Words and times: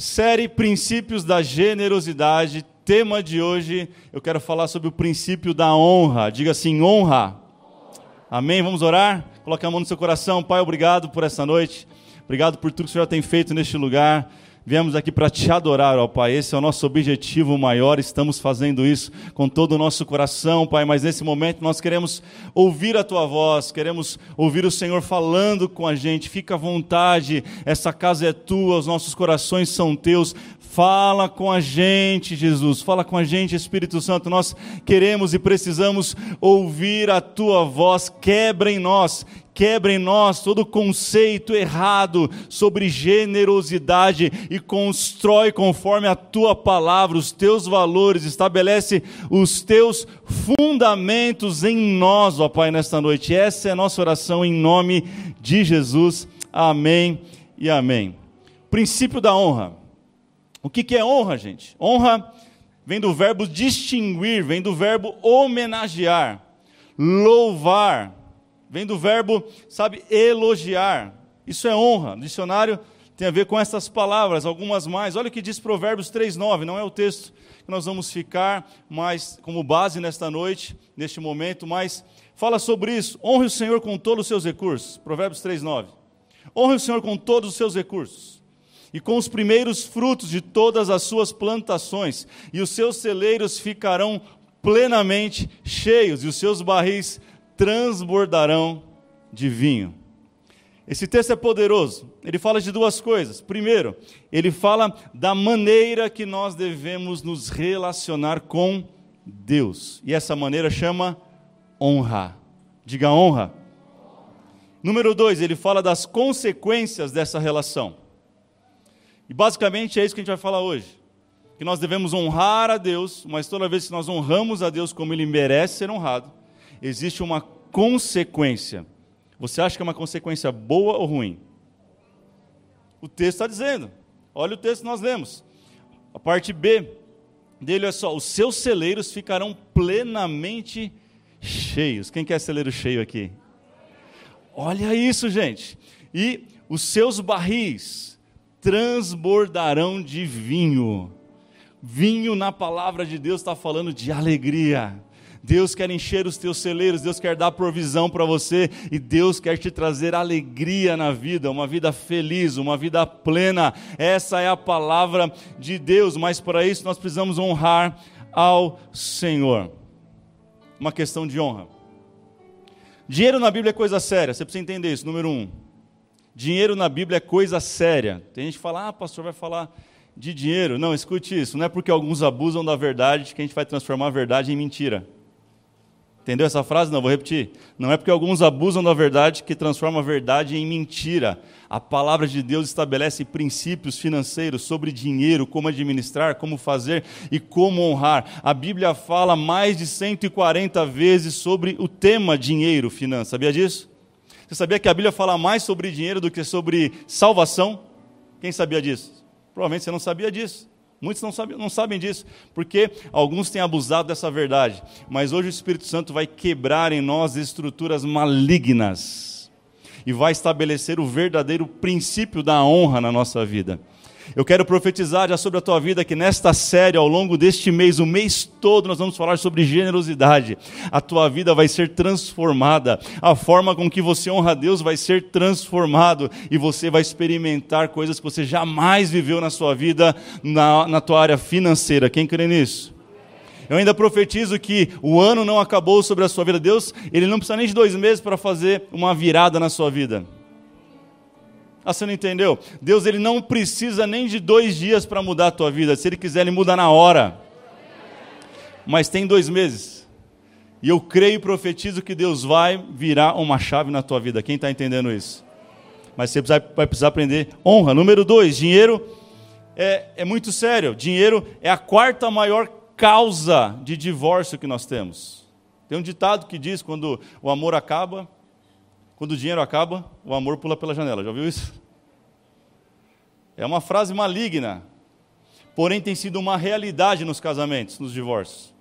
Série 0.00 0.48
Princípios 0.48 1.24
da 1.24 1.42
Generosidade. 1.42 2.64
Tema 2.86 3.22
de 3.22 3.42
hoje, 3.42 3.86
eu 4.10 4.18
quero 4.18 4.40
falar 4.40 4.66
sobre 4.66 4.88
o 4.88 4.92
princípio 4.92 5.52
da 5.52 5.76
honra. 5.76 6.30
Diga 6.30 6.52
assim: 6.52 6.80
honra. 6.80 7.36
Amém? 8.30 8.62
Vamos 8.62 8.80
orar? 8.80 9.26
Coloque 9.44 9.66
a 9.66 9.70
mão 9.70 9.78
no 9.78 9.84
seu 9.84 9.98
coração. 9.98 10.42
Pai, 10.42 10.58
obrigado 10.58 11.10
por 11.10 11.22
essa 11.22 11.44
noite. 11.44 11.86
Obrigado 12.24 12.56
por 12.56 12.72
tudo 12.72 12.86
que 12.86 12.90
o 12.90 12.92
Senhor 12.94 13.06
tem 13.06 13.20
feito 13.20 13.52
neste 13.52 13.76
lugar. 13.76 14.32
Viemos 14.66 14.94
aqui 14.94 15.10
para 15.10 15.30
te 15.30 15.50
adorar, 15.50 15.98
ó 15.98 16.06
Pai. 16.06 16.32
Esse 16.32 16.54
é 16.54 16.58
o 16.58 16.60
nosso 16.60 16.84
objetivo 16.84 17.56
maior. 17.56 17.98
Estamos 17.98 18.38
fazendo 18.38 18.84
isso 18.84 19.10
com 19.32 19.48
todo 19.48 19.72
o 19.72 19.78
nosso 19.78 20.04
coração, 20.04 20.66
Pai. 20.66 20.84
Mas 20.84 21.02
nesse 21.02 21.24
momento 21.24 21.62
nós 21.62 21.80
queremos 21.80 22.22
ouvir 22.54 22.94
a 22.94 23.02
tua 23.02 23.24
voz, 23.24 23.72
queremos 23.72 24.18
ouvir 24.36 24.66
o 24.66 24.70
Senhor 24.70 25.00
falando 25.00 25.66
com 25.66 25.86
a 25.86 25.94
gente. 25.94 26.28
Fica 26.28 26.56
à 26.56 26.58
vontade. 26.58 27.42
Essa 27.64 27.90
casa 27.90 28.28
é 28.28 28.34
tua, 28.34 28.76
os 28.76 28.86
nossos 28.86 29.14
corações 29.14 29.70
são 29.70 29.96
teus. 29.96 30.36
Fala 30.70 31.28
com 31.28 31.50
a 31.50 31.58
gente, 31.58 32.36
Jesus. 32.36 32.80
Fala 32.80 33.02
com 33.02 33.16
a 33.16 33.24
gente, 33.24 33.56
Espírito 33.56 34.00
Santo. 34.00 34.30
Nós 34.30 34.54
queremos 34.84 35.34
e 35.34 35.38
precisamos 35.38 36.14
ouvir 36.40 37.10
a 37.10 37.20
tua 37.20 37.64
voz. 37.64 38.08
Quebra 38.20 38.70
em 38.70 38.78
nós, 38.78 39.26
quebra 39.52 39.92
em 39.92 39.98
nós 39.98 40.44
todo 40.44 40.64
conceito 40.64 41.56
errado 41.56 42.30
sobre 42.48 42.88
generosidade 42.88 44.30
e 44.48 44.60
constrói 44.60 45.50
conforme 45.50 46.06
a 46.06 46.14
tua 46.14 46.54
palavra, 46.54 47.18
os 47.18 47.32
teus 47.32 47.66
valores, 47.66 48.22
estabelece 48.22 49.02
os 49.28 49.62
teus 49.62 50.06
fundamentos 50.24 51.64
em 51.64 51.98
nós, 51.98 52.38
ó 52.38 52.48
Pai, 52.48 52.70
nesta 52.70 53.00
noite. 53.00 53.34
Essa 53.34 53.70
é 53.70 53.72
a 53.72 53.76
nossa 53.76 54.00
oração 54.00 54.44
em 54.44 54.52
nome 54.52 55.02
de 55.40 55.64
Jesus. 55.64 56.28
Amém 56.52 57.22
e 57.58 57.68
amém. 57.68 58.14
Princípio 58.70 59.20
da 59.20 59.34
honra. 59.34 59.79
O 60.62 60.68
que, 60.68 60.84
que 60.84 60.96
é 60.96 61.04
honra, 61.04 61.38
gente? 61.38 61.74
Honra 61.80 62.32
vem 62.84 63.00
do 63.00 63.14
verbo 63.14 63.46
distinguir, 63.46 64.44
vem 64.44 64.60
do 64.60 64.74
verbo 64.74 65.14
homenagear, 65.22 66.44
louvar, 66.98 68.14
vem 68.68 68.84
do 68.84 68.98
verbo, 68.98 69.42
sabe, 69.68 70.04
elogiar. 70.10 71.14
Isso 71.46 71.66
é 71.66 71.74
honra. 71.74 72.14
O 72.14 72.20
dicionário 72.20 72.78
tem 73.16 73.26
a 73.26 73.30
ver 73.30 73.46
com 73.46 73.58
essas 73.58 73.88
palavras, 73.88 74.44
algumas 74.44 74.86
mais. 74.86 75.16
Olha 75.16 75.28
o 75.28 75.30
que 75.30 75.40
diz 75.40 75.58
Provérbios 75.58 76.10
3:9, 76.10 76.64
não 76.64 76.78
é 76.78 76.82
o 76.82 76.90
texto 76.90 77.32
que 77.64 77.70
nós 77.70 77.86
vamos 77.86 78.10
ficar 78.10 78.70
mais 78.88 79.38
como 79.42 79.62
base 79.62 79.98
nesta 79.98 80.30
noite, 80.30 80.76
neste 80.94 81.20
momento, 81.20 81.66
mas 81.66 82.04
fala 82.34 82.58
sobre 82.58 82.94
isso. 82.94 83.18
Honre 83.24 83.46
o 83.46 83.50
Senhor 83.50 83.80
com 83.80 83.96
todos 83.96 84.22
os 84.22 84.28
seus 84.28 84.44
recursos. 84.44 84.98
Provérbios 84.98 85.40
3:9. 85.42 85.88
Honre 86.54 86.74
o 86.74 86.80
Senhor 86.80 87.00
com 87.00 87.16
todos 87.16 87.50
os 87.50 87.56
seus 87.56 87.74
recursos 87.74 88.39
e 88.92 89.00
com 89.00 89.16
os 89.16 89.28
primeiros 89.28 89.84
frutos 89.84 90.28
de 90.28 90.40
todas 90.40 90.90
as 90.90 91.02
suas 91.02 91.32
plantações, 91.32 92.26
e 92.52 92.60
os 92.60 92.70
seus 92.70 92.96
celeiros 92.96 93.58
ficarão 93.58 94.20
plenamente 94.62 95.48
cheios, 95.64 96.24
e 96.24 96.26
os 96.26 96.36
seus 96.36 96.60
barris 96.62 97.20
transbordarão 97.56 98.82
de 99.32 99.48
vinho. 99.48 99.94
Esse 100.90 101.06
texto 101.06 101.32
é 101.32 101.36
poderoso. 101.36 102.10
Ele 102.24 102.36
fala 102.36 102.60
de 102.60 102.72
duas 102.72 103.00
coisas. 103.00 103.40
Primeiro, 103.40 103.96
ele 104.32 104.50
fala 104.50 104.92
da 105.14 105.36
maneira 105.36 106.10
que 106.10 106.26
nós 106.26 106.56
devemos 106.56 107.22
nos 107.22 107.48
relacionar 107.48 108.40
com 108.40 108.82
Deus. 109.24 110.02
E 110.04 110.12
essa 110.12 110.34
maneira 110.34 110.68
chama 110.68 111.16
honra. 111.80 112.36
Diga 112.84 113.08
honra. 113.12 113.54
Número 114.82 115.14
dois, 115.14 115.40
ele 115.40 115.54
fala 115.54 115.80
das 115.80 116.06
consequências 116.06 117.12
dessa 117.12 117.38
relação. 117.38 117.99
E 119.30 119.32
basicamente 119.32 120.00
é 120.00 120.04
isso 120.04 120.12
que 120.12 120.20
a 120.20 120.24
gente 120.24 120.28
vai 120.28 120.36
falar 120.36 120.60
hoje. 120.60 120.98
Que 121.56 121.64
nós 121.64 121.78
devemos 121.78 122.12
honrar 122.12 122.68
a 122.68 122.76
Deus, 122.76 123.24
mas 123.24 123.46
toda 123.46 123.68
vez 123.68 123.86
que 123.86 123.92
nós 123.92 124.08
honramos 124.08 124.60
a 124.60 124.70
Deus 124.70 124.92
como 124.92 125.12
Ele 125.12 125.24
merece 125.24 125.78
ser 125.78 125.88
honrado, 125.88 126.32
existe 126.82 127.22
uma 127.22 127.40
consequência. 127.40 128.84
Você 129.38 129.62
acha 129.62 129.76
que 129.76 129.82
é 129.82 129.84
uma 129.84 129.94
consequência 129.94 130.50
boa 130.50 130.96
ou 130.96 131.06
ruim? 131.06 131.38
O 133.00 133.06
texto 133.06 133.36
está 133.36 133.46
dizendo. 133.46 133.88
Olha 134.34 134.54
o 134.54 134.56
texto 134.56 134.82
que 134.82 134.88
nós 134.88 135.00
lemos. 135.00 135.44
A 136.12 136.18
parte 136.18 136.52
B 136.52 136.90
dele 137.60 137.86
é 137.86 137.92
só: 137.92 138.12
os 138.12 138.24
seus 138.24 138.56
celeiros 138.56 139.12
ficarão 139.12 139.56
plenamente 139.72 140.92
cheios. 141.40 142.10
Quem 142.10 142.24
quer 142.24 142.40
celeiro 142.40 142.72
cheio 142.72 143.00
aqui? 143.00 143.30
Olha 144.52 144.92
isso, 144.92 145.30
gente. 145.30 145.78
E 146.12 146.48
os 146.68 146.82
seus 146.82 147.20
barris 147.20 148.09
transbordarão 148.60 150.02
de 150.02 150.24
vinho. 150.24 151.12
Vinho 151.82 152.34
na 152.34 152.52
palavra 152.52 153.06
de 153.06 153.18
Deus 153.18 153.40
está 153.40 153.56
falando 153.56 153.92
de 153.92 154.12
alegria. 154.12 155.02
Deus 155.42 155.74
quer 155.74 155.90
encher 155.90 156.26
os 156.26 156.36
teus 156.36 156.58
celeiros, 156.58 157.00
Deus 157.00 157.18
quer 157.18 157.34
dar 157.34 157.50
provisão 157.52 158.10
para 158.10 158.26
você 158.26 158.68
e 158.92 158.98
Deus 158.98 159.40
quer 159.40 159.56
te 159.56 159.70
trazer 159.70 160.14
alegria 160.14 160.98
na 160.98 161.12
vida, 161.12 161.50
uma 161.50 161.66
vida 161.66 161.92
feliz, 161.92 162.58
uma 162.58 162.76
vida 162.76 163.06
plena. 163.06 163.72
Essa 163.96 164.40
é 164.40 164.48
a 164.48 164.56
palavra 164.56 165.32
de 165.58 165.78
Deus, 165.78 166.16
mas 166.16 166.40
para 166.40 166.66
isso 166.66 166.84
nós 166.84 166.98
precisamos 166.98 167.38
honrar 167.38 167.98
ao 168.30 168.78
Senhor. 168.92 169.72
Uma 170.78 170.92
questão 170.92 171.26
de 171.26 171.40
honra. 171.40 171.66
Dinheiro 173.08 173.40
na 173.40 173.50
Bíblia 173.50 173.70
é 173.70 173.72
coisa 173.72 173.98
séria, 173.98 174.34
você 174.34 174.44
precisa 174.44 174.62
entender 174.62 174.92
isso. 174.92 175.06
Número 175.06 175.28
um. 175.28 175.48
Dinheiro 176.34 176.76
na 176.76 176.88
Bíblia 176.88 177.16
é 177.16 177.20
coisa 177.20 177.60
séria. 177.60 178.22
Tem 178.32 178.44
gente 178.44 178.54
que 178.54 178.62
fala, 178.62 178.88
ah, 178.88 178.92
pastor, 178.92 179.24
vai 179.24 179.32
falar 179.32 179.74
de 180.16 180.32
dinheiro. 180.32 180.78
Não, 180.78 180.94
escute 180.94 181.38
isso. 181.38 181.58
Não 181.58 181.64
é 181.64 181.68
porque 181.68 181.90
alguns 181.90 182.22
abusam 182.22 182.64
da 182.64 182.76
verdade 182.76 183.34
que 183.34 183.42
a 183.42 183.44
gente 183.44 183.54
vai 183.54 183.64
transformar 183.64 184.06
a 184.06 184.10
verdade 184.10 184.52
em 184.52 184.56
mentira. 184.56 185.06
Entendeu 186.22 186.46
essa 186.46 186.62
frase? 186.62 186.92
Não, 186.92 187.00
vou 187.00 187.10
repetir. 187.10 187.50
Não 187.78 187.90
é 187.90 187.96
porque 187.96 188.10
alguns 188.10 188.40
abusam 188.40 188.84
da 188.84 188.94
verdade 188.94 189.42
que 189.42 189.54
transforma 189.54 189.98
a 189.98 190.02
verdade 190.02 190.56
em 190.56 190.64
mentira. 190.64 191.40
A 191.68 191.80
palavra 191.80 192.28
de 192.28 192.42
Deus 192.42 192.68
estabelece 192.68 193.24
princípios 193.24 193.98
financeiros 193.98 194.62
sobre 194.62 194.92
dinheiro, 194.92 195.44
como 195.44 195.66
administrar, 195.66 196.36
como 196.36 196.56
fazer 196.56 197.02
e 197.32 197.40
como 197.40 197.82
honrar. 197.82 198.40
A 198.44 198.54
Bíblia 198.54 198.94
fala 198.94 199.34
mais 199.34 199.76
de 199.76 199.86
140 199.86 200.86
vezes 200.86 201.34
sobre 201.34 201.74
o 201.80 201.88
tema 201.88 202.38
dinheiro, 202.38 202.90
finança. 202.90 203.30
Sabia 203.30 203.52
disso? 203.52 203.89
Você 204.50 204.56
sabia 204.56 204.80
que 204.80 204.88
a 204.88 204.94
Bíblia 204.94 205.12
fala 205.12 205.38
mais 205.38 205.62
sobre 205.62 205.92
dinheiro 205.92 206.20
do 206.20 206.28
que 206.28 206.42
sobre 206.42 206.92
salvação? 207.06 207.82
Quem 208.40 208.50
sabia 208.50 208.82
disso? 208.82 209.24
Provavelmente 209.54 209.84
você 209.84 209.92
não 209.92 210.00
sabia 210.00 210.28
disso. 210.28 210.68
Muitos 211.00 211.22
não 211.22 211.30
sabem, 211.30 211.56
não 211.56 211.70
sabem 211.70 212.00
disso, 212.00 212.26
porque 212.52 212.90
alguns 213.12 213.48
têm 213.48 213.62
abusado 213.62 214.08
dessa 214.08 214.28
verdade. 214.28 214.82
Mas 215.08 215.32
hoje 215.32 215.46
o 215.46 215.50
Espírito 215.50 215.84
Santo 215.84 216.12
vai 216.12 216.26
quebrar 216.26 216.90
em 216.90 217.00
nós 217.00 217.36
estruturas 217.36 218.04
malignas 218.04 219.52
e 220.04 220.12
vai 220.12 220.32
estabelecer 220.32 220.98
o 220.98 221.06
verdadeiro 221.06 221.64
princípio 221.64 222.42
da 222.42 222.64
honra 222.64 223.00
na 223.00 223.12
nossa 223.12 223.46
vida. 223.46 223.78
Eu 224.36 224.44
quero 224.44 224.64
profetizar 224.64 225.28
já 225.28 225.36
sobre 225.36 225.58
a 225.58 225.60
tua 225.60 225.80
vida 225.80 226.04
que 226.04 226.14
nesta 226.14 226.54
série, 226.54 226.96
ao 226.96 227.08
longo 227.08 227.36
deste 227.36 227.72
mês, 227.72 227.98
o 227.98 228.06
mês 228.06 228.48
todo, 228.60 228.86
nós 228.86 228.98
vamos 228.98 229.16
falar 229.16 229.36
sobre 229.38 229.64
generosidade. 229.64 230.56
A 230.90 231.00
tua 231.00 231.28
vida 231.28 231.52
vai 231.52 231.66
ser 231.66 231.88
transformada, 231.90 233.00
a 233.20 233.34
forma 233.34 233.74
com 233.74 233.90
que 233.90 234.00
você 234.00 234.30
honra 234.30 234.52
a 234.52 234.54
Deus 234.54 234.80
vai 234.80 234.96
ser 234.96 235.30
transformado 235.30 236.30
e 236.48 236.56
você 236.56 236.90
vai 236.90 237.02
experimentar 237.02 237.88
coisas 237.88 238.20
que 238.20 238.24
você 238.24 238.44
jamais 238.44 239.10
viveu 239.10 239.40
na 239.40 239.50
sua 239.50 239.74
vida, 239.74 240.14
na, 240.44 240.86
na 240.86 241.00
tua 241.00 241.20
área 241.20 241.36
financeira. 241.36 242.08
Quem 242.08 242.26
crê 242.26 242.46
nisso? 242.46 242.94
Eu 243.68 243.76
ainda 243.76 243.94
profetizo 243.94 244.58
que 244.58 244.90
o 245.02 245.20
ano 245.20 245.44
não 245.44 245.58
acabou 245.58 246.02
sobre 246.02 246.24
a 246.24 246.28
sua 246.28 246.44
vida. 246.44 246.58
Deus, 246.58 246.94
Ele 247.12 247.26
não 247.26 247.38
precisa 247.38 247.56
nem 247.56 247.66
de 247.66 247.74
dois 247.74 247.94
meses 247.94 248.20
para 248.20 248.36
fazer 248.36 248.82
uma 248.92 249.14
virada 249.14 249.58
na 249.58 249.68
sua 249.68 249.90
vida. 249.90 250.24
Ah, 251.90 251.92
você 251.92 252.06
não 252.06 252.12
entendeu? 252.12 252.58
Deus 252.80 253.04
ele 253.04 253.18
não 253.18 253.42
precisa 253.42 254.06
nem 254.06 254.28
de 254.28 254.38
dois 254.38 254.76
dias 254.76 255.04
para 255.04 255.22
mudar 255.22 255.48
a 255.48 255.50
tua 255.50 255.70
vida. 255.70 255.96
Se 255.96 256.08
Ele 256.08 256.16
quiser, 256.16 256.42
Ele 256.42 256.52
muda 256.52 256.76
na 256.76 256.88
hora. 256.88 257.36
Mas 258.86 259.08
tem 259.08 259.26
dois 259.26 259.48
meses. 259.48 260.08
E 260.82 260.88
eu 260.88 261.00
creio 261.00 261.34
e 261.34 261.38
profetizo 261.38 262.00
que 262.00 262.14
Deus 262.14 262.44
vai 262.44 262.82
virar 262.92 263.34
uma 263.34 263.58
chave 263.58 263.90
na 263.90 264.02
tua 264.02 264.20
vida. 264.20 264.42
Quem 264.42 264.54
está 264.54 264.70
entendendo 264.70 265.10
isso? 265.10 265.44
Mas 266.16 266.30
você 266.30 266.40
vai 266.40 266.60
precisar 266.60 267.08
aprender 267.08 267.48
honra. 267.66 267.92
Número 267.92 268.24
dois, 268.24 268.56
dinheiro 268.56 269.04
é, 269.76 270.06
é 270.16 270.24
muito 270.24 270.52
sério. 270.52 270.94
Dinheiro 270.94 271.46
é 271.60 271.70
a 271.70 271.76
quarta 271.76 272.30
maior 272.30 272.68
causa 272.96 273.78
de 273.82 273.96
divórcio 273.96 274.58
que 274.58 274.66
nós 274.66 274.86
temos. 274.86 275.46
Tem 275.88 275.98
um 275.98 276.02
ditado 276.02 276.46
que 276.46 276.58
diz: 276.58 276.82
quando 276.82 277.20
o 277.42 277.50
amor 277.50 277.74
acaba, 277.74 278.28
quando 279.16 279.32
o 279.32 279.36
dinheiro 279.36 279.60
acaba, 279.60 280.04
o 280.24 280.34
amor 280.34 280.56
pula 280.56 280.76
pela 280.76 280.94
janela. 280.94 281.22
Já 281.22 281.28
ouviu 281.28 281.46
isso? 281.46 281.79
É 283.60 283.66
uma 283.66 283.82
frase 283.82 284.14
maligna, 284.14 284.82
porém 285.76 286.00
tem 286.00 286.14
sido 286.14 286.38
uma 286.38 286.56
realidade 286.56 287.26
nos 287.26 287.40
casamentos, 287.40 287.98
nos 287.98 288.10
divórcios. 288.10 288.72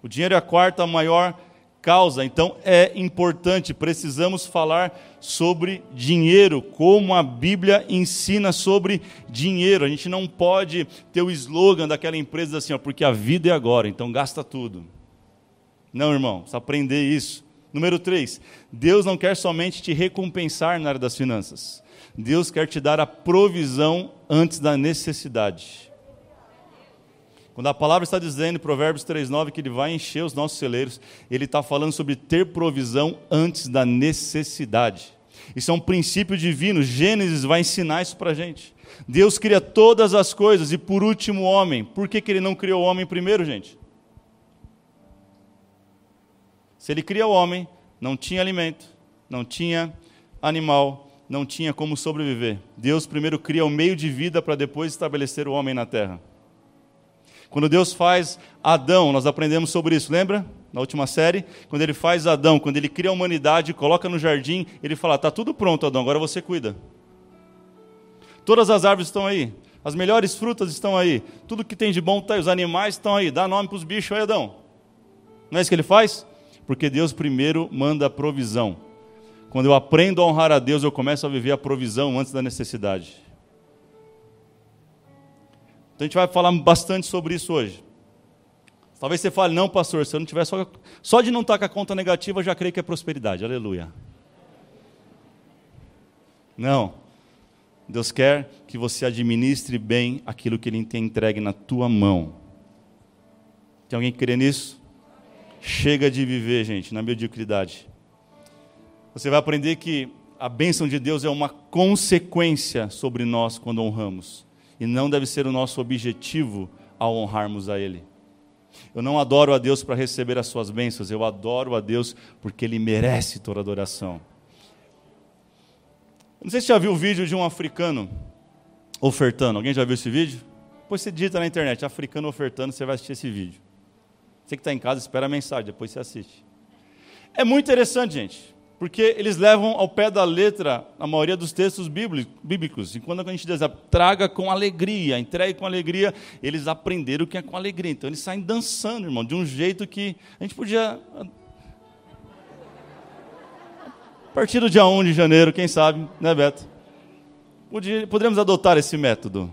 O 0.00 0.06
dinheiro 0.06 0.34
é 0.34 0.36
a 0.36 0.40
quarta 0.40 0.86
maior 0.86 1.36
causa. 1.82 2.24
Então 2.24 2.54
é 2.64 2.92
importante, 2.94 3.74
precisamos 3.74 4.46
falar 4.46 4.96
sobre 5.18 5.82
dinheiro, 5.92 6.62
como 6.62 7.12
a 7.12 7.24
Bíblia 7.24 7.84
ensina 7.88 8.52
sobre 8.52 9.02
dinheiro. 9.28 9.84
A 9.84 9.88
gente 9.88 10.08
não 10.08 10.28
pode 10.28 10.86
ter 11.12 11.22
o 11.22 11.30
slogan 11.32 11.88
daquela 11.88 12.16
empresa 12.16 12.58
assim, 12.58 12.72
ó, 12.72 12.78
porque 12.78 13.02
a 13.02 13.10
vida 13.10 13.48
é 13.48 13.52
agora, 13.52 13.88
então 13.88 14.12
gasta 14.12 14.44
tudo. 14.44 14.86
Não, 15.92 16.12
irmão, 16.12 16.42
precisa 16.42 16.58
aprender 16.58 17.02
isso. 17.02 17.44
Número 17.72 17.98
3, 17.98 18.40
Deus 18.70 19.04
não 19.04 19.16
quer 19.16 19.36
somente 19.36 19.82
te 19.82 19.92
recompensar 19.92 20.78
na 20.78 20.90
área 20.90 21.00
das 21.00 21.16
finanças. 21.16 21.82
Deus 22.16 22.48
quer 22.48 22.68
te 22.68 22.78
dar 22.78 23.00
a 23.00 23.06
provisão 23.06 24.19
antes 24.30 24.60
da 24.60 24.76
necessidade. 24.76 25.90
Quando 27.52 27.66
a 27.66 27.74
palavra 27.74 28.04
está 28.04 28.18
dizendo 28.18 28.56
em 28.56 28.60
Provérbios 28.60 29.04
3,9 29.04 29.50
que 29.50 29.60
ele 29.60 29.68
vai 29.68 29.92
encher 29.92 30.24
os 30.24 30.32
nossos 30.32 30.56
celeiros, 30.56 31.00
ele 31.28 31.44
está 31.44 31.62
falando 31.62 31.92
sobre 31.92 32.14
ter 32.14 32.46
provisão 32.46 33.18
antes 33.28 33.66
da 33.66 33.84
necessidade. 33.84 35.12
Isso 35.54 35.70
é 35.70 35.74
um 35.74 35.80
princípio 35.80 36.36
divino. 36.38 36.82
Gênesis 36.82 37.42
vai 37.42 37.60
ensinar 37.60 38.02
isso 38.02 38.16
para 38.16 38.30
a 38.30 38.34
gente. 38.34 38.72
Deus 39.06 39.36
cria 39.36 39.60
todas 39.60 40.14
as 40.14 40.32
coisas 40.32 40.70
e 40.72 40.78
por 40.78 41.02
último 41.02 41.42
o 41.42 41.44
homem. 41.44 41.84
Por 41.84 42.08
que, 42.08 42.20
que 42.20 42.30
ele 42.30 42.40
não 42.40 42.54
criou 42.54 42.82
o 42.82 42.84
homem 42.84 43.04
primeiro, 43.04 43.44
gente? 43.44 43.76
Se 46.78 46.92
ele 46.92 47.02
cria 47.02 47.26
o 47.26 47.30
homem, 47.30 47.68
não 48.00 48.16
tinha 48.16 48.40
alimento, 48.40 48.86
não 49.28 49.44
tinha 49.44 49.92
animal, 50.40 51.09
não 51.30 51.46
tinha 51.46 51.72
como 51.72 51.96
sobreviver. 51.96 52.58
Deus 52.76 53.06
primeiro 53.06 53.38
cria 53.38 53.64
o 53.64 53.70
meio 53.70 53.94
de 53.94 54.10
vida 54.10 54.42
para 54.42 54.56
depois 54.56 54.92
estabelecer 54.92 55.46
o 55.46 55.52
homem 55.52 55.72
na 55.72 55.86
terra. 55.86 56.20
Quando 57.48 57.68
Deus 57.68 57.92
faz 57.92 58.36
Adão, 58.62 59.12
nós 59.12 59.26
aprendemos 59.26 59.70
sobre 59.70 59.94
isso, 59.94 60.12
lembra? 60.12 60.44
Na 60.72 60.80
última 60.80 61.06
série, 61.06 61.44
quando 61.68 61.82
ele 61.82 61.94
faz 61.94 62.26
Adão, 62.26 62.58
quando 62.58 62.78
ele 62.78 62.88
cria 62.88 63.10
a 63.10 63.12
humanidade, 63.12 63.72
coloca 63.72 64.08
no 64.08 64.18
jardim, 64.18 64.66
ele 64.82 64.96
fala: 64.96 65.16
"Tá 65.16 65.30
tudo 65.30 65.54
pronto, 65.54 65.86
Adão, 65.86 66.02
agora 66.02 66.18
você 66.18 66.42
cuida". 66.42 66.76
Todas 68.44 68.68
as 68.68 68.84
árvores 68.84 69.06
estão 69.06 69.24
aí, 69.24 69.52
as 69.84 69.94
melhores 69.94 70.34
frutas 70.34 70.68
estão 70.70 70.96
aí, 70.96 71.22
tudo 71.46 71.64
que 71.64 71.76
tem 71.76 71.92
de 71.92 72.00
bom 72.00 72.18
está 72.18 72.34
aí, 72.34 72.40
os 72.40 72.48
animais 72.48 72.96
estão 72.96 73.14
aí, 73.14 73.30
dá 73.30 73.46
nome 73.46 73.68
para 73.68 73.76
os 73.76 73.84
bichos 73.84 74.16
aí, 74.16 74.22
Adão. 74.24 74.56
Não 75.48 75.58
é 75.58 75.60
isso 75.60 75.70
que 75.70 75.76
ele 75.76 75.82
faz? 75.84 76.26
Porque 76.66 76.90
Deus 76.90 77.12
primeiro 77.12 77.68
manda 77.70 78.06
a 78.06 78.10
provisão. 78.10 78.89
Quando 79.50 79.66
eu 79.66 79.74
aprendo 79.74 80.22
a 80.22 80.26
honrar 80.26 80.52
a 80.52 80.60
Deus, 80.60 80.84
eu 80.84 80.92
começo 80.92 81.26
a 81.26 81.28
viver 81.28 81.50
a 81.50 81.58
provisão 81.58 82.18
antes 82.18 82.32
da 82.32 82.40
necessidade. 82.40 83.16
Então 85.94 86.04
a 86.04 86.04
gente 86.04 86.14
vai 86.14 86.28
falar 86.28 86.52
bastante 86.52 87.06
sobre 87.06 87.34
isso 87.34 87.52
hoje. 87.52 87.84
Talvez 89.00 89.20
você 89.20 89.30
fale, 89.30 89.52
não, 89.52 89.68
pastor, 89.68 90.06
se 90.06 90.14
eu 90.14 90.20
não 90.20 90.26
tiver 90.26 90.44
só, 90.44 90.70
só 91.02 91.20
de 91.20 91.32
não 91.32 91.40
estar 91.40 91.58
com 91.58 91.64
a 91.64 91.68
conta 91.68 91.96
negativa, 91.96 92.38
eu 92.38 92.44
já 92.44 92.54
creio 92.54 92.72
que 92.72 92.78
é 92.78 92.82
prosperidade. 92.82 93.44
Aleluia. 93.44 93.92
Não. 96.56 96.94
Deus 97.88 98.12
quer 98.12 98.48
que 98.68 98.78
você 98.78 99.04
administre 99.04 99.78
bem 99.78 100.22
aquilo 100.24 100.60
que 100.60 100.68
Ele 100.68 100.84
tem 100.84 101.04
entregue 101.04 101.40
na 101.40 101.52
tua 101.52 101.88
mão. 101.88 102.34
Tem 103.88 103.96
alguém 103.96 104.12
que 104.12 104.18
crê 104.18 104.36
nisso? 104.36 104.80
Chega 105.60 106.08
de 106.08 106.24
viver, 106.24 106.64
gente, 106.64 106.94
na 106.94 107.02
mediocridade. 107.02 107.89
Você 109.12 109.28
vai 109.28 109.38
aprender 109.38 109.76
que 109.76 110.08
a 110.38 110.48
bênção 110.48 110.86
de 110.86 110.98
Deus 110.98 111.24
é 111.24 111.28
uma 111.28 111.48
consequência 111.48 112.88
sobre 112.90 113.24
nós 113.24 113.58
quando 113.58 113.82
honramos 113.82 114.46
e 114.78 114.86
não 114.86 115.10
deve 115.10 115.26
ser 115.26 115.46
o 115.46 115.52
nosso 115.52 115.80
objetivo 115.80 116.70
ao 116.98 117.14
honrarmos 117.16 117.68
a 117.68 117.78
Ele. 117.78 118.04
Eu 118.94 119.02
não 119.02 119.18
adoro 119.18 119.52
a 119.52 119.58
Deus 119.58 119.82
para 119.82 119.96
receber 119.96 120.38
as 120.38 120.46
suas 120.46 120.70
bênçãos, 120.70 121.10
eu 121.10 121.24
adoro 121.24 121.74
a 121.74 121.80
Deus 121.80 122.14
porque 122.40 122.64
Ele 122.64 122.78
merece 122.78 123.40
toda 123.40 123.60
adoração. 123.60 124.20
Não 126.42 126.50
sei 126.50 126.60
se 126.60 126.68
já 126.68 126.78
viu 126.78 126.92
o 126.92 126.96
vídeo 126.96 127.26
de 127.26 127.34
um 127.34 127.44
africano 127.44 128.08
ofertando. 129.00 129.58
Alguém 129.58 129.74
já 129.74 129.84
viu 129.84 129.94
esse 129.94 130.08
vídeo? 130.08 130.40
Depois 130.82 131.02
você 131.02 131.12
digita 131.12 131.38
na 131.38 131.46
internet, 131.46 131.84
africano 131.84 132.28
ofertando, 132.28 132.72
você 132.72 132.86
vai 132.86 132.94
assistir 132.94 133.12
esse 133.12 133.30
vídeo. 133.30 133.60
Você 134.46 134.56
que 134.56 134.60
está 134.60 134.72
em 134.72 134.78
casa, 134.78 135.00
espera 135.00 135.26
a 135.26 135.28
mensagem, 135.28 135.66
depois 135.66 135.90
você 135.90 135.98
assiste. 135.98 136.44
É 137.34 137.44
muito 137.44 137.66
interessante, 137.66 138.14
gente 138.14 138.59
porque 138.80 139.14
eles 139.18 139.36
levam 139.36 139.72
ao 139.72 139.86
pé 139.86 140.10
da 140.10 140.24
letra 140.24 140.86
a 140.98 141.06
maioria 141.06 141.36
dos 141.36 141.52
textos 141.52 141.86
bíblicos. 141.86 142.96
E 142.96 143.00
quando 143.00 143.20
a 143.20 143.30
gente 143.30 143.46
diz, 143.46 143.60
traga 143.90 144.26
com 144.26 144.50
alegria, 144.50 145.18
entregue 145.18 145.52
com 145.52 145.66
alegria, 145.66 146.14
eles 146.42 146.66
aprenderam 146.66 147.26
o 147.26 147.28
que 147.28 147.36
é 147.36 147.42
com 147.42 147.58
alegria. 147.58 147.92
Então 147.92 148.08
eles 148.08 148.20
saem 148.20 148.40
dançando, 148.40 149.06
irmão, 149.06 149.22
de 149.22 149.34
um 149.34 149.44
jeito 149.44 149.86
que 149.86 150.16
a 150.40 150.44
gente 150.44 150.54
podia. 150.54 150.98
A 154.24 154.32
partir 154.32 154.60
do 154.60 154.70
dia 154.70 154.86
1 154.86 155.04
de 155.04 155.12
janeiro, 155.12 155.52
quem 155.52 155.68
sabe, 155.68 156.08
né, 156.18 156.34
Beto? 156.34 156.66
Poderíamos 158.08 158.38
adotar 158.38 158.78
esse 158.78 158.96
método. 158.96 159.52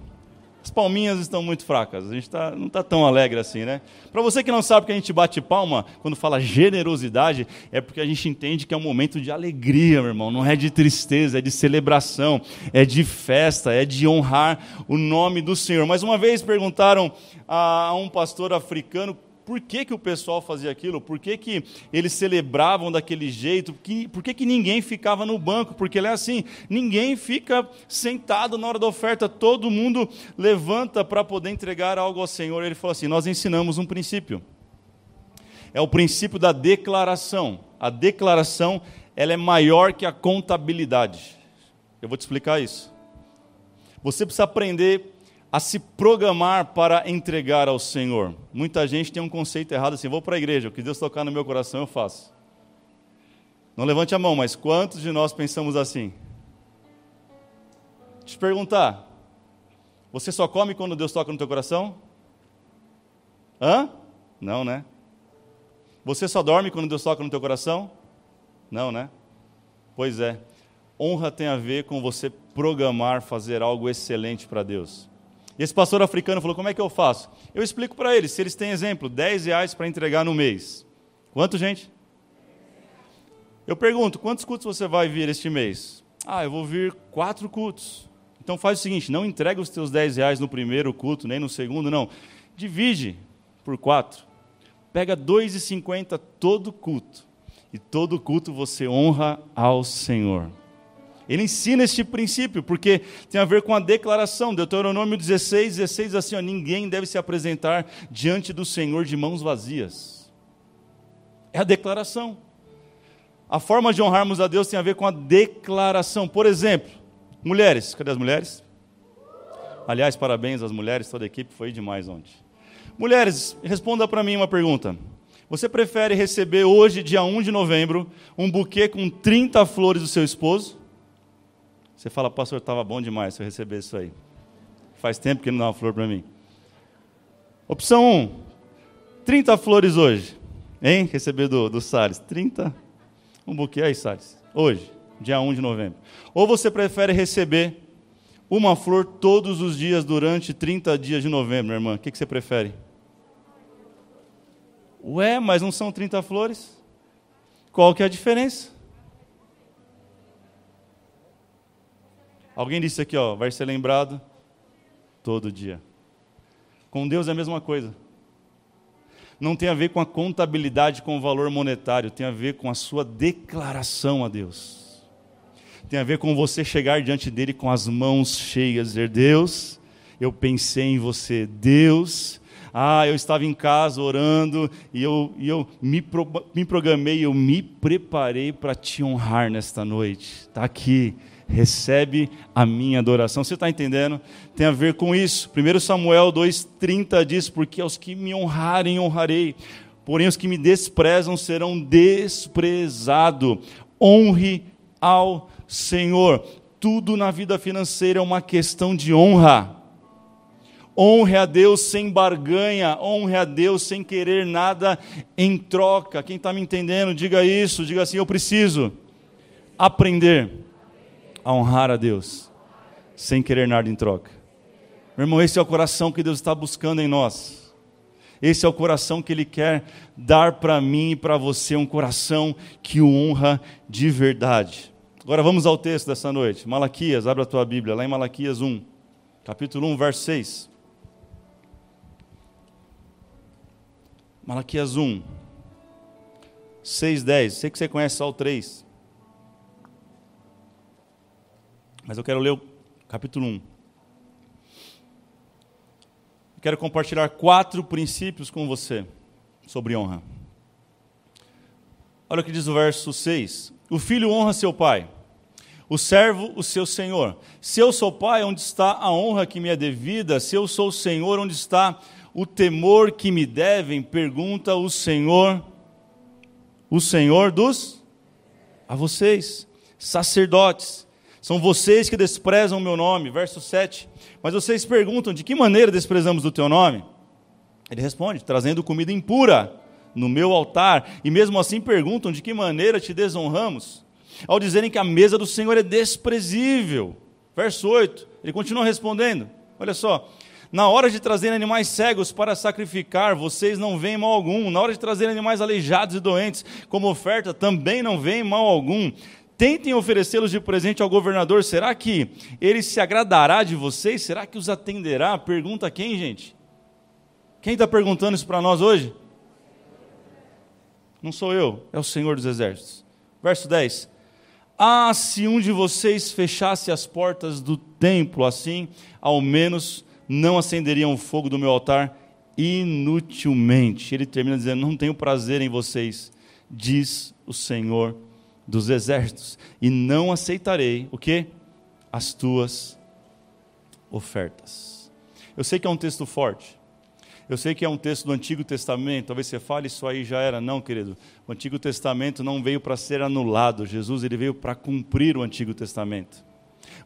As 0.68 0.72
palminhas 0.72 1.20
estão 1.20 1.42
muito 1.42 1.64
fracas, 1.64 2.12
a 2.12 2.14
gente 2.14 2.30
tá, 2.30 2.52
não 2.52 2.68
está 2.68 2.84
tão 2.84 3.06
alegre 3.06 3.40
assim, 3.40 3.64
né? 3.64 3.80
Para 4.12 4.22
você 4.22 4.44
que 4.44 4.52
não 4.52 4.62
sabe 4.62 4.86
que 4.86 4.92
a 4.92 4.96
gente 4.96 5.14
bate 5.14 5.40
palma 5.40 5.86
quando 6.02 6.18
fala 6.18 6.42
generosidade, 6.42 7.48
é 7.72 7.80
porque 7.80 8.02
a 8.02 8.06
gente 8.06 8.28
entende 8.28 8.68
que 8.68 8.74
é 8.74 8.78
um 8.78 8.82
momento 8.82 9.22
de 9.22 9.32
alegria, 9.32 10.02
meu 10.02 10.10
irmão, 10.10 10.30
não 10.30 10.46
é 10.46 10.58
de 10.58 10.70
tristeza, 10.70 11.38
é 11.38 11.42
de 11.42 11.52
celebração, 11.52 12.42
é 12.74 12.84
de 12.84 13.06
festa, 13.06 13.72
é 13.72 13.86
de 13.86 14.06
honrar 14.10 14.84
o 14.90 14.98
nome 14.98 15.42
do 15.42 15.56
Senhor. 15.56 15.86
Mais 15.86 16.04
uma 16.04 16.18
vez 16.18 16.42
perguntaram 16.42 17.14
a 17.48 17.94
um 17.96 18.10
pastor 18.10 18.52
africano 18.52 19.18
por 19.48 19.62
que, 19.62 19.86
que 19.86 19.94
o 19.94 19.98
pessoal 19.98 20.42
fazia 20.42 20.70
aquilo, 20.70 21.00
por 21.00 21.18
que, 21.18 21.38
que 21.38 21.64
eles 21.94 22.12
celebravam 22.12 22.92
daquele 22.92 23.32
jeito, 23.32 23.74
por 24.12 24.22
que, 24.22 24.34
que 24.34 24.46
ninguém 24.46 24.82
ficava 24.82 25.26
no 25.26 25.40
banco, 25.40 25.74
porque 25.74 25.98
ele 25.98 26.08
é 26.08 26.12
assim, 26.12 26.44
ninguém 26.70 27.16
fica 27.16 27.66
sentado 27.88 28.58
na 28.58 28.68
hora 28.68 28.78
da 28.78 28.86
oferta, 28.86 29.30
todo 29.30 29.72
mundo 29.72 30.10
levanta 30.38 31.06
para 31.06 31.24
poder 31.24 31.50
entregar 31.50 31.98
algo 31.98 32.20
ao 32.20 32.28
Senhor. 32.28 32.62
Ele 32.62 32.76
falou 32.76 32.92
assim: 32.92 33.08
nós 33.08 33.26
ensinamos 33.26 33.78
um 33.78 33.86
princípio. 33.86 34.44
É 35.74 35.80
o 35.80 35.88
princípio 35.88 36.38
da 36.38 36.52
declaração. 36.52 37.62
A 37.80 37.90
declaração 37.90 38.82
ela 39.16 39.32
é 39.32 39.38
maior 39.38 39.94
que 39.94 40.06
a 40.06 40.12
contabilidade. 40.12 41.38
Eu 42.02 42.10
vou 42.10 42.18
te 42.18 42.22
explicar 42.22 42.62
isso. 42.62 42.94
Você 44.04 44.26
precisa 44.26 44.44
aprender 44.44 45.17
a 45.58 45.60
se 45.60 45.80
programar 45.80 46.66
para 46.66 47.10
entregar 47.10 47.68
ao 47.68 47.80
Senhor. 47.80 48.36
Muita 48.54 48.88
gente 48.88 49.12
tem 49.12 49.24
um 49.24 49.28
conceito 49.28 49.72
errado 49.72 49.96
assim: 49.96 50.08
vou 50.08 50.22
para 50.22 50.36
a 50.36 50.38
igreja, 50.38 50.68
o 50.68 50.72
que 50.72 50.84
Deus 50.84 51.00
tocar 51.00 51.24
no 51.24 51.32
meu 51.32 51.44
coração 51.44 51.80
eu 51.80 51.88
faço. 51.88 52.32
Não 53.76 53.84
levante 53.84 54.14
a 54.14 54.20
mão, 54.20 54.36
mas 54.36 54.56
quantos 54.56 55.02
de 55.02 55.12
nós 55.12 55.34
pensamos 55.34 55.76
assim? 55.76 56.14
Te 58.24 58.38
perguntar: 58.38 59.08
você 60.14 60.32
só 60.32 60.48
come 60.48 60.76
quando 60.76 60.96
Deus 60.96 61.12
toca 61.12 61.32
no 61.32 61.40
teu 61.40 61.48
coração? 61.48 61.96
Hã? 63.60 63.90
Não, 64.40 64.64
né? 64.64 64.86
Você 66.06 66.28
só 66.28 66.44
dorme 66.44 66.70
quando 66.70 66.88
Deus 66.88 67.02
toca 67.02 67.24
no 67.24 67.32
teu 67.32 67.42
coração? 67.42 67.90
Não, 68.70 68.92
né? 68.92 69.10
Pois 69.96 70.20
é. 70.20 70.40
Honra 71.00 71.32
tem 71.32 71.48
a 71.48 71.58
ver 71.58 71.86
com 71.86 72.00
você 72.00 72.30
programar 72.30 73.24
fazer 73.24 73.64
algo 73.64 73.90
excelente 73.90 74.46
para 74.46 74.62
Deus. 74.62 75.10
E 75.58 75.64
esse 75.64 75.74
pastor 75.74 76.02
africano 76.02 76.42
falou: 76.42 76.56
Como 76.56 76.70
é 76.70 76.74
que 76.74 76.82
eu 76.82 76.90
faço? 76.90 77.30
Eu 77.54 77.64
explico 77.64 77.96
para 77.96 78.16
eles, 78.16 78.32
se 78.32 78.42
eles 78.42 78.56
têm 78.56 78.72
exemplo, 78.72 79.10
10 79.10 79.46
reais 79.46 79.74
para 79.74 79.88
entregar 79.88 80.24
no 80.24 80.34
mês. 80.34 80.86
Quanto, 81.32 81.58
gente? 81.58 81.92
Eu 83.66 83.76
pergunto: 83.76 84.20
quantos 84.20 84.46
cultos 84.46 84.66
você 84.66 84.88
vai 84.88 85.08
vir 85.08 85.28
este 85.30 85.50
mês? 85.50 86.04
Ah, 86.26 86.44
eu 86.44 86.52
vou 86.52 86.66
vir 86.66 86.94
quatro 87.12 87.50
cultos. 87.50 88.10
Então 88.42 88.58
faz 88.58 88.80
o 88.80 88.82
seguinte: 88.82 89.12
não 89.12 89.26
entrega 89.26 89.60
os 89.60 89.70
teus 89.70 89.92
10 89.92 90.18
reais 90.18 90.40
no 90.40 90.48
primeiro 90.48 90.94
culto, 90.94 91.28
nem 91.28 91.40
no 91.40 91.50
segundo, 91.50 91.92
não. 91.92 92.10
Divide 92.56 93.18
por 93.64 93.78
quatro. 93.78 94.26
Pega 94.94 95.18
2,50 95.18 96.20
todo 96.40 96.72
culto. 96.72 97.28
E 97.74 97.78
todo 97.78 98.20
culto 98.20 98.54
você 98.54 98.88
honra 98.88 99.40
ao 99.54 99.84
Senhor. 99.84 100.50
Ele 101.28 101.44
ensina 101.44 101.84
este 101.84 102.04
princípio, 102.04 102.64
porque 102.64 103.02
tem 103.30 103.40
a 103.40 103.46
ver 103.46 103.62
com 103.62 103.74
a 103.74 103.80
declaração. 103.80 104.56
Deuteronômio 104.56 105.18
16, 105.18 105.78
16 105.78 106.16
assim: 106.16 106.36
ó, 106.36 106.42
ninguém 106.42 106.88
deve 106.88 107.06
se 107.06 107.18
apresentar 107.18 107.86
diante 108.10 108.54
do 108.54 108.64
Senhor 108.64 109.04
de 109.04 109.18
mãos 109.18 109.42
vazias. 109.42 110.32
É 111.52 111.60
a 111.60 111.64
declaração. 111.64 112.38
A 113.50 113.60
forma 113.60 113.94
de 113.94 114.02
honrarmos 114.02 114.40
a 114.40 114.48
Deus 114.48 114.68
tem 114.68 114.78
a 114.78 114.82
ver 114.82 114.96
com 114.96 115.06
a 115.06 115.12
declaração. 115.12 116.28
Por 116.28 116.46
exemplo, 116.46 116.92
mulheres, 117.44 117.96
cadê 117.96 118.12
as 118.12 118.18
mulheres? 118.18 118.64
Aliás, 119.88 120.18
parabéns 120.18 120.62
às 120.62 120.72
mulheres, 120.72 121.10
toda 121.10 121.24
a 121.24 121.28
equipe 121.28 121.54
foi 121.54 121.72
demais 121.72 122.10
ontem. 122.10 122.34
Mulheres, 122.98 123.56
responda 123.64 124.06
para 124.08 124.22
mim 124.22 124.36
uma 124.36 124.48
pergunta. 124.48 124.98
Você 125.50 125.70
prefere 125.70 126.14
receber 126.14 126.66
hoje, 126.66 127.02
dia 127.02 127.24
1 127.24 127.42
de 127.42 127.52
novembro, 127.52 128.12
um 128.38 128.52
buquê 128.52 128.90
com 128.90 129.10
30 129.10 129.66
flores 129.66 130.02
do 130.02 130.08
seu 130.08 130.26
esposo? 130.26 130.78
Você 131.98 132.12
fala, 132.12 132.30
pastor, 132.30 132.60
estava 132.60 132.84
bom 132.84 133.02
demais 133.02 133.34
se 133.34 133.42
eu 133.42 133.46
receber 133.46 133.80
isso 133.80 133.98
aí. 133.98 134.14
Faz 134.98 135.18
tempo 135.18 135.42
que 135.42 135.50
não 135.50 135.58
dá 135.58 135.66
uma 135.66 135.74
flor 135.74 135.92
para 135.92 136.06
mim. 136.06 136.24
Opção 137.68 138.06
1, 138.06 138.40
30 139.26 139.58
flores 139.58 139.98
hoje. 139.98 140.40
Hein? 140.80 141.10
Receber 141.12 141.48
do, 141.48 141.68
do 141.70 141.82
Salles. 141.82 142.20
30. 142.20 142.74
Um 143.48 143.56
buquê 143.56 143.82
aí, 143.82 143.96
Salles. 143.96 144.38
Hoje, 144.54 144.92
dia 145.20 145.42
1 145.42 145.56
de 145.56 145.62
novembro. 145.62 145.98
Ou 146.36 146.46
você 146.46 146.70
prefere 146.70 147.14
receber 147.14 147.82
uma 148.48 148.76
flor 148.76 149.04
todos 149.04 149.60
os 149.60 149.76
dias 149.76 150.06
durante 150.06 150.54
30 150.54 151.00
dias 151.00 151.24
de 151.24 151.30
novembro, 151.30 151.74
irmã? 151.74 151.96
O 151.96 152.00
que, 152.00 152.12
que 152.12 152.18
você 152.18 152.28
prefere? 152.28 152.76
Ué, 155.04 155.40
mas 155.40 155.64
não 155.64 155.72
são 155.72 155.92
30 155.92 156.22
flores? 156.22 156.80
Qual 157.72 157.96
que 157.96 158.04
é 158.04 158.06
a 158.06 158.10
diferença? 158.10 158.77
Alguém 162.58 162.82
disse 162.82 163.00
aqui, 163.00 163.16
ó, 163.16 163.36
vai 163.36 163.52
ser 163.52 163.66
lembrado 163.66 164.20
todo 165.22 165.52
dia. 165.52 165.80
Com 166.90 167.08
Deus 167.08 167.28
é 167.28 167.32
a 167.32 167.36
mesma 167.36 167.62
coisa. 167.62 167.96
Não 169.40 169.56
tem 169.56 169.70
a 169.70 169.76
ver 169.76 169.90
com 169.90 170.00
a 170.00 170.06
contabilidade 170.08 171.04
com 171.04 171.16
o 171.16 171.22
valor 171.22 171.52
monetário, 171.52 172.10
tem 172.10 172.26
a 172.26 172.32
ver 172.32 172.56
com 172.56 172.68
a 172.68 172.74
sua 172.74 173.06
declaração 173.06 174.26
a 174.26 174.28
Deus. 174.28 175.04
Tem 175.88 176.00
a 176.00 176.04
ver 176.04 176.18
com 176.18 176.36
você 176.36 176.66
chegar 176.66 177.00
diante 177.04 177.30
dele 177.30 177.54
com 177.54 177.70
as 177.70 177.88
mãos 177.88 178.36
cheias, 178.36 178.88
dizer: 178.88 179.10
Deus, 179.10 179.80
eu 180.20 180.34
pensei 180.34 180.86
em 180.86 180.98
você. 180.98 181.46
Deus, 181.46 182.42
ah, 182.74 183.06
eu 183.06 183.14
estava 183.14 183.46
em 183.46 183.54
casa 183.54 184.02
orando 184.02 184.68
e 184.92 185.04
eu, 185.04 185.32
e 185.38 185.48
eu 185.48 185.68
me, 185.80 186.02
pro, 186.02 186.28
me 186.56 186.66
programei, 186.66 187.24
eu 187.24 187.36
me 187.36 187.62
preparei 187.62 188.52
para 188.52 188.74
te 188.74 189.04
honrar 189.04 189.52
nesta 189.52 189.86
noite. 189.86 190.48
Está 190.48 190.64
aqui, 190.64 191.16
recebe 191.48 192.30
a 192.54 192.66
minha 192.66 193.00
adoração. 193.00 193.44
Você 193.44 193.54
está 193.54 193.70
entendendo? 193.70 194.20
Tem 194.56 194.68
a 194.68 194.72
ver 194.72 194.96
com 194.96 195.16
isso. 195.16 195.50
1 195.56 195.80
Samuel 195.80 196.32
2,30 196.32 197.26
diz: 197.26 197.50
Porque 197.50 197.82
aos 197.82 197.98
que 197.98 198.16
me 198.16 198.34
honrarem, 198.34 199.00
honrarei, 199.00 199.56
porém 200.06 200.28
os 200.28 200.38
que 200.38 200.48
me 200.48 200.58
desprezam 200.58 201.38
serão 201.38 201.80
desprezados. 201.80 203.60
Honre 204.00 204.66
ao 205.00 205.50
Senhor. 205.68 206.46
Tudo 206.80 207.18
na 207.18 207.32
vida 207.32 207.58
financeira 207.58 208.20
é 208.20 208.22
uma 208.22 208.42
questão 208.42 208.96
de 208.96 209.14
honra. 209.14 209.76
Honre 211.00 211.38
a 211.38 211.46
Deus 211.46 211.82
sem 211.82 212.10
barganha, 212.10 212.98
honre 213.00 213.36
a 213.36 213.46
Deus 213.46 213.84
sem 213.84 214.04
querer 214.04 214.46
nada 214.46 214.98
em 215.38 215.56
troca. 215.58 216.24
Quem 216.24 216.38
está 216.38 216.52
me 216.52 216.60
entendendo, 216.60 217.14
diga 217.14 217.44
isso, 217.44 217.86
diga 217.86 218.02
assim: 218.02 218.18
eu 218.18 218.26
preciso 218.26 218.92
aprender 219.78 220.67
a 221.48 221.54
honrar 221.54 221.90
a 221.90 221.96
Deus 221.96 222.52
sem 223.16 223.42
querer 223.42 223.70
nada 223.70 223.90
em 223.90 223.96
troca. 223.96 224.30
Meu 225.16 225.24
irmão, 225.24 225.42
esse 225.42 225.58
é 225.58 225.62
o 225.62 225.66
coração 225.66 226.12
que 226.12 226.22
Deus 226.22 226.40
está 226.40 226.54
buscando 226.54 227.02
em 227.02 227.08
nós. 227.08 227.74
Esse 228.42 228.66
é 228.66 228.70
o 228.70 228.74
coração 228.74 229.22
que 229.22 229.32
Ele 229.32 229.46
quer 229.46 229.86
dar 230.18 230.60
para 230.60 230.82
mim 230.82 231.12
e 231.12 231.16
para 231.16 231.38
você, 231.38 231.78
um 231.78 231.86
coração 231.86 232.54
que 232.84 233.00
o 233.00 233.10
honra 233.10 233.62
de 233.88 234.10
verdade. 234.10 234.94
Agora 235.24 235.42
vamos 235.42 235.66
ao 235.66 235.78
texto 235.78 236.08
dessa 236.08 236.34
noite. 236.34 236.68
Malaquias, 236.68 237.26
abre 237.26 237.44
a 237.44 237.46
tua 237.46 237.64
Bíblia, 237.64 237.96
lá 237.96 238.04
em 238.04 238.10
Malaquias 238.10 238.60
1, 238.60 238.84
capítulo 239.46 239.88
1, 239.88 239.96
verso 239.96 240.24
6. 240.24 240.70
Malaquias 244.46 244.98
1, 244.98 245.24
6, 246.84 247.24
10. 247.24 247.54
Sei 247.54 247.70
que 247.70 247.78
você 247.78 247.88
conhece 247.88 248.18
só 248.18 248.28
o 248.28 248.34
3. 248.34 248.86
Mas 252.08 252.18
eu 252.18 252.24
quero 252.24 252.40
ler 252.40 252.52
o 252.52 252.62
capítulo 253.10 253.46
1. 253.46 253.56
Eu 253.56 253.62
quero 256.62 256.78
compartilhar 256.78 257.28
quatro 257.28 257.84
princípios 257.84 258.50
com 258.50 258.66
você 258.66 259.06
sobre 259.68 259.94
honra. 259.94 260.24
Olha 262.30 262.40
o 262.40 262.44
que 262.46 262.52
diz 262.52 262.66
o 262.66 262.74
verso 262.74 263.12
6. 263.12 263.74
O 263.90 264.00
filho 264.00 264.32
honra 264.32 264.54
seu 264.54 264.72
pai, 264.72 265.10
o 265.90 265.98
servo 265.98 266.54
o 266.56 266.64
seu 266.64 266.86
senhor. 266.86 267.38
Se 267.60 267.82
eu 267.82 267.92
sou 267.92 268.10
pai, 268.10 268.42
onde 268.42 268.62
está 268.62 268.94
a 268.94 269.12
honra 269.12 269.46
que 269.46 269.60
me 269.60 269.68
é 269.68 269.76
devida? 269.76 270.40
Se 270.40 270.56
eu 270.56 270.66
sou 270.66 270.94
senhor, 270.94 271.40
onde 271.40 271.54
está 271.54 272.00
o 272.34 272.46
temor 272.46 273.12
que 273.12 273.32
me 273.32 273.46
devem, 273.46 274.02
pergunta 274.02 274.76
o 274.76 274.90
Senhor, 274.90 275.62
o 276.90 277.02
Senhor 277.02 277.52
dos 277.52 278.02
a 278.88 278.96
vocês, 278.96 279.68
sacerdotes. 279.98 281.07
São 281.48 281.60
vocês 281.60 282.10
que 282.10 282.18
desprezam 282.18 282.78
o 282.78 282.82
meu 282.82 282.98
nome. 282.98 283.30
Verso 283.30 283.62
7. 283.62 284.10
Mas 284.44 284.54
vocês 284.54 284.84
perguntam: 284.84 285.34
de 285.34 285.46
que 285.46 285.56
maneira 285.56 285.90
desprezamos 285.90 286.44
o 286.44 286.52
teu 286.52 286.68
nome? 286.68 287.06
Ele 287.90 288.02
responde: 288.02 288.44
trazendo 288.44 288.84
comida 288.84 289.14
impura 289.14 289.74
no 290.14 290.28
meu 290.28 290.52
altar. 290.52 291.10
E 291.24 291.32
mesmo 291.32 291.58
assim 291.58 291.80
perguntam: 291.80 292.34
de 292.34 292.42
que 292.42 292.54
maneira 292.54 293.00
te 293.00 293.14
desonramos? 293.14 294.06
Ao 294.46 294.60
dizerem 294.60 294.92
que 294.92 294.98
a 294.98 295.06
mesa 295.06 295.38
do 295.38 295.46
Senhor 295.46 295.78
é 295.78 295.84
desprezível. 295.84 297.16
Verso 297.56 297.88
8. 297.88 298.28
Ele 298.44 298.52
continua 298.52 298.84
respondendo: 298.84 299.50
olha 299.80 299.94
só. 299.94 300.30
Na 300.70 300.90
hora 300.90 301.10
de 301.10 301.18
trazer 301.18 301.54
animais 301.54 301.88
cegos 301.88 302.30
para 302.30 302.58
sacrificar, 302.58 303.34
vocês 303.36 303.80
não 303.80 303.98
veem 303.98 304.18
mal 304.18 304.32
algum. 304.32 304.70
Na 304.70 304.82
hora 304.82 304.92
de 304.92 305.00
trazer 305.00 305.30
animais 305.30 305.62
aleijados 305.62 306.14
e 306.14 306.20
doentes 306.20 306.66
como 306.90 307.10
oferta, 307.10 307.54
também 307.54 308.04
não 308.04 308.20
veem 308.20 308.44
mal 308.44 308.66
algum. 308.66 309.10
Tentem 309.58 309.94
oferecê-los 309.94 310.52
de 310.52 310.60
presente 310.60 311.02
ao 311.02 311.10
governador. 311.10 311.64
Será 311.64 311.96
que 311.96 312.30
ele 312.62 312.84
se 312.84 313.00
agradará 313.00 313.64
de 313.64 313.76
vocês? 313.76 314.22
Será 314.22 314.46
que 314.46 314.58
os 314.58 314.70
atenderá? 314.70 315.36
Pergunta 315.38 315.90
quem, 315.90 316.18
gente? 316.18 316.56
Quem 317.60 317.74
está 317.74 317.88
perguntando 317.88 318.36
isso 318.36 318.46
para 318.46 318.62
nós 318.62 318.82
hoje? 318.82 319.14
Não 321.22 321.32
sou 321.32 321.54
eu, 321.54 321.84
é 321.92 321.98
o 321.98 322.04
Senhor 322.04 322.36
dos 322.36 322.46
Exércitos. 322.46 323.04
Verso 323.42 323.68
10. 323.68 324.08
Ah, 324.78 325.12
se 325.16 325.48
um 325.48 325.60
de 325.60 325.72
vocês 325.72 326.32
fechasse 326.32 326.92
as 326.92 327.08
portas 327.08 327.60
do 327.60 327.76
templo, 327.76 328.46
assim, 328.46 328.88
ao 329.20 329.42
menos 329.42 330.06
não 330.30 330.58
acenderiam 330.60 331.12
o 331.14 331.18
fogo 331.18 331.50
do 331.50 331.58
meu 331.58 331.72
altar 331.72 332.16
inutilmente. 332.56 334.14
Ele 334.14 334.28
termina 334.28 334.56
dizendo: 334.56 334.82
Não 334.82 334.96
tenho 334.96 335.16
prazer 335.16 335.62
em 335.62 335.70
vocês, 335.70 336.32
diz 336.70 337.34
o 337.48 337.54
Senhor 337.54 338.16
dos 338.68 338.90
exércitos, 338.90 339.58
e 339.82 339.90
não 339.90 340.32
aceitarei 340.32 341.08
o 341.12 341.18
que? 341.18 341.46
As 342.12 342.34
tuas 342.34 342.98
ofertas. 344.12 345.12
Eu 345.56 345.64
sei 345.64 345.80
que 345.80 345.88
é 345.88 345.90
um 345.90 345.98
texto 345.98 346.26
forte. 346.26 346.78
Eu 347.50 347.58
sei 347.58 347.74
que 347.74 347.86
é 347.86 347.90
um 347.90 347.98
texto 347.98 348.26
do 348.26 348.34
Antigo 348.34 348.64
Testamento. 348.64 349.28
Talvez 349.28 349.48
você 349.48 349.58
fale 349.58 349.88
isso 349.88 350.06
aí 350.06 350.26
já 350.26 350.42
era, 350.42 350.60
não, 350.60 350.82
querido. 350.82 351.18
O 351.48 351.54
Antigo 351.54 351.80
Testamento 351.80 352.44
não 352.44 352.62
veio 352.62 352.80
para 352.80 352.98
ser 352.98 353.22
anulado. 353.22 353.86
Jesus 353.86 354.24
ele 354.24 354.36
veio 354.36 354.54
para 354.54 354.76
cumprir 354.76 355.38
o 355.38 355.42
Antigo 355.42 355.74
Testamento. 355.74 356.46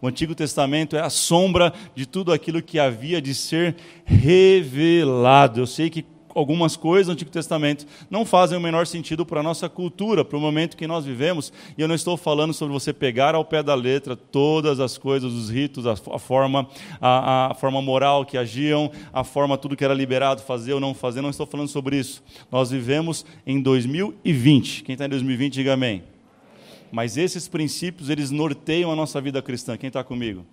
O 0.02 0.08
Antigo 0.08 0.34
Testamento 0.34 0.96
é 0.96 1.02
a 1.02 1.12
sombra 1.12 1.72
de 1.94 2.08
tudo 2.08 2.34
aquilo 2.34 2.62
que 2.62 2.80
havia 2.80 3.22
de 3.22 3.36
ser 3.36 3.76
revelado. 4.04 5.60
Eu 5.60 5.68
sei 5.68 5.92
que 5.92 6.06
algumas 6.36 6.76
coisas 6.76 7.08
do 7.08 7.14
Antigo 7.14 7.32
Testamento 7.32 7.86
não 8.10 8.26
fazem 8.26 8.58
o 8.58 8.62
menor 8.62 8.88
sentido 8.88 9.26
para 9.26 9.40
a 9.40 9.44
nossa 9.44 9.68
cultura, 9.70 10.24
para 10.24 10.38
o 10.38 10.42
momento 10.42 10.78
que 10.78 10.88
nós 10.88 11.06
vivemos, 11.06 11.52
e 11.78 11.82
eu 11.82 11.88
não 11.88 11.96
estou 11.96 12.18
falando 12.18 12.54
sobre 12.54 12.74
você 12.74 12.94
pegar 12.94 13.36
ao 13.36 13.46
pé 13.46 13.64
da 13.64 13.76
letra 13.76 14.16
todas 14.16 14.80
as 14.80 14.98
coisas, 14.98 15.32
os 15.34 15.50
ritos, 15.50 15.86
a, 15.88 15.96
forma, 15.96 16.68
a, 17.00 17.52
a 17.52 17.54
forma 17.54 17.82
moral 17.82 18.26
que 18.26 18.38
agiam, 18.38 18.92
a 19.14 19.24
forma 19.24 19.58
tudo 19.58 19.76
que 19.76 19.84
era 19.84 19.94
liberado 19.94 20.42
fazer 20.42 20.74
ou 20.74 20.80
não 20.80 20.94
fazer, 20.94 21.22
não 21.22 21.30
estou 21.30 21.46
falando 21.46 21.68
sobre 21.68 21.98
isso. 21.98 22.24
Nós 22.52 22.72
vivemos 22.72 23.26
em 23.46 23.62
2020. 23.62 24.84
Quem 24.84 24.94
está 24.94 25.06
em 25.06 25.10
2020, 25.10 25.54
diga 25.54 25.74
amém. 25.74 26.04
Mas 26.92 27.16
esses 27.16 27.48
princípios, 27.48 28.10
eles 28.10 28.32
norteiam 28.32 28.92
a 28.92 28.96
nossa 28.96 29.22
vida 29.22 29.42
cristã. 29.42 29.78
Quem 29.78 29.88
está 29.88 30.04
comigo? 30.04 30.46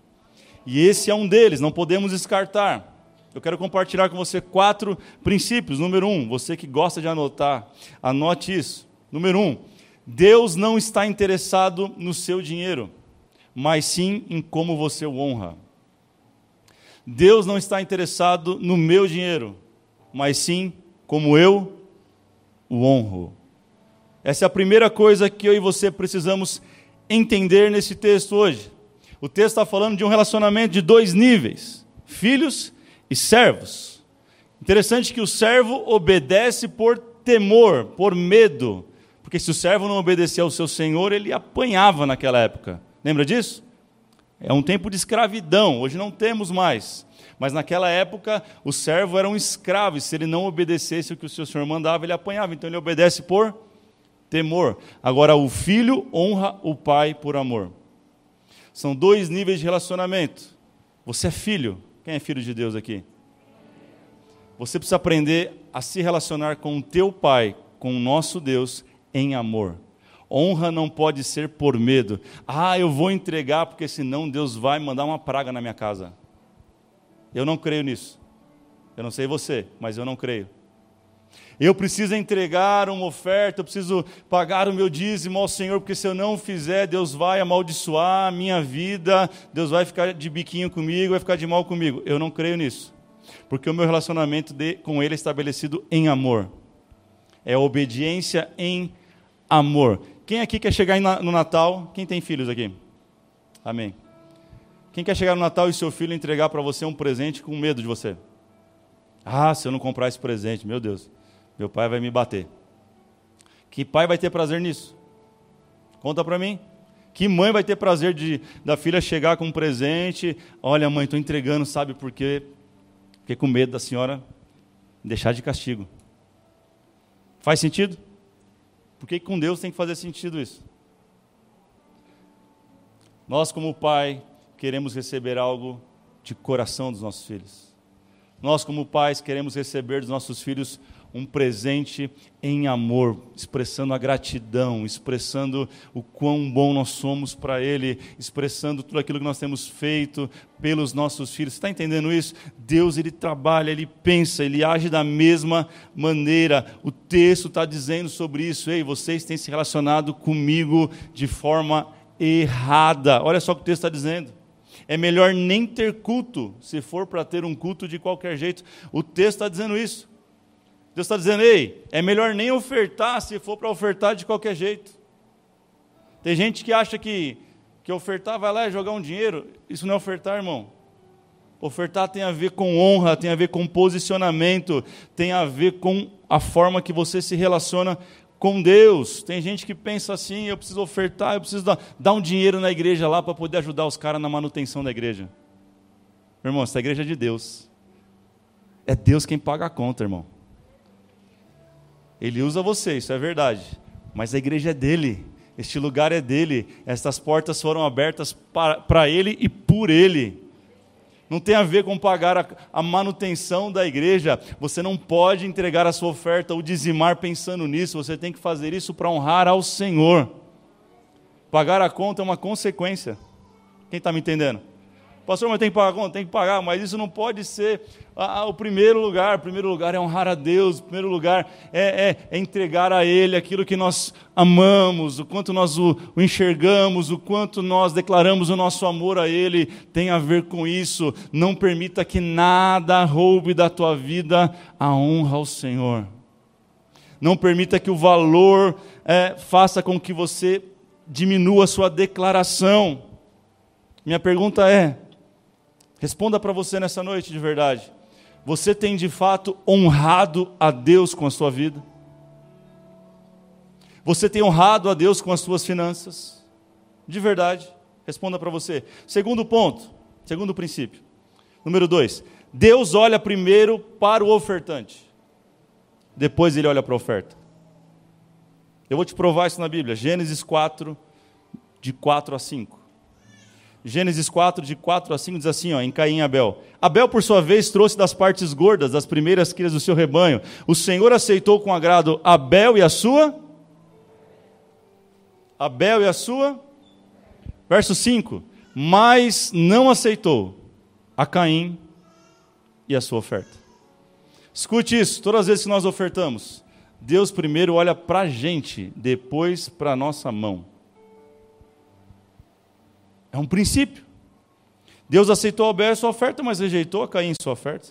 E 0.65 0.87
esse 0.87 1.11
é 1.11 1.15
um 1.15 1.27
deles, 1.27 1.61
não 1.61 1.73
podemos 1.73 2.13
descartar. 2.13 2.98
Eu 3.38 3.42
quero 3.42 3.57
compartilhar 3.57 4.09
com 4.09 4.16
você 4.16 4.40
quatro 4.40 4.99
princípios. 5.23 5.78
Número 5.78 6.09
um, 6.09 6.28
você 6.28 6.57
que 6.57 6.66
gosta 6.66 7.00
de 7.00 7.07
anotar, 7.07 7.68
anote 8.02 8.52
isso. 8.52 8.88
Número 9.12 9.38
um, 9.38 9.57
Deus 10.04 10.57
não 10.57 10.76
está 10.76 11.07
interessado 11.07 11.88
no 11.97 12.12
seu 12.12 12.42
dinheiro, 12.42 12.90
mas 13.54 13.85
sim 13.85 14.25
em 14.28 14.42
como 14.42 14.76
você 14.76 15.07
o 15.07 15.16
honra. 15.18 15.57
Deus 17.07 17.47
não 17.47 17.57
está 17.57 17.80
interessado 17.80 18.59
no 18.61 18.76
meu 18.76 19.07
dinheiro, 19.07 19.54
mas 20.12 20.37
sim 20.37 20.73
como 21.07 21.38
eu 21.38 21.80
o 22.68 22.83
honro. 22.83 23.33
Essa 24.25 24.47
é 24.47 24.47
a 24.47 24.50
primeira 24.50 24.90
coisa 24.90 25.30
que 25.30 25.47
eu 25.47 25.54
e 25.54 25.61
você 25.61 25.92
precisamos 25.92 26.61
entender 27.09 27.71
nesse 27.71 27.95
texto 27.95 28.35
hoje. 28.35 28.73
O 29.21 29.28
texto 29.28 29.50
está 29.50 29.64
falando 29.64 29.97
de 29.97 30.02
um 30.02 30.09
relacionamento 30.09 30.73
de 30.73 30.83
dois 30.83 31.14
níveis: 31.14 31.87
filhos 32.04 32.76
e 33.11 33.17
servos. 33.17 34.03
Interessante 34.61 35.15
que 35.15 35.21
o 35.21 35.27
servo 35.27 35.85
obedece 35.87 36.69
por 36.69 36.99
temor, 36.99 37.87
por 37.97 38.15
medo, 38.15 38.85
porque 39.23 39.38
se 39.38 39.50
o 39.50 39.55
servo 39.55 39.87
não 39.87 39.97
obedecia 39.97 40.43
ao 40.43 40.50
seu 40.50 40.67
senhor, 40.67 41.12
ele 41.12 41.33
apanhava 41.33 42.07
naquela 42.07 42.38
época. 42.38 42.81
Lembra 43.05 43.25
disso? 43.25 43.62
É 44.41 44.53
um 44.53 44.62
tempo 44.62 44.88
de 44.88 44.97
escravidão, 44.97 45.81
hoje 45.81 45.99
não 45.99 46.11
temos 46.11 46.50
mais. 46.50 47.07
Mas 47.38 47.53
naquela 47.53 47.88
época, 47.88 48.43
o 48.65 48.73
servo 48.73 49.19
era 49.19 49.29
um 49.29 49.37
escravo, 49.37 49.97
e 49.97 50.00
se 50.00 50.17
ele 50.17 50.27
não 50.27 50.45
obedecesse 50.45 51.12
o 51.12 51.17
que 51.17 51.27
o 51.27 51.29
seu 51.29 51.47
senhor 51.47 51.67
mandava, 51.67 52.05
ele 52.05 52.12
apanhava. 52.12 52.55
Então 52.55 52.69
ele 52.69 52.77
obedece 52.77 53.23
por 53.23 53.55
temor. 54.29 54.79
Agora, 55.03 55.37
o 55.37 55.49
filho 55.49 56.09
honra 56.12 56.59
o 56.62 56.75
pai 56.75 57.15
por 57.15 57.37
amor. 57.37 57.71
São 58.73 58.95
dois 58.95 59.29
níveis 59.29 59.61
de 59.61 59.65
relacionamento. 59.65 60.57
Você 61.05 61.29
é 61.29 61.31
filho. 61.31 61.83
Quem 62.09 62.15
é 62.15 62.19
filho 62.19 62.41
de 62.41 62.55
Deus 62.55 62.75
aqui? 62.75 63.05
Você 64.59 64.79
precisa 64.79 64.97
aprender 64.97 65.53
a 65.71 65.83
se 65.83 66.00
relacionar 66.00 66.57
com 66.57 66.79
o 66.79 66.83
teu 66.83 67.12
pai, 67.12 67.55
com 67.79 67.95
o 67.95 68.00
nosso 68.00 68.41
Deus, 68.41 68.83
em 69.12 69.35
amor. 69.35 69.77
Honra 70.31 70.73
não 70.73 70.88
pode 70.88 71.23
ser 71.23 71.50
por 71.50 71.79
medo. 71.79 72.19
Ah, 72.47 72.79
eu 72.79 72.91
vou 72.91 73.11
entregar 73.11 73.67
porque 73.67 73.87
senão 73.87 74.27
Deus 74.27 74.57
vai 74.57 74.79
mandar 74.79 75.05
uma 75.05 75.19
praga 75.19 75.53
na 75.53 75.61
minha 75.61 75.75
casa. 75.75 76.15
Eu 77.35 77.45
não 77.45 77.59
creio 77.59 77.83
nisso. 77.83 78.19
Eu 78.97 79.03
não 79.03 79.11
sei 79.11 79.27
você, 79.27 79.67
mas 79.79 79.99
eu 79.99 80.07
não 80.07 80.17
creio. 80.17 80.49
Eu 81.61 81.75
preciso 81.75 82.15
entregar 82.15 82.88
uma 82.88 83.05
oferta, 83.05 83.61
eu 83.61 83.65
preciso 83.65 84.05
pagar 84.29 84.69
o 84.69 84.73
meu 84.73 84.88
dízimo 84.88 85.38
ao 85.41 85.49
Senhor, 85.49 85.81
porque 85.81 85.95
se 85.95 86.07
eu 86.07 86.15
não 86.15 86.38
fizer, 86.38 86.87
Deus 86.87 87.12
vai 87.12 87.41
amaldiçoar 87.41 88.29
a 88.29 88.31
minha 88.31 88.62
vida, 88.62 89.29
Deus 89.53 89.71
vai 89.71 89.85
ficar 89.85 90.15
de 90.15 90.31
biquinho 90.31 90.71
comigo, 90.71 91.11
vai 91.11 91.19
ficar 91.19 91.37
de 91.37 91.47
mal 91.47 91.65
comigo. 91.65 92.00
Eu 92.07 92.17
não 92.17 92.31
creio 92.31 92.57
nisso, 92.57 92.95
porque 93.49 93.69
o 93.69 93.75
meu 93.75 93.85
relacionamento 93.85 94.55
de, 94.55 94.75
com 94.75 95.03
Ele 95.03 95.15
é 95.15 95.17
estabelecido 95.17 95.85
em 95.91 96.07
amor, 96.07 96.49
é 97.45 97.57
obediência 97.57 98.49
em 98.57 98.93
amor. 99.50 100.00
Quem 100.25 100.41
aqui 100.41 100.61
quer 100.61 100.73
chegar 100.73 101.00
no 101.00 101.33
Natal? 101.33 101.91
Quem 101.93 102.07
tem 102.07 102.21
filhos 102.21 102.49
aqui? 102.49 102.73
Amém. 103.65 103.95
Quem 104.93 105.03
quer 105.03 105.17
chegar 105.17 105.35
no 105.35 105.41
Natal 105.41 105.69
e 105.69 105.73
seu 105.73 105.91
filho 105.91 106.15
entregar 106.15 106.49
para 106.50 106.62
você 106.62 106.85
um 106.85 106.93
presente 106.93 107.43
com 107.43 107.57
medo 107.57 107.81
de 107.81 107.87
você? 107.88 108.17
Ah, 109.25 109.55
se 109.55 109.67
eu 109.67 109.73
não 109.73 109.79
comprar 109.79 110.07
esse 110.07 110.19
presente, 110.19 110.67
meu 110.67 110.79
Deus. 110.79 111.11
Meu 111.59 111.69
pai 111.69 111.88
vai 111.88 112.00
me 112.00 112.11
bater. 112.11 112.47
Que 113.71 113.85
pai 113.85 114.07
vai 114.07 114.17
ter 114.17 114.31
prazer 114.31 114.61
nisso? 114.61 114.97
Conta 116.00 116.25
para 116.25 116.38
mim. 116.38 116.59
Que 117.12 117.27
mãe 117.27 117.50
vai 117.50 117.65
ter 117.65 117.77
prazer 117.77 118.15
de 118.15 118.41
da 118.65 118.77
filha 118.77 119.00
chegar 119.00 119.37
com 119.37 119.47
um 119.47 119.53
presente? 119.53 120.37
Olha, 120.62 120.88
mãe, 120.88 121.05
estou 121.05 121.19
entregando, 121.19 121.67
sabe 121.67 121.95
por 121.95 122.12
quê? 122.12 122.45
Fiquei 123.21 123.37
com 123.37 123.47
medo 123.47 123.73
da 123.73 123.79
senhora 123.79 124.23
deixar 125.03 125.33
de 125.33 125.43
castigo. 125.43 125.88
Faz 127.41 127.61
sentido? 127.61 127.97
Por 128.99 129.09
que 129.09 129.19
com 129.19 129.38
Deus 129.38 129.61
tem 129.61 129.71
que 129.71 129.77
fazer 129.77 129.95
sentido 129.95 130.41
isso? 130.41 130.65
Nós, 133.27 133.53
como 133.53 133.75
pai, 133.75 134.23
queremos 134.57 134.95
receber 134.95 135.38
algo 135.38 135.81
de 136.23 136.35
coração 136.35 136.91
dos 136.91 137.03
nossos 137.03 137.27
filhos. 137.27 137.75
Nós, 138.40 138.64
como 138.64 138.87
pais, 138.87 139.21
queremos 139.21 139.54
receber 139.54 140.00
dos 140.00 140.11
nossos 140.11 140.40
filhos 140.42 140.78
um 141.12 141.25
presente 141.25 142.11
em 142.42 142.66
amor, 142.66 143.16
expressando 143.35 143.95
a 143.95 143.99
gratidão, 143.99 144.85
expressando 144.85 145.68
o 145.95 146.02
quão 146.02 146.50
bom 146.50 146.73
nós 146.73 146.90
somos 146.90 147.35
para 147.35 147.62
Ele, 147.62 147.99
expressando 148.18 148.83
tudo 148.83 148.99
aquilo 148.99 149.18
que 149.18 149.25
nós 149.25 149.38
temos 149.38 149.66
feito 149.66 150.30
pelos 150.61 150.92
nossos 150.92 151.35
filhos. 151.35 151.54
Está 151.54 151.71
entendendo 151.71 152.12
isso? 152.12 152.35
Deus, 152.59 152.97
Ele 152.99 153.11
trabalha, 153.11 153.71
Ele 153.71 153.87
pensa, 153.87 154.45
Ele 154.45 154.62
age 154.62 154.90
da 154.90 155.02
mesma 155.02 155.68
maneira. 155.97 156.66
O 156.83 156.92
texto 156.92 157.49
está 157.49 157.64
dizendo 157.64 158.09
sobre 158.09 158.45
isso. 158.45 158.71
Ei, 158.71 158.83
vocês 158.83 159.25
têm 159.25 159.37
se 159.37 159.50
relacionado 159.50 160.12
comigo 160.14 160.90
de 161.12 161.26
forma 161.26 161.88
errada. 162.21 163.23
Olha 163.23 163.40
só 163.40 163.52
o 163.52 163.57
que 163.57 163.62
o 163.62 163.64
texto 163.64 163.80
está 163.80 163.88
dizendo. 163.88 164.38
É 164.88 164.97
melhor 164.97 165.35
nem 165.35 165.66
ter 165.66 166.00
culto, 166.00 166.54
se 166.61 166.80
for 166.80 167.07
para 167.07 167.23
ter 167.23 167.45
um 167.45 167.54
culto 167.54 167.87
de 167.87 167.99
qualquer 167.99 168.38
jeito. 168.38 168.64
O 168.90 169.02
texto 169.02 169.37
está 169.37 169.49
dizendo 169.49 169.76
isso. 169.76 170.09
Deus 170.95 171.04
está 171.04 171.16
dizendo, 171.16 171.42
ei, 171.42 171.85
é 171.92 172.00
melhor 172.00 172.35
nem 172.35 172.50
ofertar 172.50 173.21
se 173.21 173.38
for 173.38 173.57
para 173.57 173.71
ofertar 173.71 174.16
de 174.16 174.25
qualquer 174.25 174.57
jeito. 174.57 174.99
Tem 176.23 176.35
gente 176.35 176.64
que 176.64 176.73
acha 176.73 176.99
que, 176.99 177.37
que 177.85 177.92
ofertar 177.92 178.38
vai 178.38 178.52
lá 178.52 178.66
e 178.66 178.73
jogar 178.73 178.92
um 178.92 179.00
dinheiro. 179.00 179.47
Isso 179.68 179.87
não 179.87 179.95
é 179.95 179.97
ofertar, 179.97 180.37
irmão. 180.37 180.73
Ofertar 181.61 182.09
tem 182.09 182.23
a 182.23 182.33
ver 182.33 182.52
com 182.52 182.78
honra, 182.78 183.16
tem 183.16 183.30
a 183.30 183.35
ver 183.35 183.49
com 183.49 183.66
posicionamento, 183.66 184.83
tem 185.14 185.33
a 185.33 185.45
ver 185.45 185.78
com 185.78 186.09
a 186.28 186.40
forma 186.40 186.80
que 186.80 186.92
você 186.92 187.20
se 187.20 187.37
relaciona 187.37 187.98
com 188.38 188.62
Deus. 188.62 189.22
Tem 189.22 189.42
gente 189.42 189.66
que 189.66 189.74
pensa 189.74 190.14
assim: 190.14 190.44
eu 190.44 190.57
preciso 190.57 190.81
ofertar, 190.81 191.35
eu 191.35 191.40
preciso 191.40 191.64
dar, 191.64 191.79
dar 191.98 192.12
um 192.12 192.20
dinheiro 192.20 192.61
na 192.61 192.70
igreja 192.70 193.09
lá 193.09 193.22
para 193.22 193.35
poder 193.35 193.59
ajudar 193.59 193.87
os 193.87 193.96
caras 193.96 194.20
na 194.20 194.29
manutenção 194.29 194.85
da 194.85 194.90
igreja. 194.90 195.29
Irmão, 196.44 196.62
essa 196.62 196.79
igreja 196.79 197.03
é 197.03 197.05
de 197.05 197.16
Deus. 197.16 197.68
É 198.87 198.94
Deus 198.94 199.27
quem 199.27 199.38
paga 199.38 199.66
a 199.66 199.70
conta, 199.70 200.05
irmão. 200.05 200.24
Ele 202.20 202.42
usa 202.42 202.62
você, 202.62 202.96
isso 202.96 203.12
é 203.12 203.18
verdade. 203.18 203.62
Mas 204.14 204.35
a 204.35 204.38
igreja 204.38 204.70
é 204.70 204.74
dele. 204.74 205.24
Este 205.57 205.79
lugar 205.79 206.12
é 206.12 206.20
dele. 206.20 206.66
Estas 206.87 207.18
portas 207.18 207.61
foram 207.61 207.85
abertas 207.85 208.33
para 208.88 209.09
ele 209.09 209.37
e 209.40 209.48
por 209.48 209.90
ele. 209.90 210.48
Não 211.29 211.38
tem 211.38 211.55
a 211.55 211.62
ver 211.62 211.85
com 211.85 211.99
pagar 211.99 212.38
a, 212.38 212.47
a, 212.73 212.83
manutenção 212.83 213.71
da 213.71 213.87
igreja. 213.87 214.41
Você 214.59 214.83
não 214.83 214.97
pode 214.97 215.47
entregar 215.47 215.87
a 215.87 215.93
sua 215.93 216.09
oferta 216.09 216.55
ou 216.55 216.62
dizimar 216.62 217.17
pensando 217.17 217.67
nisso. 217.67 218.03
Você 218.03 218.17
tem 218.17 218.33
que 218.33 218.38
fazer 218.38 218.73
isso 218.73 218.95
para 218.95 219.11
honrar 219.11 219.47
ao 219.47 219.62
Senhor. 219.62 220.31
Pagar 221.51 221.83
a 221.83 221.91
conta 221.91 222.23
é 222.23 222.25
uma 222.25 222.37
consequência. 222.37 223.19
Quem 223.91 223.99
está 223.99 224.12
me 224.12 224.21
entendendo? 224.21 224.61
Pastor, 225.29 225.47
mas 225.51 225.59
tem 225.59 225.69
que 225.69 225.75
pagar 225.75 225.93
conta? 225.93 226.14
Tem 226.14 226.25
que 226.25 226.33
pagar, 226.33 226.62
mas 226.62 226.83
isso 226.83 226.97
não 226.97 227.07
pode 227.07 227.45
ser 227.45 227.83
ah, 228.17 228.47
o 228.47 228.55
primeiro 228.55 228.99
lugar. 228.99 229.37
O 229.37 229.41
primeiro 229.41 229.69
lugar 229.69 229.95
é 229.95 230.01
honrar 230.01 230.27
a 230.27 230.35
Deus, 230.35 230.79
o 230.79 230.85
primeiro 230.85 231.11
lugar 231.11 231.47
é, 231.71 232.17
é, 232.31 232.38
é 232.38 232.38
entregar 232.38 232.95
a 232.95 233.05
Ele 233.05 233.37
aquilo 233.37 233.62
que 233.62 233.77
nós 233.77 234.14
amamos, 234.35 235.19
o 235.19 235.27
quanto 235.27 235.53
nós 235.53 235.77
o, 235.77 235.95
o, 236.17 236.23
enxergamos, 236.23 237.11
o 237.11 237.19
quanto 237.19 237.61
nós 237.61 237.93
declaramos 237.93 238.49
o 238.49 238.57
nosso 238.57 238.87
amor 238.87 239.19
a 239.19 239.29
Ele, 239.29 239.67
tem 239.67 240.09
a 240.09 240.17
ver 240.17 240.45
com 240.45 240.67
isso. 240.67 241.12
Não 241.31 241.55
permita 241.55 242.07
que 242.07 242.21
nada 242.21 243.05
roube 243.05 243.53
da 243.53 243.69
tua 243.69 243.95
vida 243.95 244.51
a 244.81 244.95
honra 244.95 245.37
ao 245.37 245.45
Senhor. 245.45 246.09
Não 247.21 247.37
permita 247.37 247.79
que 247.79 247.91
o 247.91 247.97
valor 247.97 248.77
é, 249.05 249.37
faça 249.37 249.83
com 249.83 250.01
que 250.01 250.14
você 250.14 250.62
diminua 251.07 251.64
a 251.64 251.67
sua 251.67 251.91
declaração. 251.91 253.03
Minha 254.07 254.19
pergunta 254.19 254.67
é: 254.71 254.97
Responda 255.99 256.39
para 256.39 256.53
você 256.53 256.79
nessa 256.79 257.03
noite 257.03 257.33
de 257.33 257.39
verdade. 257.39 257.93
Você 258.47 258.75
tem 258.75 258.97
de 258.97 259.09
fato 259.09 259.57
honrado 259.67 260.53
a 260.59 260.71
Deus 260.71 261.15
com 261.15 261.27
a 261.27 261.31
sua 261.31 261.51
vida? 261.51 261.83
Você 264.05 264.29
tem 264.29 264.43
honrado 264.43 264.89
a 264.89 264.95
Deus 264.95 265.21
com 265.21 265.33
as 265.33 265.41
suas 265.41 265.65
finanças? 265.65 266.45
De 267.07 267.21
verdade. 267.21 267.69
Responda 268.07 268.39
para 268.39 268.49
você. 268.49 268.85
Segundo 269.07 269.45
ponto, 269.45 269.91
segundo 270.25 270.55
princípio. 270.55 271.03
Número 271.65 271.87
dois, 271.87 272.25
Deus 272.53 272.95
olha 272.95 273.19
primeiro 273.19 273.79
para 273.79 274.25
o 274.25 274.31
ofertante, 274.31 275.07
depois 276.17 276.57
ele 276.57 276.67
olha 276.67 276.83
para 276.83 276.95
a 276.95 276.97
oferta. 276.97 277.37
Eu 278.89 278.97
vou 278.97 279.05
te 279.05 279.15
provar 279.15 279.49
isso 279.49 279.61
na 279.61 279.69
Bíblia, 279.69 279.95
Gênesis 279.95 280.43
4, 280.43 280.97
de 281.81 281.93
4 281.93 282.35
a 282.35 282.39
5. 282.39 282.78
Gênesis 283.85 284.29
4, 284.29 284.64
de 284.64 284.75
4 284.75 285.14
a 285.14 285.19
5, 285.19 285.38
diz 285.38 285.47
assim, 285.47 285.73
ó, 285.73 285.81
em 285.81 285.91
Caim 285.91 286.19
e 286.19 286.23
Abel. 286.23 286.62
Abel, 286.81 287.09
por 287.09 287.23
sua 287.23 287.41
vez, 287.41 287.71
trouxe 287.71 287.97
das 287.97 288.12
partes 288.12 288.53
gordas, 288.53 288.91
das 288.91 289.07
primeiras 289.07 289.53
crias 289.53 289.73
do 289.73 289.81
seu 289.81 289.95
rebanho. 289.95 290.41
O 290.67 290.75
Senhor 290.75 291.12
aceitou 291.12 291.61
com 291.61 291.73
agrado 291.73 292.21
Abel 292.25 292.77
e 292.77 292.83
a 292.83 292.88
sua? 292.88 293.38
Abel 295.59 296.03
e 296.03 296.07
a 296.07 296.12
sua? 296.12 296.61
Verso 297.69 297.95
5. 297.95 298.43
Mas 298.75 299.51
não 299.53 299.88
aceitou 299.88 300.57
a 301.17 301.25
Caim 301.25 301.79
e 302.88 302.95
a 302.95 303.01
sua 303.01 303.19
oferta. 303.19 303.59
Escute 304.53 304.99
isso, 304.99 305.23
todas 305.23 305.43
as 305.43 305.47
vezes 305.47 305.64
que 305.64 305.69
nós 305.71 305.85
ofertamos, 305.85 306.64
Deus 307.01 307.31
primeiro 307.31 307.75
olha 307.75 307.95
para 307.95 308.21
a 308.21 308.29
gente, 308.29 308.93
depois 308.97 309.69
para 309.69 309.93
a 309.93 309.97
nossa 309.97 310.33
mão. 310.33 310.64
É 313.33 313.38
um 313.38 313.47
princípio. 313.47 314.05
Deus 315.09 315.31
aceitou 315.31 315.69
Abel 315.69 315.95
sua 315.97 316.11
oferta, 316.11 316.43
mas 316.43 316.59
rejeitou 316.59 317.03
a 317.03 317.09
Caim 317.09 317.33
sua 317.41 317.53
oferta. 317.53 317.88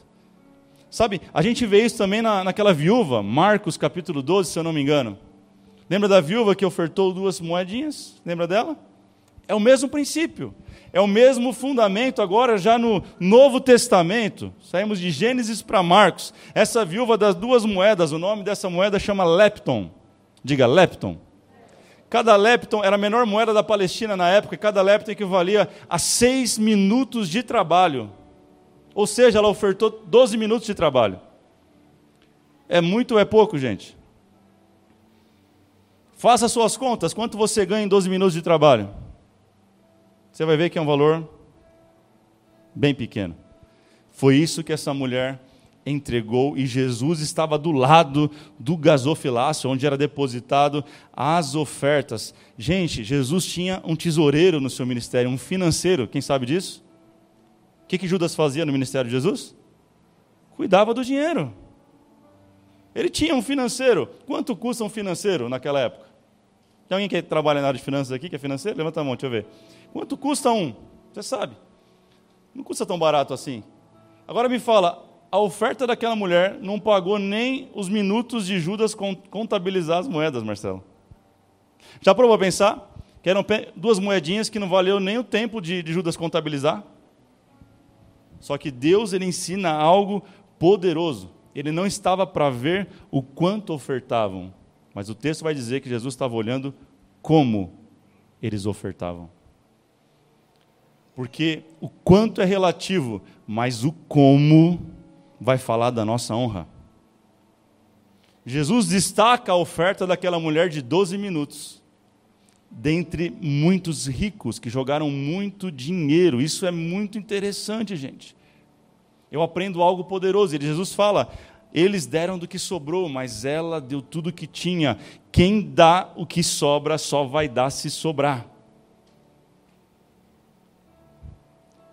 Sabe, 0.90 1.22
a 1.34 1.42
gente 1.42 1.66
vê 1.66 1.84
isso 1.84 1.98
também 1.98 2.22
na, 2.22 2.44
naquela 2.44 2.74
viúva, 2.74 3.22
Marcos 3.22 3.76
capítulo 3.76 4.22
12, 4.22 4.52
se 4.52 4.60
eu 4.60 4.64
não 4.64 4.72
me 4.72 4.82
engano. 4.82 5.18
Lembra 5.90 6.08
da 6.08 6.22
viúva 6.22 6.56
que 6.56 6.66
ofertou 6.66 7.14
duas 7.14 7.40
moedinhas? 7.42 8.22
Lembra 8.26 8.48
dela? 8.48 8.78
É 9.48 9.56
o 9.56 9.60
mesmo 9.60 9.90
princípio. 9.90 10.54
É 10.92 11.00
o 11.00 11.08
mesmo 11.08 11.54
fundamento 11.54 12.22
agora 12.22 12.58
já 12.58 12.78
no 12.78 13.04
Novo 13.20 13.60
Testamento. 13.60 14.54
Saímos 14.62 15.00
de 15.00 15.10
Gênesis 15.10 15.62
para 15.62 15.84
Marcos. 15.84 16.34
Essa 16.54 16.84
viúva 16.84 17.18
das 17.18 17.36
duas 17.36 17.66
moedas, 17.66 18.12
o 18.12 18.18
nome 18.20 18.44
dessa 18.44 18.70
moeda 18.70 19.00
chama 19.00 19.24
lepton. 19.24 19.90
Diga 20.44 20.68
lepton. 20.68 21.18
Cada 22.10 22.36
lepton 22.36 22.84
era 22.84 22.96
a 22.96 23.00
menor 23.00 23.26
moeda 23.26 23.54
da 23.54 23.64
Palestina 23.64 24.16
na 24.16 24.30
época, 24.30 24.56
e 24.56 24.58
cada 24.58 24.82
lepton 24.82 25.12
equivalia 25.12 25.70
a 25.90 26.00
seis 26.00 26.58
minutos 26.58 27.28
de 27.30 27.44
trabalho. 27.44 28.10
Ou 28.96 29.06
seja, 29.06 29.40
ela 29.40 29.48
ofertou 29.48 30.04
12 30.06 30.38
minutos 30.38 30.66
de 30.66 30.74
trabalho. 30.74 31.20
É 32.70 32.82
muito 32.82 33.14
ou 33.14 33.20
é 33.20 33.26
pouco, 33.26 33.58
gente? 33.58 33.98
Faça 36.18 36.48
suas 36.48 36.76
contas, 36.76 37.14
quanto 37.14 37.38
você 37.38 37.66
ganha 37.66 37.84
em 37.84 37.88
12 37.88 38.10
minutos 38.10 38.34
de 38.34 38.42
trabalho? 38.42 38.90
Você 40.32 40.46
vai 40.46 40.58
ver 40.58 40.70
que 40.70 40.80
é 40.80 40.82
um 40.82 40.86
valor 40.86 41.28
bem 42.74 42.94
pequeno. 42.94 43.36
Foi 44.12 44.36
isso 44.36 44.64
que 44.64 44.74
essa 44.74 44.94
mulher 44.94 45.40
entregou 45.90 46.58
e 46.58 46.66
Jesus 46.66 47.20
estava 47.20 47.58
do 47.58 47.72
lado 47.72 48.30
do 48.60 48.76
gasofilácio, 48.76 49.70
onde 49.70 49.86
era 49.86 49.98
depositado 49.98 50.84
as 51.14 51.56
ofertas. 51.56 52.34
Gente, 52.58 53.04
Jesus 53.04 53.46
tinha 53.46 53.82
um 53.84 53.96
tesoureiro 53.96 54.60
no 54.60 54.70
seu 54.70 54.86
ministério, 54.86 55.30
um 55.30 55.38
financeiro, 55.38 56.08
quem 56.08 56.22
sabe 56.22 56.46
disso? 56.46 56.84
O 57.84 57.88
que, 57.88 57.98
que 57.98 58.08
Judas 58.08 58.36
fazia 58.36 58.66
no 58.66 58.72
ministério 58.72 59.10
de 59.10 59.16
Jesus? 59.16 59.56
Cuidava 60.56 60.94
do 60.94 61.06
dinheiro. 61.06 61.54
Ele 62.94 63.10
tinha 63.10 63.36
um 63.36 63.42
financeiro. 63.42 64.10
Quanto 64.26 64.56
custa 64.56 64.84
um 64.84 64.90
financeiro 64.90 65.48
naquela 65.48 65.80
época? 65.80 66.08
Tem 66.88 66.96
alguém 66.96 67.08
que 67.08 67.22
trabalha 67.22 67.62
na 67.62 67.68
área 67.68 67.78
de 67.78 67.84
finanças 67.84 68.12
aqui, 68.12 68.28
que 68.28 68.36
é 68.36 68.40
financeiro? 68.40 68.78
Levanta 68.78 69.02
a 69.02 69.04
mão, 69.04 69.16
deixa 69.16 69.28
eu 69.28 69.30
ver. 69.30 69.46
Quanto 69.94 70.18
custa 70.18 70.52
um? 70.52 70.74
Você 71.14 71.22
sabe. 71.22 71.56
Não 72.56 72.64
custa 72.64 72.86
tão 72.86 72.98
barato 72.98 73.34
assim. 73.34 73.64
Agora 74.28 74.50
me 74.50 74.60
fala, 74.60 75.07
a 75.32 75.40
oferta 75.40 75.86
daquela 75.86 76.16
mulher 76.16 76.58
não 76.62 76.80
pagou 76.80 77.20
nem 77.20 77.70
os 77.74 77.90
minutos 77.90 78.46
de 78.48 78.60
Judas 78.60 78.96
contabilizar 79.30 80.00
as 80.00 80.08
moedas, 80.08 80.44
Marcelo. 80.44 80.84
Já 82.02 82.16
provou 82.16 82.36
a 82.36 82.40
pensar? 82.40 82.96
Que 83.22 83.30
eram 83.30 83.46
duas 83.76 84.00
moedinhas 84.00 84.50
que 84.50 84.60
não 84.60 84.70
valeu 84.70 85.00
nem 85.00 85.18
o 85.18 85.24
tempo 85.24 85.60
de, 85.60 85.84
de 85.84 85.92
Judas 85.92 86.16
contabilizar? 86.16 86.84
Só 88.40 88.58
que 88.58 88.72
Deus 88.72 89.14
ele 89.14 89.26
ensina 89.26 89.72
algo 89.72 90.24
poderoso. 90.58 91.32
Ele 91.54 91.72
não 91.72 91.86
estava 91.86 92.26
para 92.26 92.50
ver 92.50 92.88
o 93.10 93.22
quanto 93.22 93.74
ofertavam, 93.74 94.54
mas 94.94 95.10
o 95.10 95.16
texto 95.16 95.44
vai 95.44 95.54
dizer 95.54 95.82
que 95.82 95.90
Jesus 95.90 96.14
estava 96.14 96.36
olhando 96.36 96.74
como 97.22 97.74
eles 98.42 98.66
ofertavam. 98.66 99.30
Porque 101.16 101.64
o 101.82 101.90
quanto 101.90 102.42
é 102.42 102.46
relativo, 102.46 103.24
mas 103.48 103.84
o 103.84 103.92
como 103.92 104.80
vai 105.40 105.58
falar 105.58 105.92
da 105.92 106.04
nossa 106.04 106.36
honra. 106.36 106.68
Jesus 108.46 108.88
destaca 108.88 109.52
a 109.52 109.56
oferta 109.56 110.08
daquela 110.08 110.40
mulher 110.40 110.70
de 110.70 110.82
12 110.82 111.18
minutos, 111.18 111.84
dentre 112.72 113.30
muitos 113.42 114.08
ricos 114.08 114.58
que 114.58 114.70
jogaram 114.70 115.10
muito 115.10 115.72
dinheiro. 115.72 116.42
Isso 116.42 116.66
é 116.66 116.72
muito 116.72 117.18
interessante, 117.18 117.96
gente. 117.96 118.36
Eu 119.32 119.42
aprendo 119.42 119.82
algo 119.82 120.06
poderoso. 120.06 120.56
E 120.56 120.62
Jesus 120.62 120.94
fala: 120.94 121.30
eles 121.74 122.06
deram 122.06 122.40
do 122.40 122.48
que 122.48 122.58
sobrou, 122.58 123.10
mas 123.10 123.44
ela 123.44 123.82
deu 123.82 124.02
tudo 124.02 124.30
o 124.30 124.34
que 124.34 124.48
tinha. 124.48 124.98
Quem 125.32 125.62
dá 125.62 126.10
o 126.16 126.26
que 126.26 126.42
sobra 126.42 126.98
só 126.98 127.26
vai 127.26 127.48
dar 127.48 127.70
se 127.70 127.90
sobrar. 127.90 128.46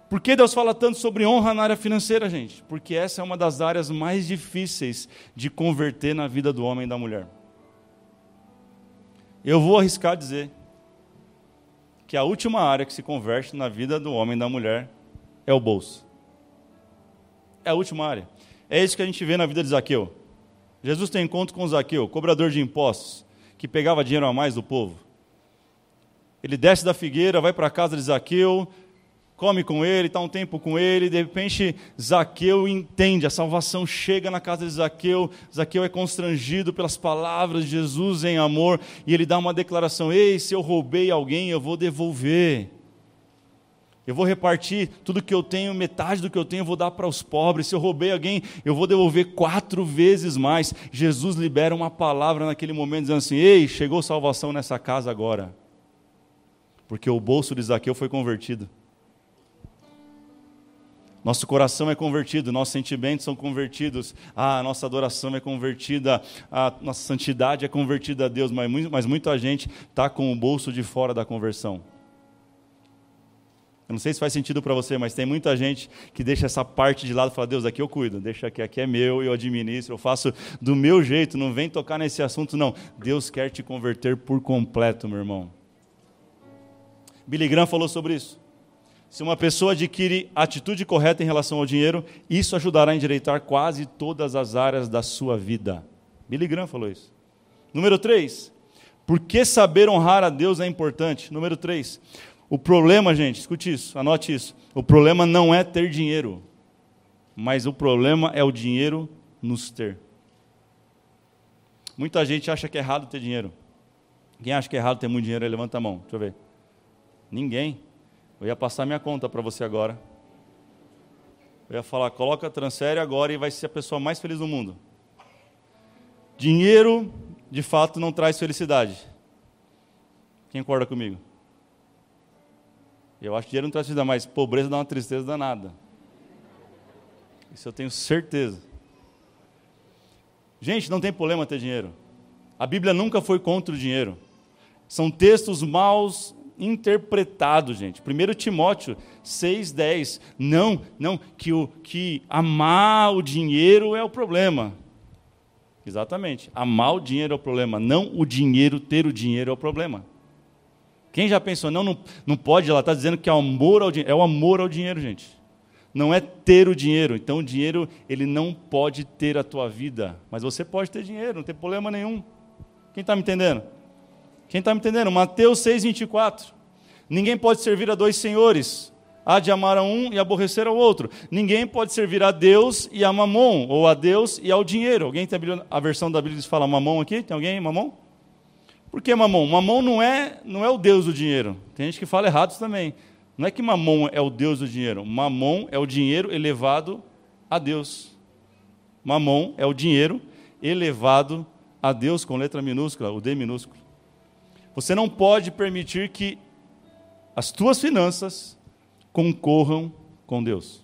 Por 0.08 0.20
que 0.20 0.36
Deus 0.36 0.52
fala 0.54 0.74
tanto 0.74 0.98
sobre 0.98 1.26
honra 1.26 1.54
na 1.54 1.62
área 1.62 1.76
financeira, 1.76 2.28
gente? 2.28 2.62
Porque 2.68 2.94
essa 2.94 3.20
é 3.20 3.24
uma 3.24 3.36
das 3.36 3.60
áreas 3.60 3.90
mais 3.90 4.26
difíceis 4.26 5.08
de 5.34 5.50
converter 5.50 6.14
na 6.14 6.28
vida 6.28 6.52
do 6.52 6.64
homem 6.64 6.84
e 6.84 6.88
da 6.88 6.98
mulher. 6.98 7.26
Eu 9.44 9.60
vou 9.60 9.78
arriscar 9.78 10.16
dizer 10.16 10.50
que 12.06 12.16
a 12.16 12.22
última 12.22 12.60
área 12.60 12.86
que 12.86 12.92
se 12.92 13.02
converte 13.02 13.56
na 13.56 13.68
vida 13.68 13.98
do 13.98 14.12
homem 14.12 14.36
e 14.36 14.38
da 14.38 14.48
mulher 14.48 14.88
é 15.46 15.52
o 15.52 15.60
bolso. 15.60 16.06
É 17.64 17.70
a 17.70 17.74
última 17.74 18.06
área. 18.06 18.28
É 18.68 18.82
isso 18.82 18.96
que 18.96 19.02
a 19.02 19.06
gente 19.06 19.24
vê 19.24 19.36
na 19.36 19.46
vida 19.46 19.62
de 19.62 19.68
Zaqueu. 19.70 20.12
Jesus 20.82 21.08
tem 21.08 21.24
encontro 21.24 21.54
com 21.54 21.66
Zaqueu, 21.66 22.06
cobrador 22.08 22.50
de 22.50 22.60
impostos, 22.60 23.24
que 23.56 23.66
pegava 23.66 24.04
dinheiro 24.04 24.26
a 24.26 24.32
mais 24.32 24.54
do 24.54 24.62
povo. 24.62 24.98
Ele 26.42 26.58
desce 26.58 26.84
da 26.84 26.92
figueira, 26.92 27.40
vai 27.40 27.54
para 27.54 27.68
a 27.68 27.70
casa 27.70 27.96
de 27.96 28.02
Zaqueu, 28.02 28.68
come 29.36 29.64
com 29.64 29.84
ele, 29.84 30.06
está 30.06 30.20
um 30.20 30.28
tempo 30.28 30.58
com 30.58 30.78
ele, 30.78 31.10
de 31.10 31.16
repente 31.16 31.74
Zaqueu 32.00 32.68
entende, 32.68 33.26
a 33.26 33.30
salvação 33.30 33.86
chega 33.86 34.30
na 34.30 34.40
casa 34.40 34.64
de 34.64 34.72
Zaqueu, 34.72 35.30
Zaqueu 35.54 35.82
é 35.82 35.88
constrangido 35.88 36.72
pelas 36.72 36.96
palavras 36.96 37.64
de 37.64 37.70
Jesus 37.70 38.24
em 38.24 38.38
amor, 38.38 38.80
e 39.06 39.12
ele 39.12 39.26
dá 39.26 39.36
uma 39.36 39.52
declaração: 39.52 40.12
Ei, 40.12 40.38
se 40.38 40.54
eu 40.54 40.60
roubei 40.60 41.10
alguém, 41.10 41.50
eu 41.50 41.60
vou 41.60 41.76
devolver. 41.76 42.70
Eu 44.06 44.14
vou 44.14 44.26
repartir 44.26 44.90
tudo 45.02 45.22
que 45.22 45.32
eu 45.32 45.42
tenho, 45.42 45.72
metade 45.72 46.20
do 46.20 46.28
que 46.28 46.36
eu 46.36 46.44
tenho 46.44 46.60
eu 46.60 46.66
vou 46.66 46.76
dar 46.76 46.90
para 46.90 47.08
os 47.08 47.22
pobres. 47.22 47.68
Se 47.68 47.74
eu 47.74 47.78
roubei 47.78 48.12
alguém, 48.12 48.42
eu 48.62 48.74
vou 48.74 48.86
devolver 48.86 49.32
quatro 49.32 49.82
vezes 49.82 50.36
mais. 50.36 50.74
Jesus 50.92 51.36
libera 51.36 51.74
uma 51.74 51.90
palavra 51.90 52.44
naquele 52.44 52.74
momento, 52.74 53.02
dizendo 53.02 53.16
assim: 53.16 53.36
Ei, 53.36 53.66
chegou 53.66 54.02
salvação 54.02 54.52
nessa 54.52 54.78
casa 54.78 55.10
agora. 55.10 55.56
Porque 56.86 57.08
o 57.08 57.18
bolso 57.18 57.54
de 57.54 57.62
Zaqueu 57.62 57.94
foi 57.94 58.10
convertido. 58.10 58.68
Nosso 61.24 61.46
coração 61.46 61.90
é 61.90 61.94
convertido, 61.94 62.52
nossos 62.52 62.72
sentimentos 62.72 63.24
são 63.24 63.34
convertidos, 63.34 64.14
a 64.36 64.62
nossa 64.62 64.84
adoração 64.84 65.34
é 65.34 65.40
convertida, 65.40 66.20
a 66.52 66.72
nossa 66.82 67.00
santidade 67.00 67.64
é 67.64 67.68
convertida 67.68 68.26
a 68.26 68.28
Deus, 68.28 68.52
mas, 68.52 68.70
mas 68.90 69.06
muita 69.06 69.36
gente 69.38 69.70
está 69.88 70.10
com 70.10 70.30
o 70.30 70.36
bolso 70.36 70.70
de 70.70 70.82
fora 70.82 71.14
da 71.14 71.24
conversão. 71.24 71.82
Eu 73.88 73.94
não 73.94 73.98
sei 73.98 74.12
se 74.12 74.20
faz 74.20 74.32
sentido 74.32 74.62
para 74.62 74.74
você, 74.74 74.96
mas 74.96 75.14
tem 75.14 75.24
muita 75.24 75.56
gente 75.56 75.90
que 76.12 76.24
deixa 76.24 76.46
essa 76.46 76.64
parte 76.64 77.06
de 77.06 77.12
lado 77.12 77.32
e 77.32 77.34
fala: 77.34 77.46
Deus, 77.46 77.64
aqui 77.64 77.80
eu 77.80 77.88
cuido, 77.88 78.20
deixa 78.20 78.46
aqui, 78.46 78.62
aqui 78.62 78.80
é 78.80 78.86
meu, 78.86 79.22
eu 79.22 79.32
administro, 79.32 79.94
eu 79.94 79.98
faço 79.98 80.32
do 80.60 80.74
meu 80.74 81.02
jeito, 81.02 81.36
não 81.36 81.52
vem 81.52 81.68
tocar 81.68 81.98
nesse 81.98 82.22
assunto, 82.22 82.56
não. 82.56 82.74
Deus 82.98 83.28
quer 83.28 83.50
te 83.50 83.62
converter 83.62 84.16
por 84.16 84.40
completo, 84.40 85.08
meu 85.08 85.18
irmão. 85.18 85.50
Billy 87.26 87.48
Graham 87.48 87.66
falou 87.66 87.88
sobre 87.88 88.14
isso. 88.14 88.43
Se 89.14 89.22
uma 89.22 89.36
pessoa 89.36 89.70
adquire 89.70 90.28
atitude 90.34 90.84
correta 90.84 91.22
em 91.22 91.26
relação 91.26 91.58
ao 91.58 91.66
dinheiro, 91.66 92.04
isso 92.28 92.56
ajudará 92.56 92.90
a 92.90 92.96
endireitar 92.96 93.40
quase 93.42 93.86
todas 93.86 94.34
as 94.34 94.56
áreas 94.56 94.88
da 94.88 95.04
sua 95.04 95.38
vida. 95.38 95.86
Billy 96.28 96.48
Graham 96.48 96.66
falou 96.66 96.90
isso. 96.90 97.12
Número 97.72 97.96
3. 97.96 98.52
Por 99.06 99.20
que 99.20 99.44
saber 99.44 99.88
honrar 99.88 100.24
a 100.24 100.30
Deus 100.30 100.58
é 100.58 100.66
importante? 100.66 101.32
Número 101.32 101.56
3. 101.56 102.00
O 102.50 102.58
problema, 102.58 103.14
gente, 103.14 103.38
escute 103.38 103.72
isso, 103.72 103.96
anote 103.96 104.34
isso. 104.34 104.52
O 104.74 104.82
problema 104.82 105.24
não 105.24 105.54
é 105.54 105.62
ter 105.62 105.90
dinheiro, 105.90 106.42
mas 107.36 107.66
o 107.66 107.72
problema 107.72 108.32
é 108.34 108.42
o 108.42 108.50
dinheiro 108.50 109.08
nos 109.40 109.70
ter. 109.70 109.96
Muita 111.96 112.26
gente 112.26 112.50
acha 112.50 112.68
que 112.68 112.76
é 112.76 112.80
errado 112.80 113.06
ter 113.06 113.20
dinheiro. 113.20 113.52
Quem 114.42 114.52
acha 114.52 114.68
que 114.68 114.74
é 114.74 114.80
errado 114.80 114.98
ter 114.98 115.06
muito 115.06 115.22
dinheiro, 115.22 115.46
levanta 115.46 115.78
a 115.78 115.80
mão. 115.80 115.98
Deixa 115.98 116.16
eu 116.16 116.18
ver. 116.18 116.34
Ninguém. 117.30 117.78
Eu 118.44 118.48
ia 118.48 118.56
passar 118.56 118.84
minha 118.84 119.00
conta 119.00 119.26
para 119.26 119.40
você 119.40 119.64
agora. 119.64 119.98
Eu 121.66 121.76
ia 121.76 121.82
falar, 121.82 122.10
coloca, 122.10 122.50
transfere 122.50 123.00
agora 123.00 123.32
e 123.32 123.38
vai 123.38 123.50
ser 123.50 123.64
a 123.64 123.70
pessoa 123.70 123.98
mais 123.98 124.20
feliz 124.20 124.38
do 124.38 124.46
mundo. 124.46 124.76
Dinheiro, 126.36 127.10
de 127.50 127.62
fato, 127.62 127.98
não 127.98 128.12
traz 128.12 128.38
felicidade. 128.38 128.98
Quem 130.50 130.62
concorda 130.62 130.84
comigo? 130.84 131.18
Eu 133.18 133.34
acho 133.34 133.46
que 133.46 133.52
dinheiro 133.52 133.68
não 133.68 133.72
traz 133.72 133.86
felicidade, 133.86 134.06
mas 134.06 134.26
pobreza 134.26 134.68
dá 134.68 134.76
uma 134.76 134.84
tristeza 134.84 135.24
danada. 135.24 135.72
Isso 137.50 137.66
eu 137.66 137.72
tenho 137.72 137.90
certeza. 137.90 138.60
Gente, 140.60 140.90
não 140.90 141.00
tem 141.00 141.14
problema 141.14 141.46
ter 141.46 141.58
dinheiro. 141.58 141.94
A 142.58 142.66
Bíblia 142.66 142.92
nunca 142.92 143.22
foi 143.22 143.38
contra 143.38 143.74
o 143.74 143.78
dinheiro. 143.78 144.18
São 144.86 145.10
textos 145.10 145.62
maus 145.62 146.36
interpretado, 146.58 147.74
gente. 147.74 148.00
1 148.00 148.34
Timóteo 148.34 148.96
6,10. 149.24 150.20
Não, 150.38 150.80
não, 150.98 151.18
que, 151.36 151.52
o, 151.52 151.68
que 151.82 152.22
amar 152.28 153.14
o 153.14 153.22
dinheiro 153.22 153.94
é 153.96 154.02
o 154.02 154.08
problema. 154.08 154.72
Exatamente. 155.86 156.50
Amar 156.54 156.94
o 156.94 157.00
dinheiro 157.00 157.34
é 157.34 157.36
o 157.36 157.38
problema, 157.38 157.78
não 157.78 158.10
o 158.14 158.24
dinheiro, 158.24 158.80
ter 158.80 159.06
o 159.06 159.12
dinheiro 159.12 159.50
é 159.50 159.54
o 159.54 159.56
problema. 159.56 160.04
Quem 161.12 161.28
já 161.28 161.38
pensou, 161.38 161.70
não, 161.70 161.84
não, 161.84 161.96
não 162.26 162.36
pode, 162.36 162.68
ela 162.68 162.80
está 162.80 162.92
dizendo 162.92 163.16
que 163.16 163.30
é 163.30 163.32
o 163.32 163.38
amor 163.38 163.82
ao 163.82 163.90
dinheiro. 163.92 164.10
É 164.10 164.14
o 164.14 164.22
amor 164.22 164.60
ao 164.60 164.68
dinheiro, 164.68 165.00
gente. 165.00 165.28
Não 165.92 166.12
é 166.12 166.20
ter 166.20 166.66
o 166.66 166.74
dinheiro. 166.74 167.14
Então 167.14 167.38
o 167.38 167.42
dinheiro, 167.42 167.88
ele 168.08 168.26
não 168.26 168.52
pode 168.52 169.04
ter 169.04 169.38
a 169.38 169.44
tua 169.44 169.68
vida. 169.68 170.18
Mas 170.28 170.42
você 170.42 170.64
pode 170.64 170.90
ter 170.90 171.04
dinheiro, 171.04 171.34
não 171.34 171.44
tem 171.44 171.54
problema 171.54 171.88
nenhum. 171.88 172.20
Quem 172.92 173.02
está 173.02 173.14
me 173.14 173.22
entendendo? 173.22 173.62
Quem 174.48 174.58
está 174.60 174.74
me 174.74 174.80
entendendo? 174.80 175.10
Mateus 175.10 175.60
6, 175.60 175.82
24. 175.84 176.54
Ninguém 177.08 177.36
pode 177.36 177.60
servir 177.60 177.90
a 177.90 177.94
dois 177.94 178.16
senhores. 178.16 178.92
Há 179.26 179.40
de 179.40 179.50
amar 179.50 179.78
a 179.78 179.82
um 179.82 180.12
e 180.12 180.18
aborrecer 180.18 180.66
ao 180.66 180.76
outro. 180.76 181.08
Ninguém 181.30 181.66
pode 181.66 181.92
servir 181.92 182.22
a 182.22 182.30
Deus 182.30 182.88
e 182.92 183.04
a 183.04 183.12
mamon, 183.12 183.66
ou 183.68 183.86
a 183.86 183.94
Deus 183.94 184.38
e 184.42 184.52
ao 184.52 184.62
dinheiro. 184.62 185.06
Alguém 185.06 185.26
tem 185.26 185.38
a 185.70 185.80
versão 185.80 186.10
da 186.10 186.20
Bíblia 186.20 186.42
que 186.42 186.48
fala 186.48 186.66
mamon 186.66 187.00
aqui? 187.00 187.22
Tem 187.22 187.34
alguém 187.34 187.58
mamon? 187.60 187.92
Por 188.90 189.00
que 189.00 189.14
mamon? 189.14 189.46
Mamon 189.46 189.82
não 189.82 190.02
é, 190.02 190.40
não 190.44 190.64
é 190.64 190.68
o 190.68 190.76
Deus 190.76 191.06
do 191.06 191.12
dinheiro. 191.12 191.56
Tem 191.74 191.86
gente 191.86 191.98
que 191.98 192.06
fala 192.06 192.26
errado 192.26 192.56
também. 192.58 192.94
Não 193.36 193.48
é 193.48 193.50
que 193.50 193.62
Mamon 193.62 194.08
é 194.12 194.20
o 194.20 194.30
Deus 194.30 194.60
do 194.60 194.68
dinheiro. 194.68 195.04
Mamon 195.04 195.66
é 195.70 195.78
o 195.78 195.86
dinheiro 195.86 196.32
elevado 196.32 197.02
a 197.50 197.58
Deus. 197.58 198.16
Mamon 199.04 199.54
é 199.56 199.66
o 199.66 199.74
dinheiro 199.74 200.20
elevado 200.62 201.44
a 201.82 201.92
Deus 201.92 202.24
com 202.24 202.36
letra 202.36 202.62
minúscula, 202.62 203.10
o 203.10 203.20
D 203.20 203.34
minúsculo. 203.34 203.83
Você 204.74 204.94
não 204.94 205.08
pode 205.08 205.50
permitir 205.50 206.08
que 206.10 206.38
as 207.36 207.52
tuas 207.52 207.80
finanças 207.80 208.58
concorram 209.12 209.92
com 210.26 210.42
Deus. 210.42 210.82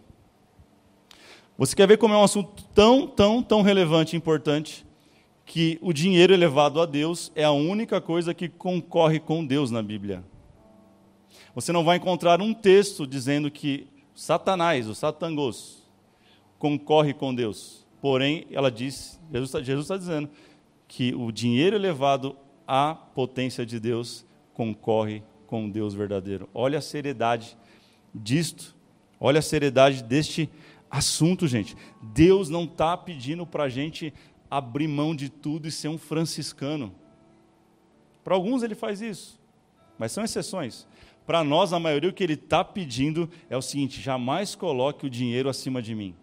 Você 1.58 1.76
quer 1.76 1.86
ver 1.86 1.98
como 1.98 2.14
é 2.14 2.16
um 2.16 2.24
assunto 2.24 2.64
tão, 2.74 3.06
tão, 3.06 3.42
tão 3.42 3.62
relevante 3.62 4.14
e 4.14 4.16
importante 4.16 4.86
que 5.44 5.78
o 5.82 5.92
dinheiro 5.92 6.32
elevado 6.32 6.80
a 6.80 6.86
Deus 6.86 7.32
é 7.34 7.44
a 7.44 7.50
única 7.50 8.00
coisa 8.00 8.32
que 8.32 8.48
concorre 8.48 9.18
com 9.18 9.44
Deus 9.44 9.70
na 9.70 9.82
Bíblia. 9.82 10.24
Você 11.54 11.72
não 11.72 11.84
vai 11.84 11.96
encontrar 11.96 12.40
um 12.40 12.54
texto 12.54 13.06
dizendo 13.06 13.50
que 13.50 13.88
Satanás, 14.14 14.86
o 14.86 14.94
Satangos, 14.94 15.82
concorre 16.58 17.12
com 17.12 17.34
Deus. 17.34 17.86
Porém, 18.00 18.46
ela 18.50 18.70
diz, 18.70 19.20
Jesus 19.32 19.60
está 19.62 19.94
tá 19.94 19.98
dizendo, 19.98 20.30
que 20.86 21.14
o 21.14 21.32
dinheiro 21.32 21.76
elevado 21.76 22.36
à 22.70 22.94
potência 22.94 23.66
de 23.66 23.80
Deus 23.80 24.24
concorre 24.54 25.24
com 25.44 25.68
Deus 25.68 25.92
verdadeiro. 25.92 26.48
Olha 26.54 26.78
a 26.78 26.80
seriedade 26.80 27.58
disto, 28.14 28.76
olha 29.18 29.40
a 29.40 29.42
seriedade 29.42 30.04
deste 30.04 30.48
assunto, 30.88 31.48
gente. 31.48 31.76
Deus 32.00 32.48
não 32.48 32.62
está 32.62 32.96
pedindo 32.96 33.44
para 33.44 33.64
a 33.64 33.68
gente 33.68 34.14
abrir 34.48 34.86
mão 34.86 35.16
de 35.16 35.28
tudo 35.28 35.66
e 35.66 35.72
ser 35.72 35.88
um 35.88 35.98
franciscano. 35.98 36.94
Para 38.22 38.36
alguns 38.36 38.62
ele 38.62 38.76
faz 38.76 39.00
isso, 39.00 39.40
mas 39.98 40.12
são 40.12 40.22
exceções. 40.22 40.86
Para 41.26 41.42
nós, 41.42 41.72
a 41.72 41.80
maioria, 41.80 42.10
o 42.10 42.12
que 42.12 42.22
ele 42.22 42.34
está 42.34 42.62
pedindo 42.62 43.28
é 43.48 43.56
o 43.56 43.62
seguinte: 43.62 44.00
jamais 44.00 44.54
coloque 44.54 45.06
o 45.06 45.10
dinheiro 45.10 45.48
acima 45.48 45.82
de 45.82 45.92
mim. 45.92 46.14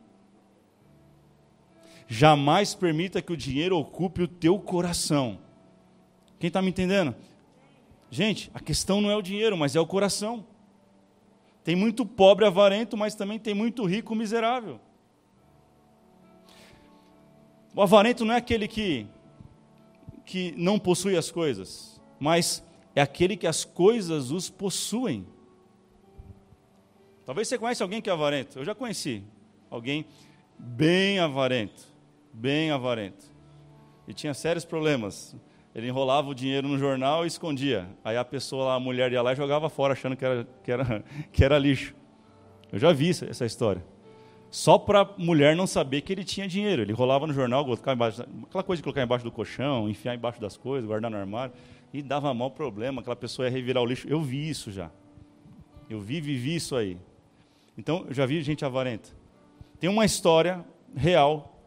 Jamais 2.07 2.73
permita 2.73 3.21
que 3.21 3.33
o 3.33 3.37
dinheiro 3.37 3.77
ocupe 3.77 4.21
o 4.21 4.27
teu 4.29 4.57
coração. 4.57 5.45
Quem 6.39 6.47
está 6.47 6.61
me 6.61 6.69
entendendo? 6.69 7.15
Gente, 8.09 8.49
a 8.53 8.59
questão 8.59 9.01
não 9.01 9.09
é 9.11 9.15
o 9.15 9.21
dinheiro, 9.21 9.57
mas 9.57 9.75
é 9.75 9.79
o 9.79 9.87
coração. 9.87 10.45
Tem 11.63 11.75
muito 11.75 12.05
pobre 12.05 12.45
avarento, 12.45 12.95
mas 12.95 13.15
também 13.15 13.37
tem 13.37 13.53
muito 13.53 13.85
rico 13.85 14.15
miserável. 14.15 14.79
O 17.75 17.81
avarento 17.81 18.23
não 18.23 18.33
é 18.33 18.37
aquele 18.37 18.67
que, 18.67 19.05
que 20.25 20.53
não 20.57 20.79
possui 20.79 21.17
as 21.17 21.29
coisas, 21.29 22.01
mas 22.19 22.63
é 22.95 23.01
aquele 23.01 23.35
que 23.35 23.45
as 23.45 23.65
coisas 23.65 24.31
os 24.31 24.49
possuem. 24.49 25.27
Talvez 27.25 27.47
você 27.47 27.57
conheça 27.57 27.83
alguém 27.83 28.01
que 28.01 28.09
é 28.09 28.13
avarento. 28.13 28.57
Eu 28.57 28.65
já 28.65 28.73
conheci 28.73 29.21
alguém 29.69 30.05
bem 30.57 31.19
avarento, 31.19 31.83
bem 32.33 32.71
avarento. 32.71 33.25
E 34.07 34.13
tinha 34.13 34.33
sérios 34.33 34.63
problemas. 34.63 35.35
Ele 35.77 35.87
enrolava 35.87 36.27
o 36.27 36.35
dinheiro 36.35 36.67
no 36.67 36.77
jornal 36.77 37.23
e 37.23 37.27
escondia. 37.27 37.87
Aí 38.03 38.17
a 38.17 38.25
pessoa, 38.25 38.73
a 38.73 38.79
mulher 38.79 39.13
ia 39.13 39.21
lá 39.21 39.31
e 39.31 39.35
jogava 39.35 39.69
fora, 39.69 39.93
achando 39.93 40.17
que 40.17 40.25
era, 40.25 40.47
que 40.63 40.71
era, 40.71 41.03
que 41.31 41.43
era 41.45 41.57
lixo. 41.57 41.95
Eu 42.71 42.79
já 42.79 42.91
vi 42.91 43.11
essa 43.11 43.45
história 43.45 43.81
só 44.49 44.77
para 44.77 45.01
a 45.01 45.09
mulher 45.17 45.55
não 45.55 45.67
saber 45.67 46.01
que 46.01 46.11
ele 46.11 46.23
tinha 46.23 46.47
dinheiro. 46.47 46.81
Ele 46.81 46.93
rolava 46.93 47.27
no 47.27 47.33
jornal, 47.33 47.65
embaixo, 47.87 48.23
aquela 48.43 48.63
coisa 48.63 48.79
de 48.79 48.83
colocar 48.83 49.03
embaixo 49.03 49.23
do 49.23 49.31
colchão, 49.31 49.89
enfiar 49.89 50.15
embaixo 50.15 50.39
das 50.39 50.55
coisas, 50.55 50.87
guardar 50.87 51.11
no 51.11 51.17
armário, 51.17 51.53
e 51.93 52.01
dava 52.01 52.33
mal 52.33 52.51
problema, 52.51 53.01
aquela 53.01 53.15
pessoa 53.15 53.47
ia 53.47 53.51
revirar 53.51 53.83
o 53.83 53.85
lixo. 53.85 54.07
Eu 54.07 54.21
vi 54.21 54.49
isso 54.49 54.71
já. 54.71 54.89
Eu 55.89 55.99
vi, 55.99 56.19
vivi 56.19 56.55
isso 56.55 56.75
aí. 56.75 56.97
Então, 57.77 58.05
eu 58.07 58.13
já 58.13 58.25
vi 58.25 58.41
gente 58.41 58.65
avarenta. 58.65 59.09
Tem 59.79 59.89
uma 59.89 60.05
história 60.05 60.65
real, 60.95 61.61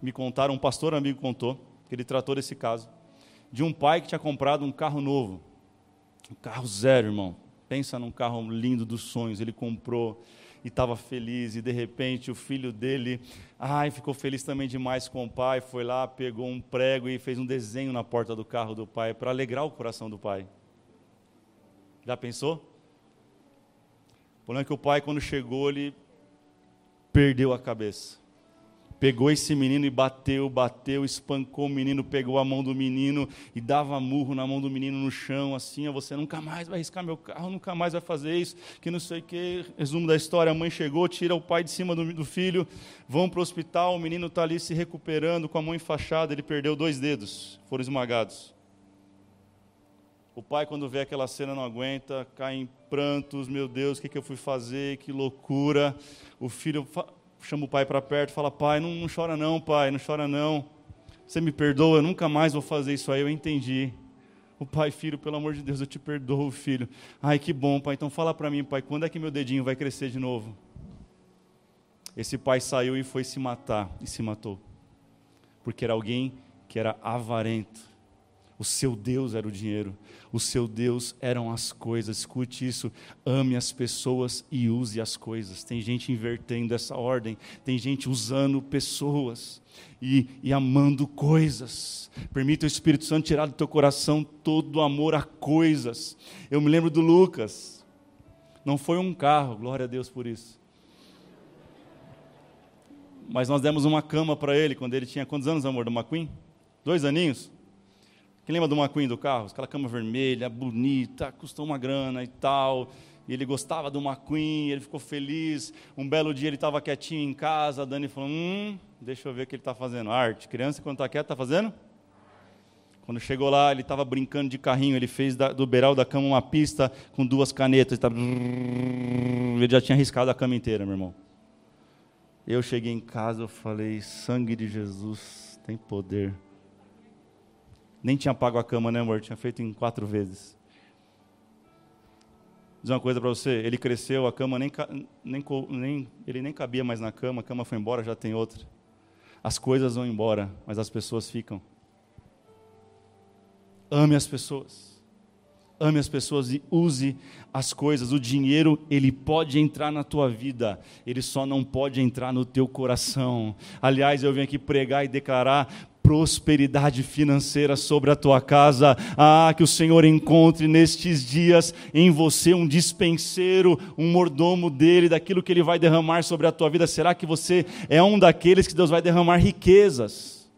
me 0.00 0.12
contaram, 0.12 0.54
um 0.54 0.58
pastor 0.58 0.94
amigo 0.94 1.20
contou, 1.20 1.58
que 1.88 1.94
ele 1.94 2.04
tratou 2.04 2.34
desse 2.34 2.54
caso, 2.54 2.88
de 3.52 3.62
um 3.62 3.72
pai 3.72 4.00
que 4.00 4.08
tinha 4.08 4.18
comprado 4.18 4.64
um 4.64 4.72
carro 4.72 5.00
novo. 5.00 5.40
Um 6.30 6.34
carro 6.34 6.66
zero, 6.66 7.08
irmão. 7.08 7.36
Pensa 7.68 7.98
num 7.98 8.10
carro 8.10 8.40
lindo 8.50 8.86
dos 8.86 9.02
sonhos. 9.02 9.40
Ele 9.40 9.52
comprou 9.52 10.24
e 10.64 10.68
estava 10.68 10.96
feliz, 10.96 11.56
e 11.56 11.60
de 11.60 11.72
repente 11.72 12.30
o 12.30 12.36
filho 12.36 12.72
dele, 12.72 13.20
ai, 13.58 13.90
ficou 13.90 14.14
feliz 14.14 14.44
também 14.44 14.68
demais 14.68 15.08
com 15.08 15.24
o 15.24 15.28
pai, 15.28 15.60
foi 15.60 15.82
lá, 15.82 16.06
pegou 16.06 16.46
um 16.46 16.60
prego 16.60 17.08
e 17.08 17.18
fez 17.18 17.36
um 17.36 17.44
desenho 17.44 17.92
na 17.92 18.04
porta 18.04 18.36
do 18.36 18.44
carro 18.44 18.72
do 18.72 18.86
pai 18.86 19.12
para 19.12 19.30
alegrar 19.30 19.64
o 19.64 19.72
coração 19.72 20.08
do 20.08 20.16
pai. 20.16 20.46
Já 22.06 22.16
pensou? 22.16 22.54
O 24.42 24.44
problema 24.44 24.62
é 24.62 24.64
que 24.64 24.72
o 24.72 24.78
pai, 24.78 25.00
quando 25.00 25.20
chegou, 25.20 25.68
ele 25.68 25.92
perdeu 27.12 27.52
a 27.52 27.58
cabeça 27.58 28.21
pegou 29.02 29.32
esse 29.32 29.52
menino 29.56 29.84
e 29.84 29.90
bateu, 29.90 30.48
bateu, 30.48 31.04
espancou 31.04 31.66
o 31.66 31.68
menino, 31.68 32.04
pegou 32.04 32.38
a 32.38 32.44
mão 32.44 32.62
do 32.62 32.72
menino 32.72 33.28
e 33.52 33.60
dava 33.60 33.98
murro 33.98 34.32
na 34.32 34.46
mão 34.46 34.60
do 34.60 34.70
menino 34.70 34.96
no 34.96 35.10
chão, 35.10 35.56
assim, 35.56 35.90
você 35.90 36.14
nunca 36.14 36.40
mais 36.40 36.68
vai 36.68 36.78
riscar 36.78 37.02
meu 37.02 37.16
carro, 37.16 37.50
nunca 37.50 37.74
mais 37.74 37.94
vai 37.94 38.00
fazer 38.00 38.36
isso, 38.36 38.54
que 38.80 38.92
não 38.92 39.00
sei 39.00 39.18
o 39.18 39.22
que. 39.24 39.64
Resumo 39.76 40.06
da 40.06 40.14
história, 40.14 40.52
a 40.52 40.54
mãe 40.54 40.70
chegou, 40.70 41.08
tira 41.08 41.34
o 41.34 41.40
pai 41.40 41.64
de 41.64 41.72
cima 41.72 41.96
do, 41.96 42.14
do 42.14 42.24
filho, 42.24 42.64
vão 43.08 43.28
para 43.28 43.40
o 43.40 43.42
hospital, 43.42 43.96
o 43.96 43.98
menino 43.98 44.28
está 44.28 44.44
ali 44.44 44.60
se 44.60 44.72
recuperando, 44.72 45.48
com 45.48 45.58
a 45.58 45.62
mão 45.62 45.74
enfaixada, 45.74 46.32
ele 46.32 46.40
perdeu 46.40 46.76
dois 46.76 47.00
dedos, 47.00 47.58
foram 47.68 47.82
esmagados. 47.82 48.54
O 50.32 50.44
pai, 50.44 50.64
quando 50.64 50.88
vê 50.88 51.00
aquela 51.00 51.26
cena, 51.26 51.56
não 51.56 51.64
aguenta, 51.64 52.24
cai 52.36 52.54
em 52.54 52.68
prantos, 52.88 53.48
meu 53.48 53.66
Deus, 53.66 53.98
o 53.98 54.00
que, 54.00 54.08
que 54.08 54.16
eu 54.16 54.22
fui 54.22 54.36
fazer, 54.36 54.98
que 54.98 55.10
loucura. 55.10 55.96
O 56.38 56.48
filho 56.48 56.86
chama 57.46 57.64
o 57.64 57.68
pai 57.68 57.84
para 57.84 58.00
perto 58.00 58.32
fala: 58.32 58.50
Pai, 58.50 58.80
não, 58.80 58.94
não 58.94 59.06
chora 59.14 59.36
não, 59.36 59.60
pai, 59.60 59.90
não 59.90 59.98
chora 59.98 60.26
não. 60.26 60.64
Você 61.26 61.40
me 61.40 61.52
perdoa, 61.52 61.98
eu 61.98 62.02
nunca 62.02 62.28
mais 62.28 62.52
vou 62.52 62.62
fazer 62.62 62.92
isso 62.94 63.10
aí, 63.10 63.20
eu 63.20 63.28
entendi. 63.28 63.92
O 64.58 64.66
pai, 64.66 64.90
filho, 64.90 65.18
pelo 65.18 65.36
amor 65.36 65.54
de 65.54 65.62
Deus, 65.62 65.80
eu 65.80 65.86
te 65.86 65.98
perdoo, 65.98 66.50
filho. 66.50 66.88
Ai, 67.20 67.38
que 67.38 67.52
bom, 67.52 67.80
pai. 67.80 67.94
Então 67.94 68.08
fala 68.08 68.32
para 68.32 68.50
mim, 68.50 68.62
pai, 68.62 68.82
quando 68.82 69.04
é 69.04 69.08
que 69.08 69.18
meu 69.18 69.30
dedinho 69.30 69.64
vai 69.64 69.74
crescer 69.74 70.10
de 70.10 70.18
novo? 70.18 70.56
Esse 72.16 72.36
pai 72.38 72.60
saiu 72.60 72.96
e 72.96 73.02
foi 73.02 73.24
se 73.24 73.38
matar 73.38 73.90
e 74.00 74.06
se 74.06 74.22
matou. 74.22 74.60
Porque 75.64 75.84
era 75.84 75.94
alguém 75.94 76.32
que 76.68 76.78
era 76.78 76.96
avarento 77.02 77.91
o 78.62 78.64
seu 78.64 78.94
Deus 78.94 79.34
era 79.34 79.46
o 79.46 79.50
dinheiro, 79.50 79.92
o 80.32 80.38
seu 80.38 80.68
Deus 80.68 81.16
eram 81.20 81.50
as 81.50 81.72
coisas. 81.72 82.18
Escute 82.18 82.64
isso, 82.64 82.92
ame 83.26 83.56
as 83.56 83.72
pessoas 83.72 84.44
e 84.52 84.68
use 84.68 85.00
as 85.00 85.16
coisas. 85.16 85.64
Tem 85.64 85.82
gente 85.82 86.12
invertendo 86.12 86.72
essa 86.72 86.96
ordem, 86.96 87.36
tem 87.64 87.76
gente 87.76 88.08
usando 88.08 88.62
pessoas 88.62 89.60
e, 90.00 90.28
e 90.44 90.52
amando 90.52 91.08
coisas. 91.08 92.08
Permita 92.32 92.64
o 92.64 92.68
Espírito 92.68 93.04
Santo 93.04 93.26
tirar 93.26 93.46
do 93.46 93.52
teu 93.52 93.66
coração 93.66 94.22
todo 94.22 94.76
o 94.76 94.80
amor 94.80 95.16
a 95.16 95.22
coisas. 95.22 96.16
Eu 96.48 96.60
me 96.60 96.68
lembro 96.68 96.88
do 96.88 97.00
Lucas, 97.00 97.84
não 98.64 98.78
foi 98.78 98.96
um 98.96 99.12
carro, 99.12 99.56
glória 99.56 99.86
a 99.86 99.88
Deus 99.88 100.08
por 100.08 100.24
isso. 100.24 100.56
Mas 103.28 103.48
nós 103.48 103.60
demos 103.60 103.84
uma 103.84 104.02
cama 104.02 104.36
para 104.36 104.56
ele 104.56 104.76
quando 104.76 104.94
ele 104.94 105.06
tinha 105.06 105.26
quantos 105.26 105.48
anos, 105.48 105.66
amor, 105.66 105.84
do 105.84 105.90
McQueen? 105.90 106.30
Dois 106.84 107.04
aninhos? 107.04 107.50
Quem 108.44 108.52
lembra 108.52 108.66
do 108.66 108.76
McQueen 108.76 109.06
do 109.06 109.16
carro? 109.16 109.46
Aquela 109.46 109.68
cama 109.68 109.88
vermelha, 109.88 110.48
bonita, 110.48 111.30
custou 111.30 111.64
uma 111.64 111.78
grana 111.78 112.24
e 112.24 112.26
tal. 112.26 112.90
E 113.28 113.32
ele 113.32 113.44
gostava 113.44 113.88
do 113.88 114.00
McQueen, 114.00 114.70
ele 114.70 114.80
ficou 114.80 114.98
feliz. 114.98 115.72
Um 115.96 116.08
belo 116.08 116.34
dia 116.34 116.48
ele 116.48 116.56
estava 116.56 116.80
quietinho 116.80 117.30
em 117.30 117.32
casa, 117.32 117.82
a 117.82 117.84
Dani 117.84 118.08
falou: 118.08 118.28
Hum, 118.28 118.76
deixa 119.00 119.28
eu 119.28 119.32
ver 119.32 119.42
o 119.42 119.46
que 119.46 119.54
ele 119.54 119.60
está 119.60 119.74
fazendo. 119.74 120.10
Arte. 120.10 120.48
Criança, 120.48 120.82
quando 120.82 120.96
está 120.96 121.08
quieto, 121.08 121.26
está 121.26 121.36
fazendo? 121.36 121.72
Quando 123.02 123.20
chegou 123.20 123.48
lá, 123.48 123.70
ele 123.70 123.82
estava 123.82 124.04
brincando 124.04 124.48
de 124.48 124.58
carrinho. 124.58 124.96
Ele 124.96 125.06
fez 125.06 125.36
da, 125.36 125.52
do 125.52 125.64
beiral 125.64 125.94
da 125.94 126.04
cama 126.04 126.26
uma 126.26 126.42
pista 126.42 126.90
com 127.12 127.24
duas 127.24 127.52
canetas. 127.52 127.96
Ele 128.02 129.68
já 129.70 129.80
tinha 129.80 129.96
riscado 129.96 130.30
a 130.32 130.34
cama 130.34 130.56
inteira, 130.56 130.84
meu 130.84 130.94
irmão. 130.94 131.14
Eu 132.44 132.60
cheguei 132.60 132.92
em 132.92 133.00
casa, 133.00 133.42
eu 133.42 133.48
falei: 133.48 134.00
Sangue 134.00 134.56
de 134.56 134.66
Jesus 134.66 135.60
tem 135.64 135.76
poder. 135.76 136.34
Nem 138.02 138.16
tinha 138.16 138.34
pago 138.34 138.58
a 138.58 138.64
cama, 138.64 138.90
né, 138.90 139.00
amor? 139.00 139.20
Tinha 139.20 139.36
feito 139.36 139.62
em 139.62 139.72
quatro 139.72 140.06
vezes. 140.06 140.58
Diz 142.82 142.90
uma 142.90 142.98
coisa 142.98 143.20
para 143.20 143.28
você, 143.28 143.50
ele 143.50 143.78
cresceu, 143.78 144.26
a 144.26 144.32
cama 144.32 144.58
nem, 144.58 144.70
nem, 145.24 145.44
nem, 145.68 146.08
ele 146.26 146.42
nem 146.42 146.52
cabia 146.52 146.82
mais 146.82 146.98
na 146.98 147.12
cama, 147.12 147.40
a 147.40 147.44
cama 147.44 147.64
foi 147.64 147.78
embora, 147.78 148.02
já 148.02 148.16
tem 148.16 148.34
outra. 148.34 148.66
As 149.42 149.56
coisas 149.56 149.94
vão 149.94 150.04
embora, 150.04 150.50
mas 150.66 150.78
as 150.78 150.90
pessoas 150.90 151.30
ficam. 151.30 151.62
Ame 153.88 154.16
as 154.16 154.26
pessoas 154.26 154.92
ame 155.82 155.98
as 155.98 156.08
pessoas 156.08 156.52
e 156.52 156.62
use 156.70 157.16
as 157.52 157.72
coisas. 157.72 158.12
O 158.12 158.20
dinheiro, 158.20 158.78
ele 158.88 159.10
pode 159.10 159.58
entrar 159.58 159.90
na 159.90 160.04
tua 160.04 160.28
vida, 160.28 160.78
ele 161.04 161.20
só 161.20 161.44
não 161.44 161.64
pode 161.64 162.00
entrar 162.00 162.32
no 162.32 162.44
teu 162.44 162.68
coração. 162.68 163.54
Aliás, 163.80 164.22
eu 164.22 164.32
venho 164.32 164.44
aqui 164.44 164.58
pregar 164.58 165.04
e 165.04 165.08
declarar 165.08 165.90
prosperidade 166.12 167.02
financeira 167.02 167.74
sobre 167.74 168.10
a 168.10 168.14
tua 168.14 168.38
casa. 168.38 168.94
Ah, 169.16 169.54
que 169.56 169.62
o 169.62 169.66
Senhor 169.66 170.04
encontre 170.04 170.68
nestes 170.68 171.24
dias 171.24 171.74
em 171.94 172.10
você 172.10 172.52
um 172.52 172.68
dispenseiro, 172.68 173.80
um 173.96 174.12
mordomo 174.12 174.68
dele, 174.68 175.08
daquilo 175.08 175.42
que 175.42 175.50
ele 175.50 175.62
vai 175.62 175.78
derramar 175.78 176.22
sobre 176.22 176.46
a 176.46 176.52
tua 176.52 176.68
vida. 176.68 176.86
Será 176.86 177.14
que 177.14 177.24
você 177.24 177.64
é 177.88 178.02
um 178.02 178.18
daqueles 178.18 178.66
que 178.66 178.74
Deus 178.74 178.90
vai 178.90 179.00
derramar 179.00 179.38
riquezas? 179.38 180.50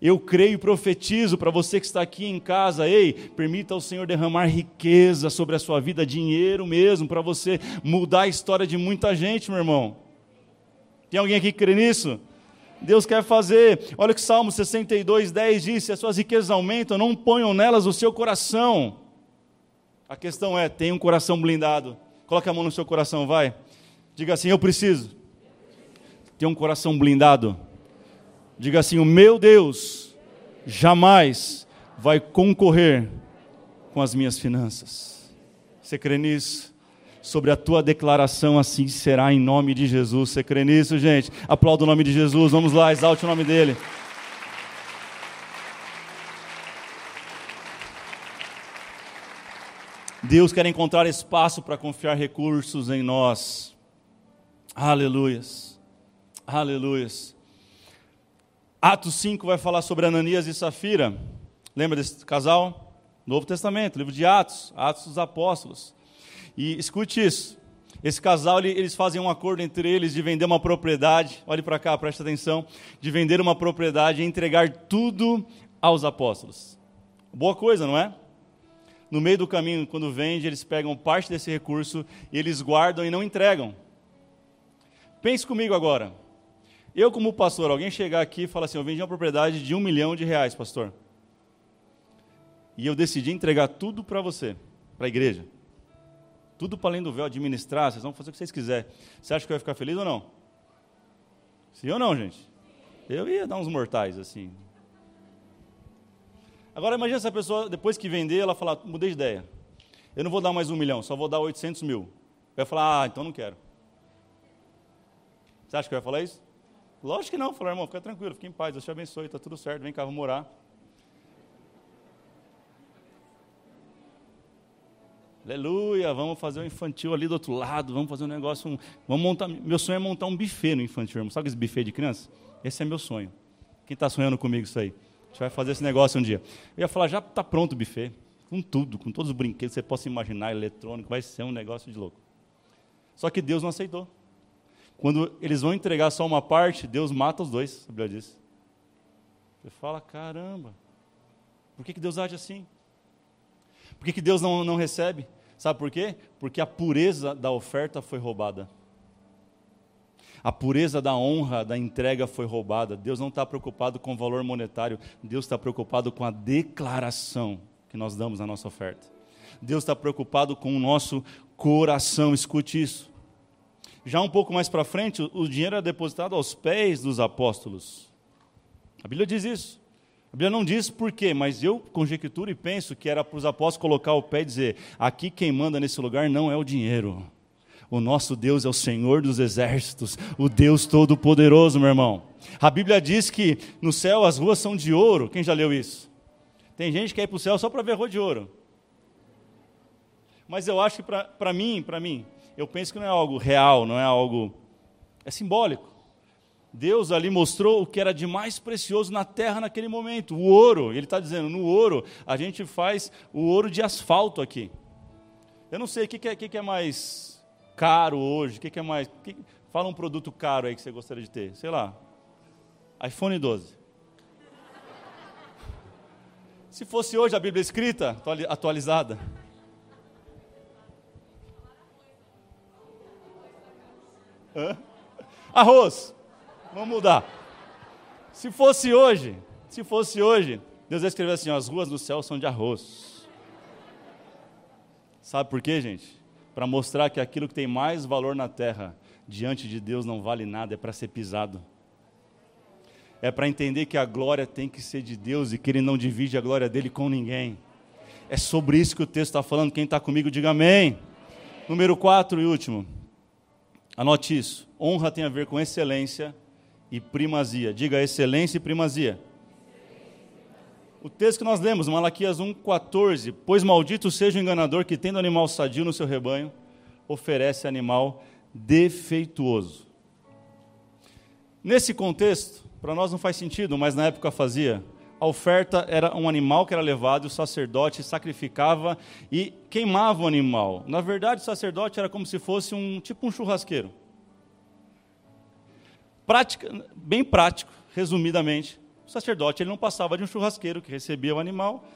Eu 0.00 0.18
creio 0.18 0.54
e 0.54 0.58
profetizo 0.58 1.36
para 1.36 1.50
você 1.50 1.78
que 1.78 1.84
está 1.84 2.00
aqui 2.00 2.24
em 2.24 2.40
casa, 2.40 2.88
ei, 2.88 3.12
permita 3.12 3.74
ao 3.74 3.82
Senhor 3.82 4.06
derramar 4.06 4.46
riqueza 4.46 5.28
sobre 5.28 5.54
a 5.54 5.58
sua 5.58 5.82
vida, 5.82 6.06
dinheiro 6.06 6.66
mesmo, 6.66 7.06
para 7.06 7.20
você 7.20 7.60
mudar 7.84 8.22
a 8.22 8.28
história 8.28 8.66
de 8.66 8.78
muita 8.78 9.14
gente, 9.14 9.50
meu 9.50 9.58
irmão. 9.58 9.98
Tem 11.10 11.20
alguém 11.20 11.36
aqui 11.36 11.52
que 11.52 11.58
crê 11.58 11.74
nisso? 11.74 12.18
Deus 12.80 13.04
quer 13.06 13.22
fazer. 13.22 13.94
Olha 13.96 14.12
o 14.12 14.14
que 14.14 14.20
Salmo 14.20 14.52
62, 14.52 15.32
10 15.32 15.62
diz: 15.62 15.84
se 15.84 15.92
as 15.92 15.98
suas 15.98 16.16
riquezas 16.16 16.50
aumentam, 16.50 16.96
não 16.96 17.14
ponham 17.14 17.52
nelas 17.52 17.86
o 17.86 17.92
seu 17.92 18.12
coração. 18.12 19.00
A 20.08 20.16
questão 20.16 20.58
é: 20.58 20.68
tenha 20.68 20.94
um 20.94 20.98
coração 20.98 21.40
blindado. 21.40 21.96
Coloque 22.26 22.48
a 22.48 22.52
mão 22.52 22.64
no 22.64 22.70
seu 22.70 22.84
coração, 22.84 23.26
vai. 23.26 23.54
Diga 24.14 24.34
assim: 24.34 24.48
eu 24.48 24.58
preciso 24.58 25.16
ter 26.38 26.46
um 26.46 26.54
coração 26.54 26.98
blindado. 26.98 27.56
Diga 28.58 28.80
assim: 28.80 28.98
o 28.98 29.04
meu 29.04 29.38
Deus 29.38 30.14
jamais 30.66 31.66
vai 31.98 32.20
concorrer 32.20 33.08
com 33.92 34.00
as 34.00 34.14
minhas 34.14 34.38
finanças. 34.38 35.34
Você 35.82 35.98
crê 35.98 36.18
nisso? 36.18 36.74
Sobre 37.20 37.50
a 37.50 37.56
tua 37.56 37.82
declaração, 37.82 38.58
assim 38.58 38.88
será 38.88 39.32
em 39.32 39.40
nome 39.40 39.74
de 39.74 39.86
Jesus. 39.86 40.30
Você 40.30 40.42
crê 40.42 40.64
nisso, 40.64 40.98
gente? 40.98 41.30
Aplauda 41.46 41.84
o 41.84 41.86
nome 41.86 42.04
de 42.04 42.12
Jesus. 42.12 42.52
Vamos 42.52 42.72
lá, 42.72 42.92
exalte 42.92 43.24
o 43.24 43.28
nome 43.28 43.44
dele. 43.44 43.76
Deus 50.22 50.52
quer 50.52 50.66
encontrar 50.66 51.06
espaço 51.06 51.62
para 51.62 51.76
confiar 51.76 52.14
recursos 52.14 52.90
em 52.90 53.02
nós. 53.02 53.74
Aleluias. 54.74 55.80
Aleluias. 56.46 57.34
Atos 58.80 59.14
5 59.14 59.46
vai 59.46 59.58
falar 59.58 59.82
sobre 59.82 60.06
Ananias 60.06 60.46
e 60.46 60.54
Safira. 60.54 61.16
Lembra 61.74 61.96
desse 61.96 62.24
casal? 62.24 62.92
Novo 63.26 63.44
Testamento, 63.44 63.98
livro 63.98 64.12
de 64.12 64.24
Atos, 64.24 64.72
Atos 64.76 65.04
dos 65.04 65.18
Apóstolos. 65.18 65.94
E 66.58 66.76
escute 66.76 67.24
isso. 67.24 67.56
Esse 68.02 68.20
casal, 68.20 68.58
eles 68.58 68.92
fazem 68.92 69.20
um 69.20 69.30
acordo 69.30 69.62
entre 69.62 69.88
eles 69.88 70.12
de 70.12 70.20
vender 70.20 70.44
uma 70.44 70.58
propriedade. 70.58 71.40
Olhe 71.46 71.62
para 71.62 71.78
cá, 71.78 71.96
preste 71.96 72.20
atenção. 72.20 72.66
De 73.00 73.12
vender 73.12 73.40
uma 73.40 73.54
propriedade 73.54 74.22
e 74.22 74.24
entregar 74.24 74.68
tudo 74.68 75.46
aos 75.80 76.02
apóstolos. 76.02 76.76
Boa 77.32 77.54
coisa, 77.54 77.86
não 77.86 77.96
é? 77.96 78.12
No 79.08 79.20
meio 79.20 79.38
do 79.38 79.46
caminho, 79.46 79.86
quando 79.86 80.12
vende, 80.12 80.48
eles 80.48 80.64
pegam 80.64 80.96
parte 80.96 81.30
desse 81.30 81.48
recurso 81.48 82.04
e 82.32 82.36
eles 82.36 82.60
guardam 82.60 83.06
e 83.06 83.10
não 83.10 83.22
entregam. 83.22 83.72
Pense 85.22 85.46
comigo 85.46 85.74
agora. 85.74 86.12
Eu, 86.92 87.12
como 87.12 87.32
pastor, 87.32 87.70
alguém 87.70 87.88
chegar 87.88 88.20
aqui 88.20 88.42
e 88.42 88.46
falar 88.48 88.64
assim: 88.64 88.78
Eu 88.78 88.84
vendi 88.84 89.00
uma 89.00 89.06
propriedade 89.06 89.62
de 89.62 89.76
um 89.76 89.80
milhão 89.80 90.16
de 90.16 90.24
reais, 90.24 90.56
pastor. 90.56 90.92
E 92.76 92.84
eu 92.84 92.96
decidi 92.96 93.30
entregar 93.30 93.68
tudo 93.68 94.02
para 94.02 94.20
você, 94.20 94.56
para 94.96 95.06
a 95.06 95.08
igreja. 95.08 95.44
Tudo 96.58 96.76
para 96.76 96.90
além 96.90 97.02
do 97.02 97.12
véu, 97.12 97.24
administrar, 97.24 97.92
vocês 97.92 98.02
vão 98.02 98.12
fazer 98.12 98.30
o 98.30 98.32
que 98.32 98.38
vocês 98.38 98.50
quiserem. 98.50 98.90
Você 99.22 99.32
acha 99.32 99.46
que 99.46 99.52
eu 99.52 99.54
ia 99.54 99.60
ficar 99.60 99.74
feliz 99.74 99.96
ou 99.96 100.04
não? 100.04 100.26
Sim 101.72 101.90
ou 101.90 101.98
não, 101.98 102.16
gente? 102.16 102.48
Eu 103.08 103.28
ia 103.28 103.46
dar 103.46 103.56
uns 103.56 103.68
mortais 103.68 104.18
assim. 104.18 104.52
Agora 106.74 106.96
imagine 106.96 107.16
essa 107.16 107.30
pessoa, 107.30 107.68
depois 107.68 107.96
que 107.96 108.08
vender, 108.08 108.38
ela 108.38 108.54
falar, 108.54 108.78
mudei 108.84 109.10
de 109.10 109.14
ideia. 109.14 109.48
Eu 110.16 110.24
não 110.24 110.30
vou 110.30 110.40
dar 110.40 110.52
mais 110.52 110.68
um 110.68 110.76
milhão, 110.76 111.00
só 111.00 111.14
vou 111.14 111.28
dar 111.28 111.38
800 111.38 111.82
mil. 111.82 112.12
Ia 112.56 112.66
falar, 112.66 113.02
ah, 113.02 113.06
então 113.06 113.22
não 113.22 113.32
quero. 113.32 113.56
Você 115.66 115.76
acha 115.76 115.88
que 115.88 115.94
eu 115.94 115.98
ia 115.98 116.02
falar 116.02 116.22
isso? 116.22 116.42
Lógico 117.02 117.30
que 117.30 117.38
não. 117.38 117.52
Falou, 117.52 117.72
irmão, 117.72 117.86
fica 117.86 118.00
tranquilo, 118.00 118.34
fica 118.34 118.46
em 118.48 118.52
paz, 118.52 118.72
Deus 118.72 118.84
te 118.84 118.90
abençoe, 118.90 119.26
está 119.26 119.38
tudo 119.38 119.56
certo, 119.56 119.82
vem 119.82 119.92
cá, 119.92 120.04
vamos 120.04 120.16
morar. 120.16 120.50
Aleluia, 125.48 126.12
vamos 126.12 126.38
fazer 126.38 126.60
um 126.60 126.64
infantil 126.66 127.14
ali 127.14 127.26
do 127.26 127.32
outro 127.32 127.54
lado, 127.54 127.94
vamos 127.94 128.10
fazer 128.10 128.24
um 128.24 128.26
negócio, 128.26 128.70
um, 128.70 128.78
vamos 129.06 129.22
montar, 129.22 129.48
meu 129.48 129.78
sonho 129.78 129.96
é 129.96 129.98
montar 129.98 130.26
um 130.26 130.36
buffet 130.36 130.74
no 130.74 130.82
infantil, 130.82 131.20
irmão. 131.20 131.30
Sabe 131.30 131.48
esse 131.48 131.56
buffet 131.56 131.84
de 131.84 131.90
criança? 131.90 132.28
Esse 132.62 132.82
é 132.82 132.84
meu 132.84 132.98
sonho. 132.98 133.32
Quem 133.86 133.94
está 133.94 134.10
sonhando 134.10 134.36
comigo 134.36 134.64
isso 134.64 134.78
aí? 134.78 134.88
A 134.88 135.26
gente 135.28 135.40
vai 135.40 135.48
fazer 135.48 135.72
esse 135.72 135.82
negócio 135.82 136.20
um 136.20 136.22
dia. 136.22 136.42
Eu 136.76 136.82
ia 136.82 136.88
falar, 136.88 137.08
já 137.08 137.18
está 137.18 137.42
pronto 137.42 137.72
o 137.72 137.76
buffet, 137.76 138.12
com 138.50 138.60
tudo, 138.60 138.98
com 138.98 139.10
todos 139.10 139.30
os 139.30 139.34
brinquedos 139.34 139.72
que 139.72 139.80
você 139.80 139.82
possa 139.82 140.06
imaginar, 140.06 140.52
eletrônico, 140.52 141.08
vai 141.08 141.22
ser 141.22 141.44
um 141.44 141.52
negócio 141.52 141.90
de 141.90 141.98
louco. 141.98 142.20
Só 143.16 143.30
que 143.30 143.40
Deus 143.40 143.62
não 143.62 143.70
aceitou. 143.70 144.06
Quando 144.98 145.32
eles 145.40 145.62
vão 145.62 145.72
entregar 145.72 146.10
só 146.10 146.26
uma 146.26 146.42
parte, 146.42 146.86
Deus 146.86 147.10
mata 147.10 147.42
os 147.42 147.48
dois, 147.48 147.86
a 147.88 147.92
Bíblia 147.92 148.08
diz. 148.10 148.38
Você 149.62 149.70
fala, 149.70 149.98
caramba, 149.98 150.74
por 151.74 151.86
que, 151.86 151.94
que 151.94 152.00
Deus 152.00 152.18
age 152.18 152.34
assim? 152.34 152.66
Por 153.98 154.04
que, 154.04 154.12
que 154.12 154.20
Deus 154.20 154.42
não, 154.42 154.62
não 154.62 154.76
recebe? 154.76 155.26
Sabe 155.58 155.78
por 155.78 155.90
quê? 155.90 156.14
Porque 156.38 156.60
a 156.60 156.66
pureza 156.66 157.34
da 157.34 157.50
oferta 157.50 158.00
foi 158.00 158.18
roubada. 158.18 158.70
A 160.42 160.52
pureza 160.52 161.02
da 161.02 161.16
honra, 161.16 161.64
da 161.64 161.76
entrega 161.76 162.28
foi 162.28 162.46
roubada. 162.46 162.96
Deus 162.96 163.18
não 163.18 163.26
está 163.26 163.44
preocupado 163.44 163.98
com 163.98 164.14
o 164.14 164.16
valor 164.16 164.44
monetário, 164.44 164.98
Deus 165.22 165.44
está 165.44 165.58
preocupado 165.58 166.12
com 166.12 166.24
a 166.24 166.30
declaração 166.30 167.60
que 167.88 167.96
nós 167.96 168.14
damos 168.14 168.38
na 168.38 168.46
nossa 168.46 168.68
oferta. 168.68 169.08
Deus 169.60 169.82
está 169.82 169.96
preocupado 169.96 170.54
com 170.54 170.76
o 170.76 170.78
nosso 170.78 171.24
coração, 171.56 172.32
escute 172.32 172.80
isso. 172.80 173.10
Já 174.04 174.20
um 174.22 174.28
pouco 174.28 174.52
mais 174.52 174.68
para 174.68 174.84
frente, 174.84 175.28
o 175.34 175.48
dinheiro 175.48 175.74
era 175.74 175.82
depositado 175.82 176.36
aos 176.36 176.54
pés 176.54 177.02
dos 177.02 177.18
apóstolos. 177.18 178.08
A 179.02 179.08
Bíblia 179.08 179.26
diz 179.26 179.44
isso. 179.44 179.80
A 180.32 180.36
Bíblia 180.36 180.50
não 180.50 180.64
diz 180.64 180.90
por 180.90 181.10
quê, 181.10 181.32
mas 181.32 181.64
eu 181.64 181.78
conjecturo 181.78 182.50
e 182.50 182.54
penso 182.54 182.94
que 182.94 183.08
era 183.08 183.24
para 183.24 183.36
os 183.36 183.46
apóstolos 183.46 183.80
colocar 183.80 184.12
o 184.12 184.22
pé 184.22 184.42
e 184.42 184.44
dizer: 184.44 184.76
aqui 184.98 185.30
quem 185.30 185.50
manda 185.50 185.80
nesse 185.80 186.00
lugar 186.00 186.28
não 186.28 186.52
é 186.52 186.56
o 186.56 186.64
dinheiro. 186.64 187.24
O 187.90 188.00
nosso 188.00 188.36
Deus 188.36 188.66
é 188.66 188.68
o 188.68 188.72
Senhor 188.72 189.22
dos 189.22 189.38
exércitos, 189.38 190.18
o 190.36 190.46
Deus 190.48 190.84
Todo-Poderoso, 190.84 191.80
meu 191.80 191.88
irmão. 191.88 192.22
A 192.60 192.70
Bíblia 192.70 193.00
diz 193.00 193.30
que 193.30 193.58
no 193.80 193.92
céu 193.92 194.24
as 194.24 194.36
ruas 194.36 194.58
são 194.58 194.76
de 194.76 194.92
ouro. 194.92 195.30
Quem 195.30 195.42
já 195.42 195.54
leu 195.54 195.72
isso? 195.72 196.10
Tem 196.76 196.92
gente 196.92 197.08
que 197.08 197.14
quer 197.14 197.22
ir 197.22 197.28
para 197.28 197.36
o 197.36 197.40
céu 197.40 197.58
só 197.58 197.70
para 197.70 197.82
ver 197.82 197.94
rua 197.94 198.08
de 198.08 198.18
ouro. 198.18 198.50
Mas 200.46 200.68
eu 200.68 200.78
acho 200.80 201.02
que 201.02 201.02
para 201.02 201.52
mim, 201.52 201.82
para 201.82 201.98
mim, 201.98 202.26
eu 202.56 202.66
penso 202.66 202.92
que 202.92 202.98
não 202.98 203.06
é 203.06 203.08
algo 203.08 203.38
real, 203.38 203.86
não 203.86 203.98
é 203.98 204.04
algo. 204.04 204.52
É 205.24 205.30
simbólico. 205.30 205.97
Deus 206.72 207.10
ali 207.10 207.30
mostrou 207.30 207.82
o 207.82 207.86
que 207.86 208.00
era 208.00 208.12
de 208.12 208.26
mais 208.26 208.58
precioso 208.58 209.12
na 209.12 209.24
terra 209.24 209.60
naquele 209.60 209.88
momento, 209.88 210.34
o 210.34 210.42
ouro. 210.42 210.92
Ele 210.92 211.04
está 211.04 211.18
dizendo: 211.18 211.48
no 211.48 211.64
ouro, 211.64 212.04
a 212.26 212.36
gente 212.36 212.64
faz 212.66 213.10
o 213.32 213.40
ouro 213.40 213.70
de 213.70 213.82
asfalto 213.82 214.40
aqui. 214.40 214.70
Eu 215.70 215.78
não 215.78 215.86
sei 215.86 216.04
o 216.04 216.08
que, 216.08 216.18
que, 216.18 216.28
é, 216.28 216.36
que, 216.36 216.48
que 216.48 216.58
é 216.58 216.62
mais 216.62 217.44
caro 217.76 218.18
hoje, 218.18 218.58
o 218.58 218.60
que, 218.60 218.70
que 218.70 218.78
é 218.78 218.82
mais. 218.82 219.10
Que, 219.22 219.36
fala 219.72 219.88
um 219.88 219.94
produto 219.94 220.30
caro 220.30 220.66
aí 220.66 220.74
que 220.74 220.82
você 220.82 220.90
gostaria 220.90 221.22
de 221.22 221.30
ter. 221.30 221.56
Sei 221.56 221.70
lá. 221.70 221.94
iPhone 223.04 223.38
12. 223.38 223.76
Se 226.70 226.84
fosse 226.84 227.16
hoje 227.18 227.34
a 227.34 227.40
Bíblia 227.40 227.60
escrita, 227.60 228.16
atualizada. 228.48 229.18
Hã? 234.54 234.76
Arroz. 235.52 236.14
Vamos 236.78 236.94
mudar. 236.94 237.28
Se 238.30 238.52
fosse 238.52 238.94
hoje, 238.94 239.36
se 239.68 239.82
fosse 239.82 240.22
hoje, 240.22 240.60
Deus 240.88 241.02
ia 241.02 241.08
escrever 241.08 241.32
assim: 241.32 241.50
as 241.50 241.66
ruas 241.66 241.88
do 241.88 241.98
céu 241.98 242.22
são 242.22 242.38
de 242.38 242.46
arroz. 242.46 243.28
Sabe 245.20 245.50
por 245.50 245.60
quê, 245.60 245.80
gente? 245.80 246.22
Para 246.54 246.68
mostrar 246.68 247.10
que 247.10 247.18
aquilo 247.18 247.48
que 247.48 247.54
tem 247.54 247.66
mais 247.66 248.04
valor 248.04 248.36
na 248.36 248.48
terra, 248.48 248.96
diante 249.26 249.66
de 249.66 249.80
Deus 249.80 250.06
não 250.06 250.22
vale 250.22 250.46
nada, 250.46 250.74
é 250.74 250.76
para 250.76 250.92
ser 250.92 251.08
pisado. 251.08 251.60
É 253.20 253.32
para 253.32 253.48
entender 253.48 253.86
que 253.86 253.98
a 253.98 254.04
glória 254.04 254.46
tem 254.46 254.68
que 254.68 254.80
ser 254.80 255.02
de 255.02 255.16
Deus 255.16 255.52
e 255.52 255.58
que 255.58 255.72
Ele 255.72 255.80
não 255.80 255.98
divide 255.98 256.38
a 256.38 256.40
glória 256.40 256.68
dele 256.68 256.88
com 256.88 257.08
ninguém. 257.08 257.58
É 258.30 258.36
sobre 258.36 258.78
isso 258.78 258.94
que 258.94 259.02
o 259.02 259.06
texto 259.06 259.30
está 259.30 259.42
falando. 259.42 259.72
Quem 259.72 259.82
está 259.82 259.98
comigo, 259.98 260.30
diga 260.30 260.50
amém. 260.50 260.96
Número 261.68 261.96
4 261.96 262.40
e 262.40 262.46
último. 262.46 262.86
Anote 263.96 264.38
isso. 264.38 264.68
Honra 264.80 265.10
tem 265.10 265.24
a 265.24 265.28
ver 265.28 265.46
com 265.46 265.58
excelência 265.58 266.32
e 266.90 267.00
primazia. 267.00 267.72
Diga 267.72 268.02
excelência 268.02 268.56
e 268.56 268.60
primazia. 268.60 269.18
O 271.02 271.08
texto 271.08 271.38
que 271.38 271.44
nós 271.44 271.60
lemos, 271.60 271.86
Malaquias 271.88 272.38
1,14: 272.38 273.34
Pois 273.46 273.62
maldito 273.62 274.10
seja 274.10 274.38
o 274.38 274.42
enganador 274.42 274.84
que, 274.84 274.96
tendo 274.96 275.18
animal 275.18 275.46
sadio 275.46 275.84
no 275.84 275.92
seu 275.92 276.06
rebanho, 276.06 276.52
oferece 277.06 277.68
animal 277.68 278.24
defeituoso. 278.52 279.86
Nesse 281.62 281.92
contexto, 281.94 282.68
Para 282.80 282.94
nós 282.94 283.10
não 283.10 283.18
faz 283.18 283.36
sentido, 283.36 283.76
mas 283.76 283.94
na 283.94 284.06
época 284.06 284.30
fazia. 284.30 284.84
A 285.20 285.26
oferta 285.26 285.84
era 285.88 286.16
um 286.16 286.28
animal 286.28 286.64
que 286.64 286.72
era 286.72 286.80
levado, 286.80 287.24
o 287.24 287.30
sacerdote 287.30 288.04
sacrificava 288.04 288.96
e 289.32 289.52
queimava 289.68 290.22
o 290.22 290.28
animal. 290.28 290.84
Na 290.86 291.00
verdade, 291.00 291.40
o 291.40 291.44
sacerdote 291.44 291.98
era 291.98 292.08
como 292.08 292.24
se 292.24 292.38
fosse 292.38 292.76
um 292.76 293.00
tipo 293.00 293.26
um 293.26 293.32
churrasqueiro. 293.32 293.90
Prática, 296.28 296.84
bem 296.94 297.24
prático, 297.24 297.72
resumidamente. 297.94 298.78
O 299.06 299.10
sacerdote 299.10 299.62
ele 299.62 299.70
não 299.70 299.78
passava 299.78 300.14
de 300.14 300.22
um 300.22 300.26
churrasqueiro 300.26 300.82
que 300.82 300.90
recebia 300.90 301.34
o 301.34 301.38
animal, 301.38 301.88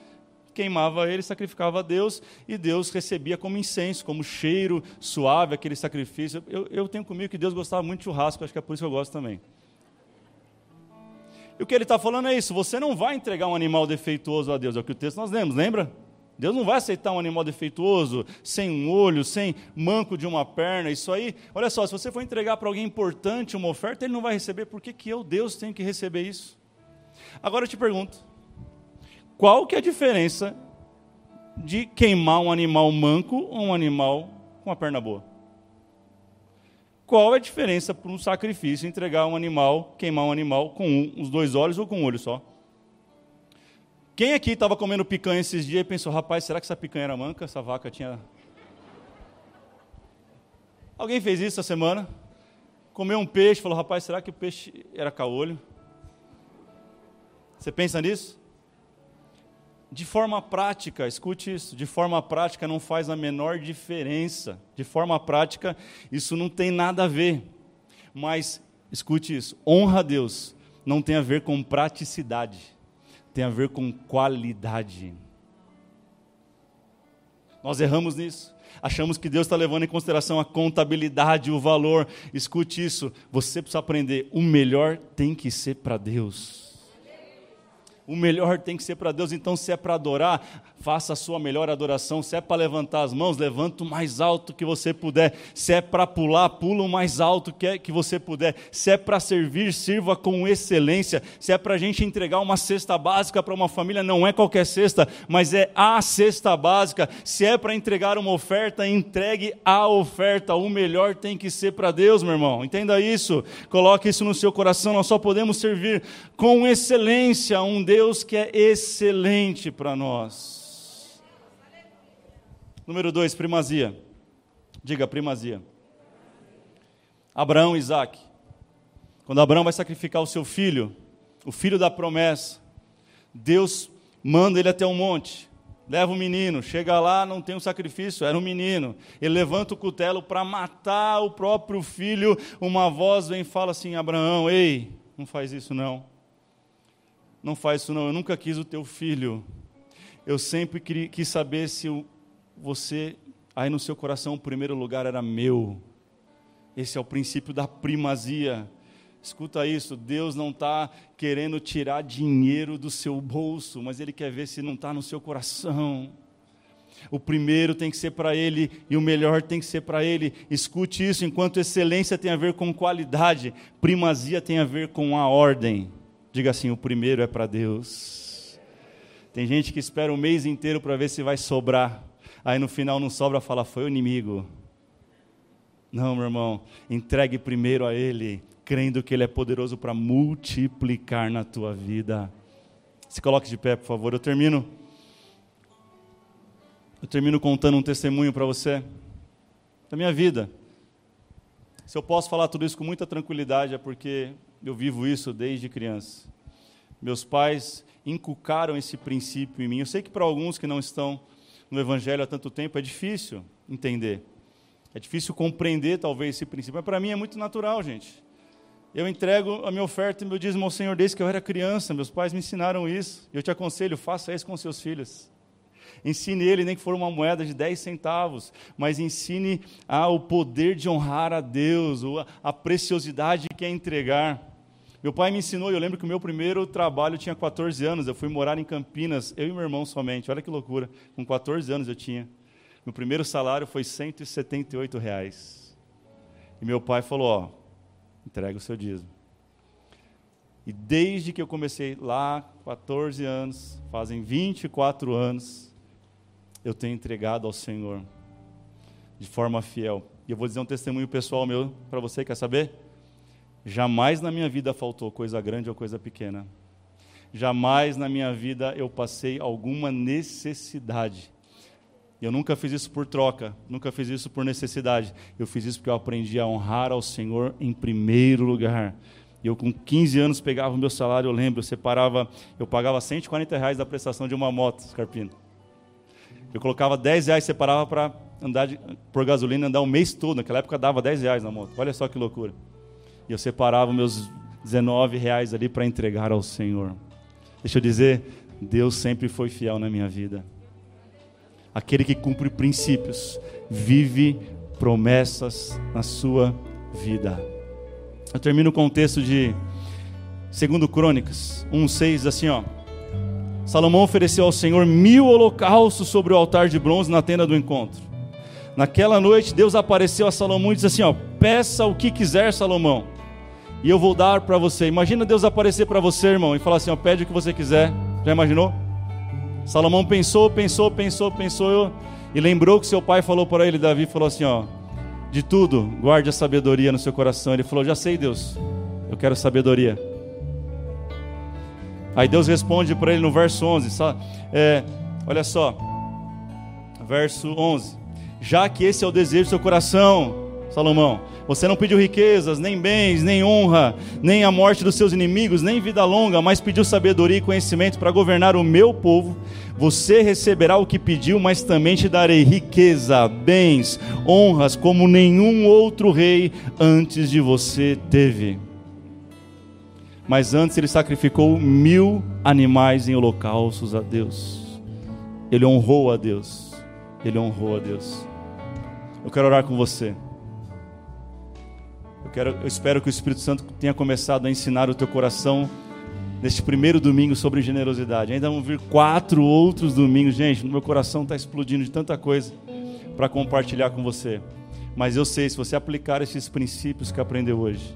queimava 0.54 1.06
ele, 1.06 1.20
sacrificava 1.20 1.80
a 1.80 1.82
Deus, 1.82 2.22
e 2.48 2.56
Deus 2.56 2.88
recebia 2.88 3.36
como 3.36 3.58
incenso, 3.58 4.02
como 4.02 4.24
cheiro 4.24 4.82
suave 4.98 5.54
aquele 5.54 5.76
sacrifício. 5.76 6.42
Eu, 6.48 6.66
eu 6.70 6.88
tenho 6.88 7.04
comigo 7.04 7.30
que 7.30 7.36
Deus 7.36 7.52
gostava 7.52 7.82
muito 7.82 7.98
de 7.98 8.04
churrasco, 8.04 8.42
acho 8.42 8.54
que 8.54 8.58
é 8.58 8.62
por 8.62 8.72
isso 8.72 8.82
que 8.82 8.86
eu 8.86 8.90
gosto 8.90 9.12
também. 9.12 9.38
E 11.58 11.62
o 11.62 11.66
que 11.66 11.74
ele 11.74 11.84
está 11.84 11.98
falando 11.98 12.28
é 12.28 12.34
isso: 12.34 12.54
você 12.54 12.80
não 12.80 12.96
vai 12.96 13.14
entregar 13.14 13.48
um 13.48 13.54
animal 13.54 13.86
defeituoso 13.86 14.50
a 14.50 14.56
Deus, 14.56 14.78
é 14.78 14.80
o 14.80 14.84
que 14.84 14.92
o 14.92 14.94
texto 14.94 15.18
nós 15.18 15.30
lemos, 15.30 15.54
lembra? 15.54 15.92
Deus 16.42 16.56
não 16.56 16.64
vai 16.64 16.78
aceitar 16.78 17.12
um 17.12 17.20
animal 17.20 17.44
defeituoso, 17.44 18.26
sem 18.42 18.68
um 18.68 18.90
olho, 18.90 19.22
sem 19.22 19.54
manco 19.76 20.18
de 20.18 20.26
uma 20.26 20.44
perna. 20.44 20.90
Isso 20.90 21.12
aí, 21.12 21.36
olha 21.54 21.70
só, 21.70 21.86
se 21.86 21.92
você 21.92 22.10
for 22.10 22.20
entregar 22.20 22.56
para 22.56 22.68
alguém 22.68 22.82
importante 22.84 23.56
uma 23.56 23.68
oferta, 23.68 24.04
ele 24.04 24.12
não 24.12 24.20
vai 24.20 24.32
receber, 24.32 24.66
por 24.66 24.80
que, 24.80 24.92
que 24.92 25.08
eu, 25.08 25.22
Deus, 25.22 25.54
tenho 25.54 25.72
que 25.72 25.84
receber 25.84 26.22
isso? 26.22 26.58
Agora 27.40 27.64
eu 27.64 27.68
te 27.68 27.76
pergunto: 27.76 28.26
qual 29.38 29.68
que 29.68 29.76
é 29.76 29.78
a 29.78 29.80
diferença 29.80 30.56
de 31.58 31.86
queimar 31.86 32.40
um 32.40 32.50
animal 32.50 32.90
manco 32.90 33.36
ou 33.36 33.60
um 33.66 33.72
animal 33.72 34.28
com 34.64 34.72
a 34.72 34.74
perna 34.74 35.00
boa? 35.00 35.22
Qual 37.06 37.32
é 37.34 37.36
a 37.36 37.40
diferença 37.40 37.94
para 37.94 38.10
um 38.10 38.18
sacrifício 38.18 38.88
entregar 38.88 39.28
um 39.28 39.36
animal, 39.36 39.94
queimar 39.96 40.24
um 40.24 40.32
animal 40.32 40.70
com 40.70 40.88
um, 40.88 41.12
os 41.18 41.30
dois 41.30 41.54
olhos 41.54 41.78
ou 41.78 41.86
com 41.86 42.00
um 42.00 42.04
olho 42.04 42.18
só? 42.18 42.42
Quem 44.14 44.34
aqui 44.34 44.50
estava 44.50 44.76
comendo 44.76 45.04
picanha 45.04 45.40
esses 45.40 45.64
dias 45.64 45.80
e 45.80 45.84
pensou, 45.84 46.12
rapaz, 46.12 46.44
será 46.44 46.60
que 46.60 46.66
essa 46.66 46.76
picanha 46.76 47.04
era 47.04 47.16
manca? 47.16 47.44
Essa 47.44 47.62
vaca 47.62 47.90
tinha. 47.90 48.20
Alguém 50.98 51.20
fez 51.20 51.40
isso 51.40 51.60
essa 51.60 51.62
semana? 51.62 52.08
Comeu 52.92 53.18
um 53.18 53.26
peixe, 53.26 53.62
falou, 53.62 53.76
rapaz, 53.76 54.04
será 54.04 54.20
que 54.20 54.28
o 54.28 54.32
peixe 54.32 54.84
era 54.94 55.10
caolho? 55.10 55.58
Você 57.58 57.72
pensa 57.72 58.00
nisso? 58.02 58.40
de 59.92 60.06
forma 60.06 60.40
prática, 60.40 61.06
escute 61.06 61.52
isso, 61.52 61.76
de 61.76 61.84
forma 61.84 62.22
prática 62.22 62.66
não 62.66 62.80
faz 62.80 63.10
a 63.10 63.14
menor 63.14 63.58
diferença. 63.58 64.58
De 64.74 64.82
forma 64.82 65.20
prática, 65.20 65.76
isso 66.10 66.34
não 66.34 66.48
tem 66.48 66.70
nada 66.70 67.04
a 67.04 67.06
ver. 67.06 67.42
Mas, 68.14 68.62
escute 68.90 69.36
isso, 69.36 69.54
honra 69.66 69.98
a 69.98 70.02
Deus 70.02 70.56
não 70.84 71.00
tem 71.00 71.14
a 71.14 71.20
ver 71.20 71.42
com 71.42 71.62
praticidade, 71.62 72.71
tem 73.32 73.44
a 73.44 73.50
ver 73.50 73.68
com 73.68 73.92
qualidade. 73.92 75.14
Nós 77.62 77.80
erramos 77.80 78.16
nisso. 78.16 78.52
Achamos 78.80 79.18
que 79.18 79.28
Deus 79.28 79.46
está 79.46 79.54
levando 79.54 79.84
em 79.84 79.88
consideração 79.88 80.40
a 80.40 80.44
contabilidade, 80.44 81.50
o 81.50 81.60
valor. 81.60 82.06
Escute 82.32 82.84
isso, 82.84 83.12
você 83.30 83.60
precisa 83.60 83.78
aprender: 83.78 84.28
o 84.32 84.42
melhor 84.42 84.96
tem 84.96 85.34
que 85.34 85.50
ser 85.50 85.76
para 85.76 85.96
Deus. 85.96 86.72
O 88.06 88.16
melhor 88.16 88.58
tem 88.58 88.76
que 88.76 88.82
ser 88.82 88.96
para 88.96 89.12
Deus, 89.12 89.30
então 89.30 89.56
se 89.56 89.70
é 89.70 89.76
para 89.76 89.94
adorar, 89.94 90.71
faça 90.82 91.14
a 91.14 91.16
sua 91.16 91.38
melhor 91.38 91.70
adoração. 91.70 92.22
Se 92.22 92.36
é 92.36 92.40
para 92.40 92.56
levantar 92.56 93.02
as 93.02 93.12
mãos, 93.12 93.38
levanta 93.38 93.82
o 93.82 93.86
mais 93.86 94.20
alto 94.20 94.52
que 94.52 94.64
você 94.64 94.92
puder. 94.92 95.34
Se 95.54 95.72
é 95.72 95.80
para 95.80 96.06
pular, 96.06 96.48
pula 96.50 96.82
o 96.82 96.88
mais 96.88 97.20
alto 97.20 97.52
que, 97.52 97.66
é, 97.66 97.78
que 97.78 97.90
você 97.90 98.18
puder. 98.18 98.54
Se 98.70 98.90
é 98.90 98.96
para 98.96 99.18
servir, 99.18 99.72
sirva 99.72 100.14
com 100.14 100.46
excelência. 100.46 101.22
Se 101.40 101.52
é 101.52 101.58
para 101.58 101.74
a 101.74 101.78
gente 101.78 102.04
entregar 102.04 102.40
uma 102.40 102.56
cesta 102.56 102.98
básica 102.98 103.42
para 103.42 103.54
uma 103.54 103.68
família, 103.68 104.02
não 104.02 104.26
é 104.26 104.32
qualquer 104.32 104.66
cesta, 104.66 105.08
mas 105.26 105.54
é 105.54 105.70
a 105.74 106.02
cesta 106.02 106.56
básica. 106.56 107.08
Se 107.24 107.44
é 107.44 107.56
para 107.56 107.74
entregar 107.74 108.18
uma 108.18 108.32
oferta, 108.32 108.86
entregue 108.86 109.54
a 109.64 109.88
oferta. 109.88 110.54
O 110.54 110.68
melhor 110.68 111.14
tem 111.14 111.38
que 111.38 111.50
ser 111.50 111.72
para 111.72 111.90
Deus, 111.90 112.22
meu 112.22 112.32
irmão. 112.32 112.64
Entenda 112.64 113.00
isso. 113.00 113.42
Coloque 113.70 114.08
isso 114.08 114.24
no 114.24 114.34
seu 114.34 114.52
coração. 114.52 114.92
Nós 114.92 115.06
só 115.06 115.18
podemos 115.18 115.56
servir 115.56 116.02
com 116.36 116.66
excelência 116.66 117.62
um 117.62 117.82
Deus 117.82 117.92
Deus 117.92 118.24
que 118.24 118.36
é 118.36 118.50
excelente 118.52 119.70
para 119.70 119.94
nós. 119.94 120.71
Número 122.92 123.10
dois, 123.10 123.34
primazia. 123.34 123.98
Diga 124.84 125.06
primazia. 125.06 125.62
Abraão 127.34 127.74
e 127.74 127.78
Isaac. 127.78 128.18
Quando 129.24 129.40
Abraão 129.40 129.64
vai 129.64 129.72
sacrificar 129.72 130.20
o 130.20 130.26
seu 130.26 130.44
filho, 130.44 130.94
o 131.42 131.50
filho 131.50 131.78
da 131.78 131.90
promessa, 131.90 132.60
Deus 133.32 133.90
manda 134.22 134.60
ele 134.60 134.68
até 134.68 134.86
um 134.86 134.92
monte. 134.94 135.48
Leva 135.88 136.12
o 136.12 136.14
menino, 136.14 136.62
chega 136.62 137.00
lá, 137.00 137.24
não 137.24 137.40
tem 137.40 137.56
um 137.56 137.60
sacrifício, 137.60 138.26
era 138.26 138.36
um 138.36 138.42
menino. 138.42 138.94
Ele 139.22 139.32
levanta 139.32 139.72
o 139.72 139.76
cutelo 139.78 140.22
para 140.22 140.44
matar 140.44 141.20
o 141.20 141.30
próprio 141.30 141.80
filho. 141.80 142.36
Uma 142.60 142.90
voz 142.90 143.26
vem 143.26 143.40
e 143.40 143.44
fala 143.44 143.70
assim: 143.70 143.94
Abraão, 143.94 144.50
ei, 144.50 144.92
não 145.16 145.24
faz 145.24 145.50
isso 145.50 145.72
não 145.72 146.04
não 147.42 147.56
faz 147.56 147.82
isso 147.82 147.92
não, 147.92 148.06
eu 148.06 148.12
nunca 148.12 148.36
quis 148.36 148.58
o 148.58 148.64
teu 148.64 148.84
filho. 148.84 149.42
Eu 150.24 150.38
sempre 150.38 150.78
quis 151.08 151.26
saber 151.26 151.68
se 151.68 151.88
você, 152.62 153.16
aí 153.56 153.68
no 153.68 153.80
seu 153.80 153.96
coração, 153.96 154.34
o 154.34 154.38
primeiro 154.38 154.74
lugar 154.76 155.04
era 155.04 155.20
meu. 155.20 155.82
Esse 156.76 156.96
é 156.96 157.00
o 157.00 157.04
princípio 157.04 157.52
da 157.52 157.66
primazia. 157.66 158.70
Escuta 159.20 159.66
isso, 159.66 159.96
Deus 159.96 160.36
não 160.36 160.50
está 160.50 160.88
querendo 161.16 161.58
tirar 161.58 162.02
dinheiro 162.02 162.78
do 162.78 162.90
seu 162.90 163.20
bolso, 163.20 163.82
mas 163.82 163.98
Ele 163.98 164.12
quer 164.12 164.30
ver 164.30 164.46
se 164.46 164.62
não 164.62 164.74
está 164.74 164.94
no 164.94 165.02
seu 165.02 165.20
coração. 165.20 166.12
O 167.10 167.18
primeiro 167.18 167.74
tem 167.74 167.90
que 167.90 167.96
ser 167.96 168.12
para 168.12 168.34
Ele 168.36 168.70
e 168.88 168.96
o 168.96 169.00
melhor 169.00 169.42
tem 169.42 169.58
que 169.58 169.66
ser 169.66 169.80
para 169.80 170.04
Ele. 170.04 170.32
Escute 170.48 171.06
isso, 171.06 171.24
enquanto 171.24 171.58
excelência 171.58 172.16
tem 172.16 172.30
a 172.30 172.36
ver 172.36 172.54
com 172.54 172.72
qualidade, 172.72 173.52
primazia 173.80 174.40
tem 174.40 174.60
a 174.60 174.64
ver 174.64 174.88
com 174.88 175.16
a 175.16 175.26
ordem. 175.26 175.90
Diga 176.30 176.50
assim: 176.50 176.70
o 176.70 176.76
primeiro 176.76 177.22
é 177.22 177.26
para 177.26 177.46
Deus. 177.46 178.58
Tem 179.32 179.46
gente 179.46 179.72
que 179.72 179.80
espera 179.80 180.12
um 180.12 180.16
mês 180.16 180.46
inteiro 180.46 180.80
para 180.80 180.96
ver 180.96 181.08
se 181.08 181.22
vai 181.22 181.36
sobrar. 181.36 182.11
Aí 182.44 182.58
no 182.58 182.68
final 182.68 182.98
não 182.98 183.08
sobra, 183.08 183.40
fala: 183.40 183.64
foi 183.64 183.84
o 183.84 183.88
inimigo. 183.88 184.46
Não, 185.92 186.16
meu 186.16 186.24
irmão, 186.24 186.62
entregue 186.88 187.38
primeiro 187.38 187.86
a 187.86 187.94
Ele, 187.94 188.42
crendo 188.64 189.02
que 189.02 189.12
Ele 189.12 189.22
é 189.22 189.26
poderoso 189.26 189.76
para 189.76 189.92
multiplicar 189.92 191.30
na 191.30 191.44
tua 191.44 191.74
vida. 191.74 192.32
Se 193.08 193.20
coloque 193.20 193.48
de 193.48 193.58
pé, 193.58 193.76
por 193.76 193.86
favor. 193.86 194.12
Eu 194.12 194.18
termino. 194.18 194.66
Eu 197.00 197.08
termino 197.08 197.38
contando 197.38 197.76
um 197.76 197.82
testemunho 197.82 198.32
para 198.32 198.44
você 198.44 198.82
da 199.90 199.96
minha 199.96 200.12
vida. 200.12 200.48
Se 201.84 201.98
eu 201.98 202.02
posso 202.02 202.30
falar 202.30 202.48
tudo 202.48 202.64
isso 202.64 202.78
com 202.78 202.84
muita 202.84 203.06
tranquilidade, 203.06 203.74
é 203.74 203.78
porque 203.78 204.32
eu 204.64 204.74
vivo 204.74 205.06
isso 205.06 205.32
desde 205.32 205.68
criança. 205.68 206.26
Meus 207.02 207.22
pais 207.22 207.84
inculcaram 208.06 208.76
esse 208.76 208.96
princípio 208.96 209.62
em 209.62 209.68
mim. 209.68 209.80
Eu 209.80 209.86
sei 209.86 210.00
que 210.00 210.08
para 210.08 210.24
alguns 210.24 210.56
que 210.56 210.66
não 210.66 210.78
estão 210.78 211.20
no 211.72 211.80
Evangelho 211.80 212.22
há 212.22 212.26
tanto 212.26 212.50
tempo 212.50 212.78
é 212.78 212.82
difícil 212.82 213.42
entender. 213.66 214.22
É 214.94 215.00
difícil 215.00 215.34
compreender, 215.34 215.98
talvez, 215.98 216.36
esse 216.36 216.44
princípio. 216.44 216.74
Mas 216.74 216.84
para 216.84 217.00
mim 217.00 217.10
é 217.10 217.16
muito 217.16 217.38
natural, 217.38 217.82
gente. 217.82 218.22
Eu 218.94 219.08
entrego 219.08 219.64
a 219.64 219.70
minha 219.70 219.82
oferta 219.82 220.22
e 220.22 220.26
meu 220.26 220.38
dízimo 220.38 220.66
ao 220.66 220.70
Senhor 220.70 220.94
desde 220.94 221.16
que 221.16 221.22
eu 221.22 221.28
era 221.28 221.40
criança. 221.40 221.94
Meus 221.94 222.10
pais 222.10 222.34
me 222.34 222.40
ensinaram 222.40 222.86
isso. 222.86 223.26
Eu 223.32 223.42
te 223.42 223.50
aconselho, 223.50 223.96
faça 223.96 224.34
isso 224.34 224.44
com 224.44 224.54
seus 224.54 224.82
filhos. 224.82 225.30
Ensine 226.04 226.44
ele, 226.44 226.62
nem 226.62 226.76
que 226.76 226.82
for 226.82 226.94
uma 226.94 227.10
moeda 227.10 227.42
de 227.42 227.54
10 227.54 227.80
centavos, 227.80 228.52
mas 228.76 228.98
ensine 228.98 229.62
ah, 229.88 230.08
o 230.08 230.20
poder 230.20 230.74
de 230.74 230.90
honrar 230.90 231.32
a 231.32 231.40
Deus, 231.40 232.02
a 232.42 232.52
preciosidade 232.52 233.48
que 233.56 233.64
é 233.64 233.70
entregar. 233.70 234.51
Meu 235.02 235.12
pai 235.12 235.32
me 235.32 235.38
ensinou, 235.38 235.72
eu 235.72 235.80
lembro 235.80 235.98
que 235.98 236.04
o 236.04 236.06
meu 236.06 236.20
primeiro 236.20 236.64
trabalho 236.64 237.18
tinha 237.18 237.34
14 237.34 237.84
anos, 237.84 238.06
eu 238.06 238.14
fui 238.14 238.28
morar 238.28 238.56
em 238.56 238.64
Campinas, 238.64 239.34
eu 239.36 239.48
e 239.48 239.52
meu 239.52 239.62
irmão 239.62 239.84
somente, 239.84 240.30
olha 240.30 240.40
que 240.40 240.48
loucura, 240.48 240.88
com 241.16 241.26
14 241.26 241.72
anos 241.72 241.88
eu 241.88 241.94
tinha. 241.96 242.28
Meu 242.86 242.92
primeiro 242.92 243.24
salário 243.24 243.66
foi 243.66 243.82
178 243.82 244.98
reais. 244.98 245.76
E 246.60 246.64
meu 246.64 246.80
pai 246.80 247.02
falou, 247.02 247.26
ó, 247.26 247.48
entrega 248.24 248.56
o 248.56 248.60
seu 248.60 248.76
dízimo. 248.76 249.10
E 250.64 250.72
desde 250.72 251.32
que 251.32 251.42
eu 251.42 251.48
comecei 251.48 251.96
lá, 252.00 252.48
14 252.64 253.24
anos, 253.24 253.82
fazem 253.90 254.22
24 254.22 255.12
anos, 255.12 255.74
eu 256.64 256.72
tenho 256.72 256.94
entregado 256.94 257.48
ao 257.48 257.52
Senhor 257.52 258.00
de 259.18 259.26
forma 259.26 259.60
fiel. 259.62 260.06
E 260.28 260.30
eu 260.30 260.36
vou 260.36 260.46
dizer 260.46 260.60
um 260.60 260.64
testemunho 260.64 261.08
pessoal 261.08 261.44
meu 261.44 261.74
para 261.90 261.98
você, 261.98 262.24
quer 262.24 262.36
saber? 262.36 262.72
Jamais 263.64 264.20
na 264.20 264.30
minha 264.30 264.48
vida 264.48 264.74
faltou 264.74 265.10
coisa 265.10 265.40
grande 265.40 265.68
ou 265.68 265.74
coisa 265.74 265.98
pequena. 265.98 266.46
Jamais 267.32 267.96
na 267.96 268.08
minha 268.08 268.32
vida 268.32 268.74
eu 268.76 268.90
passei 268.90 269.38
alguma 269.40 269.90
necessidade. 269.92 271.32
Eu 272.20 272.30
nunca 272.30 272.54
fiz 272.54 272.72
isso 272.72 272.90
por 272.90 273.06
troca, 273.06 273.56
nunca 273.68 273.90
fiz 273.90 274.08
isso 274.08 274.30
por 274.30 274.44
necessidade. 274.44 275.14
Eu 275.38 275.46
fiz 275.46 275.64
isso 275.64 275.78
porque 275.78 275.90
eu 275.90 275.94
aprendi 275.94 276.38
a 276.38 276.46
honrar 276.46 276.92
ao 276.92 277.02
Senhor 277.02 277.54
em 277.60 277.72
primeiro 277.72 278.44
lugar. 278.44 278.94
Eu 279.42 279.56
com 279.56 279.72
15 279.72 280.20
anos 280.20 280.40
pegava 280.40 280.74
o 280.74 280.78
meu 280.78 280.90
salário, 280.90 281.28
eu 281.28 281.32
lembro, 281.32 281.58
eu 281.58 281.64
separava, 281.64 282.28
eu 282.60 282.66
pagava 282.66 283.00
140 283.00 283.58
reais 283.58 283.76
da 283.76 283.84
prestação 283.84 284.28
de 284.28 284.34
uma 284.34 284.52
moto, 284.52 284.82
Scarpino. 284.82 285.30
Eu 286.54 286.60
colocava 286.60 286.96
10 286.96 287.26
reais, 287.28 287.44
separava 287.44 287.86
para 287.86 288.12
andar 288.40 288.66
de, 288.66 288.78
por 289.12 289.24
gasolina, 289.24 289.66
andar 289.66 289.80
o 289.80 289.86
mês 289.86 290.12
todo. 290.12 290.36
Naquela 290.36 290.60
época 290.60 290.78
dava 290.78 291.00
10 291.02 291.22
reais 291.22 291.42
na 291.42 291.50
moto. 291.50 291.72
Olha 291.76 291.92
só 291.92 292.06
que 292.06 292.18
loucura. 292.18 292.52
E 293.32 293.34
eu 293.34 293.38
separava 293.38 293.90
meus 293.94 294.30
19 294.62 295.16
reais 295.16 295.54
ali 295.54 295.66
para 295.66 295.86
entregar 295.86 296.30
ao 296.30 296.42
Senhor. 296.42 296.94
Deixa 297.62 297.78
eu 297.78 297.80
dizer, 297.80 298.20
Deus 298.60 298.94
sempre 298.94 299.26
foi 299.26 299.48
fiel 299.48 299.78
na 299.78 299.88
minha 299.88 300.06
vida. 300.06 300.44
Aquele 301.74 302.04
que 302.04 302.14
cumpre 302.14 302.50
princípios, 302.50 303.40
vive 303.70 304.38
promessas 304.78 305.80
na 305.94 306.02
sua 306.02 306.54
vida. 307.02 307.42
Eu 308.34 308.38
termino 308.38 308.70
com 308.70 308.84
o 308.84 308.90
texto 308.90 309.22
de 309.22 309.54
2 310.50 310.86
Crônicas 310.90 311.66
1,6, 311.72 312.26
assim 312.26 312.48
ó. 312.50 312.62
Salomão 313.64 314.02
ofereceu 314.02 314.44
ao 314.44 314.52
Senhor 314.52 314.84
mil 314.84 315.24
holocaustos 315.24 316.06
sobre 316.08 316.34
o 316.34 316.36
altar 316.36 316.68
de 316.68 316.78
bronze 316.78 317.10
na 317.10 317.22
tenda 317.22 317.46
do 317.46 317.56
encontro. 317.56 318.02
Naquela 318.76 319.18
noite, 319.18 319.54
Deus 319.54 319.74
apareceu 319.74 320.26
a 320.26 320.32
Salomão 320.32 320.72
e 320.72 320.74
disse 320.74 320.86
assim: 320.86 321.02
ó, 321.02 321.14
peça 321.40 321.86
o 321.86 321.94
que 321.94 322.10
quiser, 322.10 322.52
Salomão, 322.52 323.06
e 323.82 323.90
eu 323.90 323.98
vou 323.98 324.14
dar 324.14 324.40
para 324.42 324.58
você. 324.58 324.86
Imagina 324.86 325.24
Deus 325.24 325.44
aparecer 325.44 325.86
para 325.86 326.00
você, 326.00 326.28
irmão, 326.28 326.54
e 326.54 326.58
falar 326.58 326.76
assim: 326.76 326.90
ó, 326.90 326.96
pede 326.96 327.24
o 327.24 327.26
que 327.26 327.32
você 327.32 327.52
quiser. 327.52 327.92
Já 328.24 328.32
imaginou? 328.32 328.72
Salomão 329.64 330.04
pensou, 330.04 330.50
pensou, 330.50 330.90
pensou, 330.90 331.30
pensou, 331.30 331.92
e 332.34 332.40
lembrou 332.40 332.80
que 332.80 332.86
seu 332.86 333.00
pai 333.00 333.22
falou 333.22 333.46
para 333.46 333.66
ele, 333.66 333.78
Davi, 333.78 334.06
falou 334.06 334.28
assim: 334.28 334.44
ó, 334.44 334.64
de 335.32 335.42
tudo, 335.42 335.90
guarde 336.00 336.28
a 336.28 336.32
sabedoria 336.32 336.92
no 336.92 336.98
seu 336.98 337.12
coração. 337.12 337.54
Ele 337.54 337.62
falou: 337.62 337.84
Já 337.84 337.94
sei, 337.94 338.16
Deus, 338.16 338.58
eu 339.10 339.16
quero 339.16 339.34
sabedoria. 339.34 339.98
Aí 342.14 342.28
Deus 342.28 342.46
responde 342.46 342.94
para 342.94 343.12
ele 343.12 343.22
no 343.22 343.32
verso 343.32 343.64
11: 343.64 343.88
é, 344.52 344.84
Olha 345.26 345.42
só, 345.42 345.76
verso 347.08 347.48
11: 347.56 347.96
Já 348.40 348.68
que 348.68 348.84
esse 348.84 349.04
é 349.04 349.08
o 349.08 349.12
desejo 349.12 349.44
do 349.44 349.48
seu 349.48 349.58
coração, 349.58 350.34
Salomão, 350.70 351.20
você 351.46 351.66
não 351.68 351.76
pediu 351.76 351.98
riquezas, 351.98 352.58
nem 352.58 352.78
bens, 352.78 353.22
nem 353.22 353.42
honra, 353.42 353.94
nem 354.22 354.44
a 354.44 354.50
morte 354.50 354.84
dos 354.84 354.94
seus 354.94 355.12
inimigos, 355.12 355.62
nem 355.62 355.80
vida 355.80 356.04
longa, 356.04 356.40
mas 356.40 356.60
pediu 356.60 356.84
sabedoria 356.84 357.38
e 357.38 357.40
conhecimento 357.40 357.98
para 357.98 358.10
governar 358.10 358.56
o 358.56 358.62
meu 358.62 358.92
povo 358.92 359.36
você 359.76 360.22
receberá 360.22 360.76
o 360.76 360.86
que 360.86 360.98
pediu, 360.98 361.40
mas 361.40 361.62
também 361.62 361.96
te 361.96 362.08
darei 362.08 362.44
riqueza, 362.44 363.26
bens, 363.26 363.98
honras, 364.26 364.76
como 364.76 365.08
nenhum 365.08 365.66
outro 365.66 366.10
rei 366.12 366.52
antes 366.78 367.30
de 367.30 367.40
você 367.40 367.98
teve. 368.10 368.58
Mas 370.28 370.54
antes 370.54 370.78
ele 370.78 370.86
sacrificou 370.86 371.58
mil 371.58 372.22
animais 372.44 373.08
em 373.08 373.16
holocaustos 373.16 373.94
a 373.94 374.00
Deus. 374.00 374.80
Ele 375.50 375.64
honrou 375.64 376.12
a 376.12 376.16
Deus. 376.16 376.72
Ele 377.24 377.38
honrou 377.38 377.76
a 377.76 377.80
Deus. 377.80 378.26
Eu 379.24 379.30
quero 379.30 379.46
orar 379.48 379.64
com 379.64 379.76
você. 379.76 380.14
Quero, 382.32 382.56
eu 382.62 382.66
espero 382.66 383.00
que 383.00 383.08
o 383.08 383.10
Espírito 383.10 383.42
Santo 383.42 383.62
tenha 383.78 383.92
começado 383.92 384.46
a 384.46 384.50
ensinar 384.50 384.88
o 384.88 384.94
teu 384.94 385.06
coração 385.06 385.68
neste 386.42 386.62
primeiro 386.62 386.98
domingo 386.98 387.36
sobre 387.36 387.60
generosidade. 387.60 388.32
Ainda 388.32 388.48
vão 388.48 388.62
vir 388.62 388.78
quatro 388.78 389.42
outros 389.42 389.94
domingos. 389.94 390.34
Gente, 390.34 390.66
meu 390.66 390.80
coração 390.80 391.24
está 391.24 391.36
explodindo 391.36 391.84
de 391.84 391.90
tanta 391.90 392.16
coisa 392.16 392.54
para 393.16 393.28
compartilhar 393.28 393.90
com 393.90 394.02
você. 394.02 394.40
Mas 394.96 395.14
eu 395.14 395.26
sei, 395.26 395.48
se 395.48 395.56
você 395.56 395.76
aplicar 395.76 396.22
esses 396.22 396.48
princípios 396.48 397.12
que 397.12 397.20
aprendeu 397.20 397.60
hoje, 397.60 397.94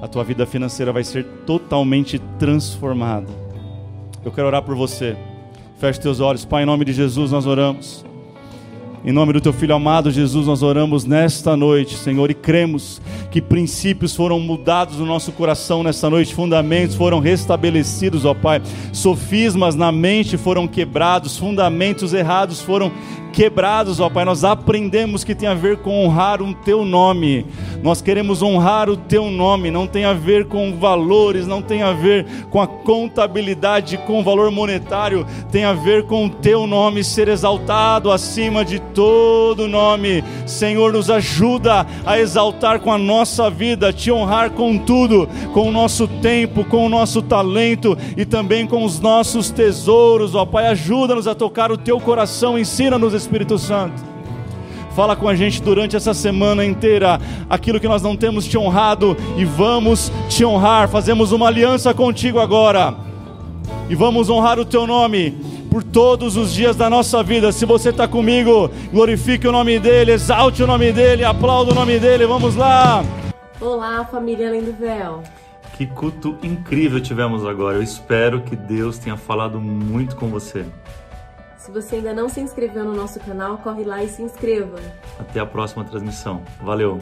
a 0.00 0.06
tua 0.06 0.22
vida 0.22 0.46
financeira 0.46 0.92
vai 0.92 1.02
ser 1.02 1.24
totalmente 1.44 2.20
transformada. 2.38 3.28
Eu 4.24 4.30
quero 4.30 4.46
orar 4.46 4.62
por 4.62 4.76
você. 4.76 5.16
Feche 5.78 6.00
teus 6.00 6.20
olhos. 6.20 6.44
Pai, 6.44 6.62
em 6.62 6.66
nome 6.66 6.84
de 6.84 6.92
Jesus, 6.92 7.32
nós 7.32 7.46
oramos. 7.46 8.04
Em 9.04 9.10
nome 9.10 9.32
do 9.32 9.40
teu 9.40 9.52
filho 9.52 9.74
amado 9.74 10.12
Jesus, 10.12 10.46
nós 10.46 10.62
oramos 10.62 11.04
nesta 11.04 11.56
noite, 11.56 11.96
Senhor, 11.96 12.30
e 12.30 12.34
cremos 12.34 13.02
que 13.32 13.42
princípios 13.42 14.14
foram 14.14 14.38
mudados 14.38 14.98
no 14.98 15.04
nosso 15.04 15.32
coração 15.32 15.82
nesta 15.82 16.08
noite, 16.08 16.32
fundamentos 16.32 16.94
foram 16.94 17.18
restabelecidos, 17.18 18.24
ó 18.24 18.32
Pai. 18.32 18.62
Sofismas 18.92 19.74
na 19.74 19.90
mente 19.90 20.36
foram 20.36 20.68
quebrados, 20.68 21.36
fundamentos 21.36 22.14
errados 22.14 22.60
foram 22.60 22.92
quebrados, 23.32 23.98
ó 23.98 24.08
Pai. 24.08 24.24
Nós 24.24 24.44
aprendemos 24.44 25.24
que 25.24 25.34
tem 25.34 25.48
a 25.48 25.54
ver 25.54 25.78
com 25.78 26.04
honrar 26.04 26.40
o 26.40 26.54
teu 26.54 26.84
nome. 26.84 27.44
Nós 27.82 28.00
queremos 28.00 28.42
honrar 28.42 28.88
o 28.88 28.96
teu 28.96 29.28
nome, 29.28 29.68
não 29.68 29.88
tem 29.88 30.04
a 30.04 30.12
ver 30.12 30.46
com 30.46 30.76
valores, 30.76 31.48
não 31.48 31.60
tem 31.60 31.82
a 31.82 31.92
ver 31.92 32.24
com 32.48 32.60
a 32.60 32.66
contabilidade, 32.66 33.98
com 33.98 34.20
o 34.20 34.22
valor 34.22 34.52
monetário, 34.52 35.26
tem 35.50 35.64
a 35.64 35.72
ver 35.72 36.04
com 36.04 36.26
o 36.26 36.30
teu 36.30 36.64
nome 36.64 37.02
ser 37.02 37.26
exaltado 37.26 38.12
acima 38.12 38.64
de 38.64 38.78
todo 38.78 39.66
nome. 39.66 40.22
Senhor, 40.46 40.92
nos 40.92 41.10
ajuda 41.10 41.84
a 42.06 42.18
exaltar 42.20 42.78
com 42.78 42.92
a 42.92 42.98
nossa 42.98 43.50
vida, 43.50 43.92
te 43.92 44.12
honrar 44.12 44.50
com 44.50 44.78
tudo, 44.78 45.28
com 45.52 45.68
o 45.68 45.72
nosso 45.72 46.06
tempo, 46.06 46.64
com 46.64 46.86
o 46.86 46.88
nosso 46.88 47.20
talento 47.20 47.98
e 48.16 48.24
também 48.24 48.64
com 48.64 48.84
os 48.84 49.00
nossos 49.00 49.50
tesouros, 49.50 50.36
ó 50.36 50.46
Pai. 50.46 50.68
Ajuda-nos 50.68 51.26
a 51.26 51.34
tocar 51.34 51.72
o 51.72 51.76
teu 51.76 51.98
coração, 51.98 52.56
ensina-nos 52.56 53.12
Espírito 53.12 53.58
Santo. 53.58 54.11
Fala 54.94 55.16
com 55.16 55.26
a 55.26 55.34
gente 55.34 55.62
durante 55.62 55.96
essa 55.96 56.12
semana 56.12 56.64
inteira 56.64 57.18
aquilo 57.48 57.80
que 57.80 57.88
nós 57.88 58.02
não 58.02 58.14
temos 58.14 58.46
te 58.46 58.58
honrado 58.58 59.16
e 59.38 59.44
vamos 59.44 60.12
te 60.28 60.44
honrar. 60.44 60.88
Fazemos 60.88 61.32
uma 61.32 61.46
aliança 61.46 61.94
contigo 61.94 62.38
agora 62.38 62.94
e 63.88 63.94
vamos 63.94 64.28
honrar 64.28 64.58
o 64.58 64.64
teu 64.64 64.86
nome 64.86 65.30
por 65.70 65.82
todos 65.82 66.36
os 66.36 66.52
dias 66.52 66.76
da 66.76 66.90
nossa 66.90 67.22
vida. 67.22 67.50
Se 67.52 67.64
você 67.64 67.88
está 67.88 68.06
comigo, 68.06 68.70
glorifique 68.92 69.48
o 69.48 69.52
nome 69.52 69.78
dele, 69.78 70.12
exalte 70.12 70.62
o 70.62 70.66
nome 70.66 70.92
dele, 70.92 71.24
aplauda 71.24 71.72
o 71.72 71.74
nome 71.74 71.98
dele. 71.98 72.26
Vamos 72.26 72.54
lá! 72.54 73.02
Olá, 73.58 74.04
família 74.04 74.48
Além 74.48 74.62
do 74.62 74.72
Véu. 74.72 75.22
Que 75.78 75.86
culto 75.86 76.36
incrível 76.42 77.00
tivemos 77.00 77.46
agora. 77.46 77.78
Eu 77.78 77.82
espero 77.82 78.42
que 78.42 78.54
Deus 78.54 78.98
tenha 78.98 79.16
falado 79.16 79.58
muito 79.58 80.16
com 80.16 80.28
você. 80.28 80.66
Se 81.62 81.70
você 81.70 81.94
ainda 81.94 82.12
não 82.12 82.28
se 82.28 82.40
inscreveu 82.40 82.84
no 82.84 82.92
nosso 82.92 83.20
canal, 83.20 83.56
corre 83.58 83.84
lá 83.84 84.02
e 84.02 84.08
se 84.08 84.20
inscreva. 84.20 84.80
Até 85.16 85.38
a 85.38 85.46
próxima 85.46 85.84
transmissão. 85.84 86.42
Valeu! 86.60 86.98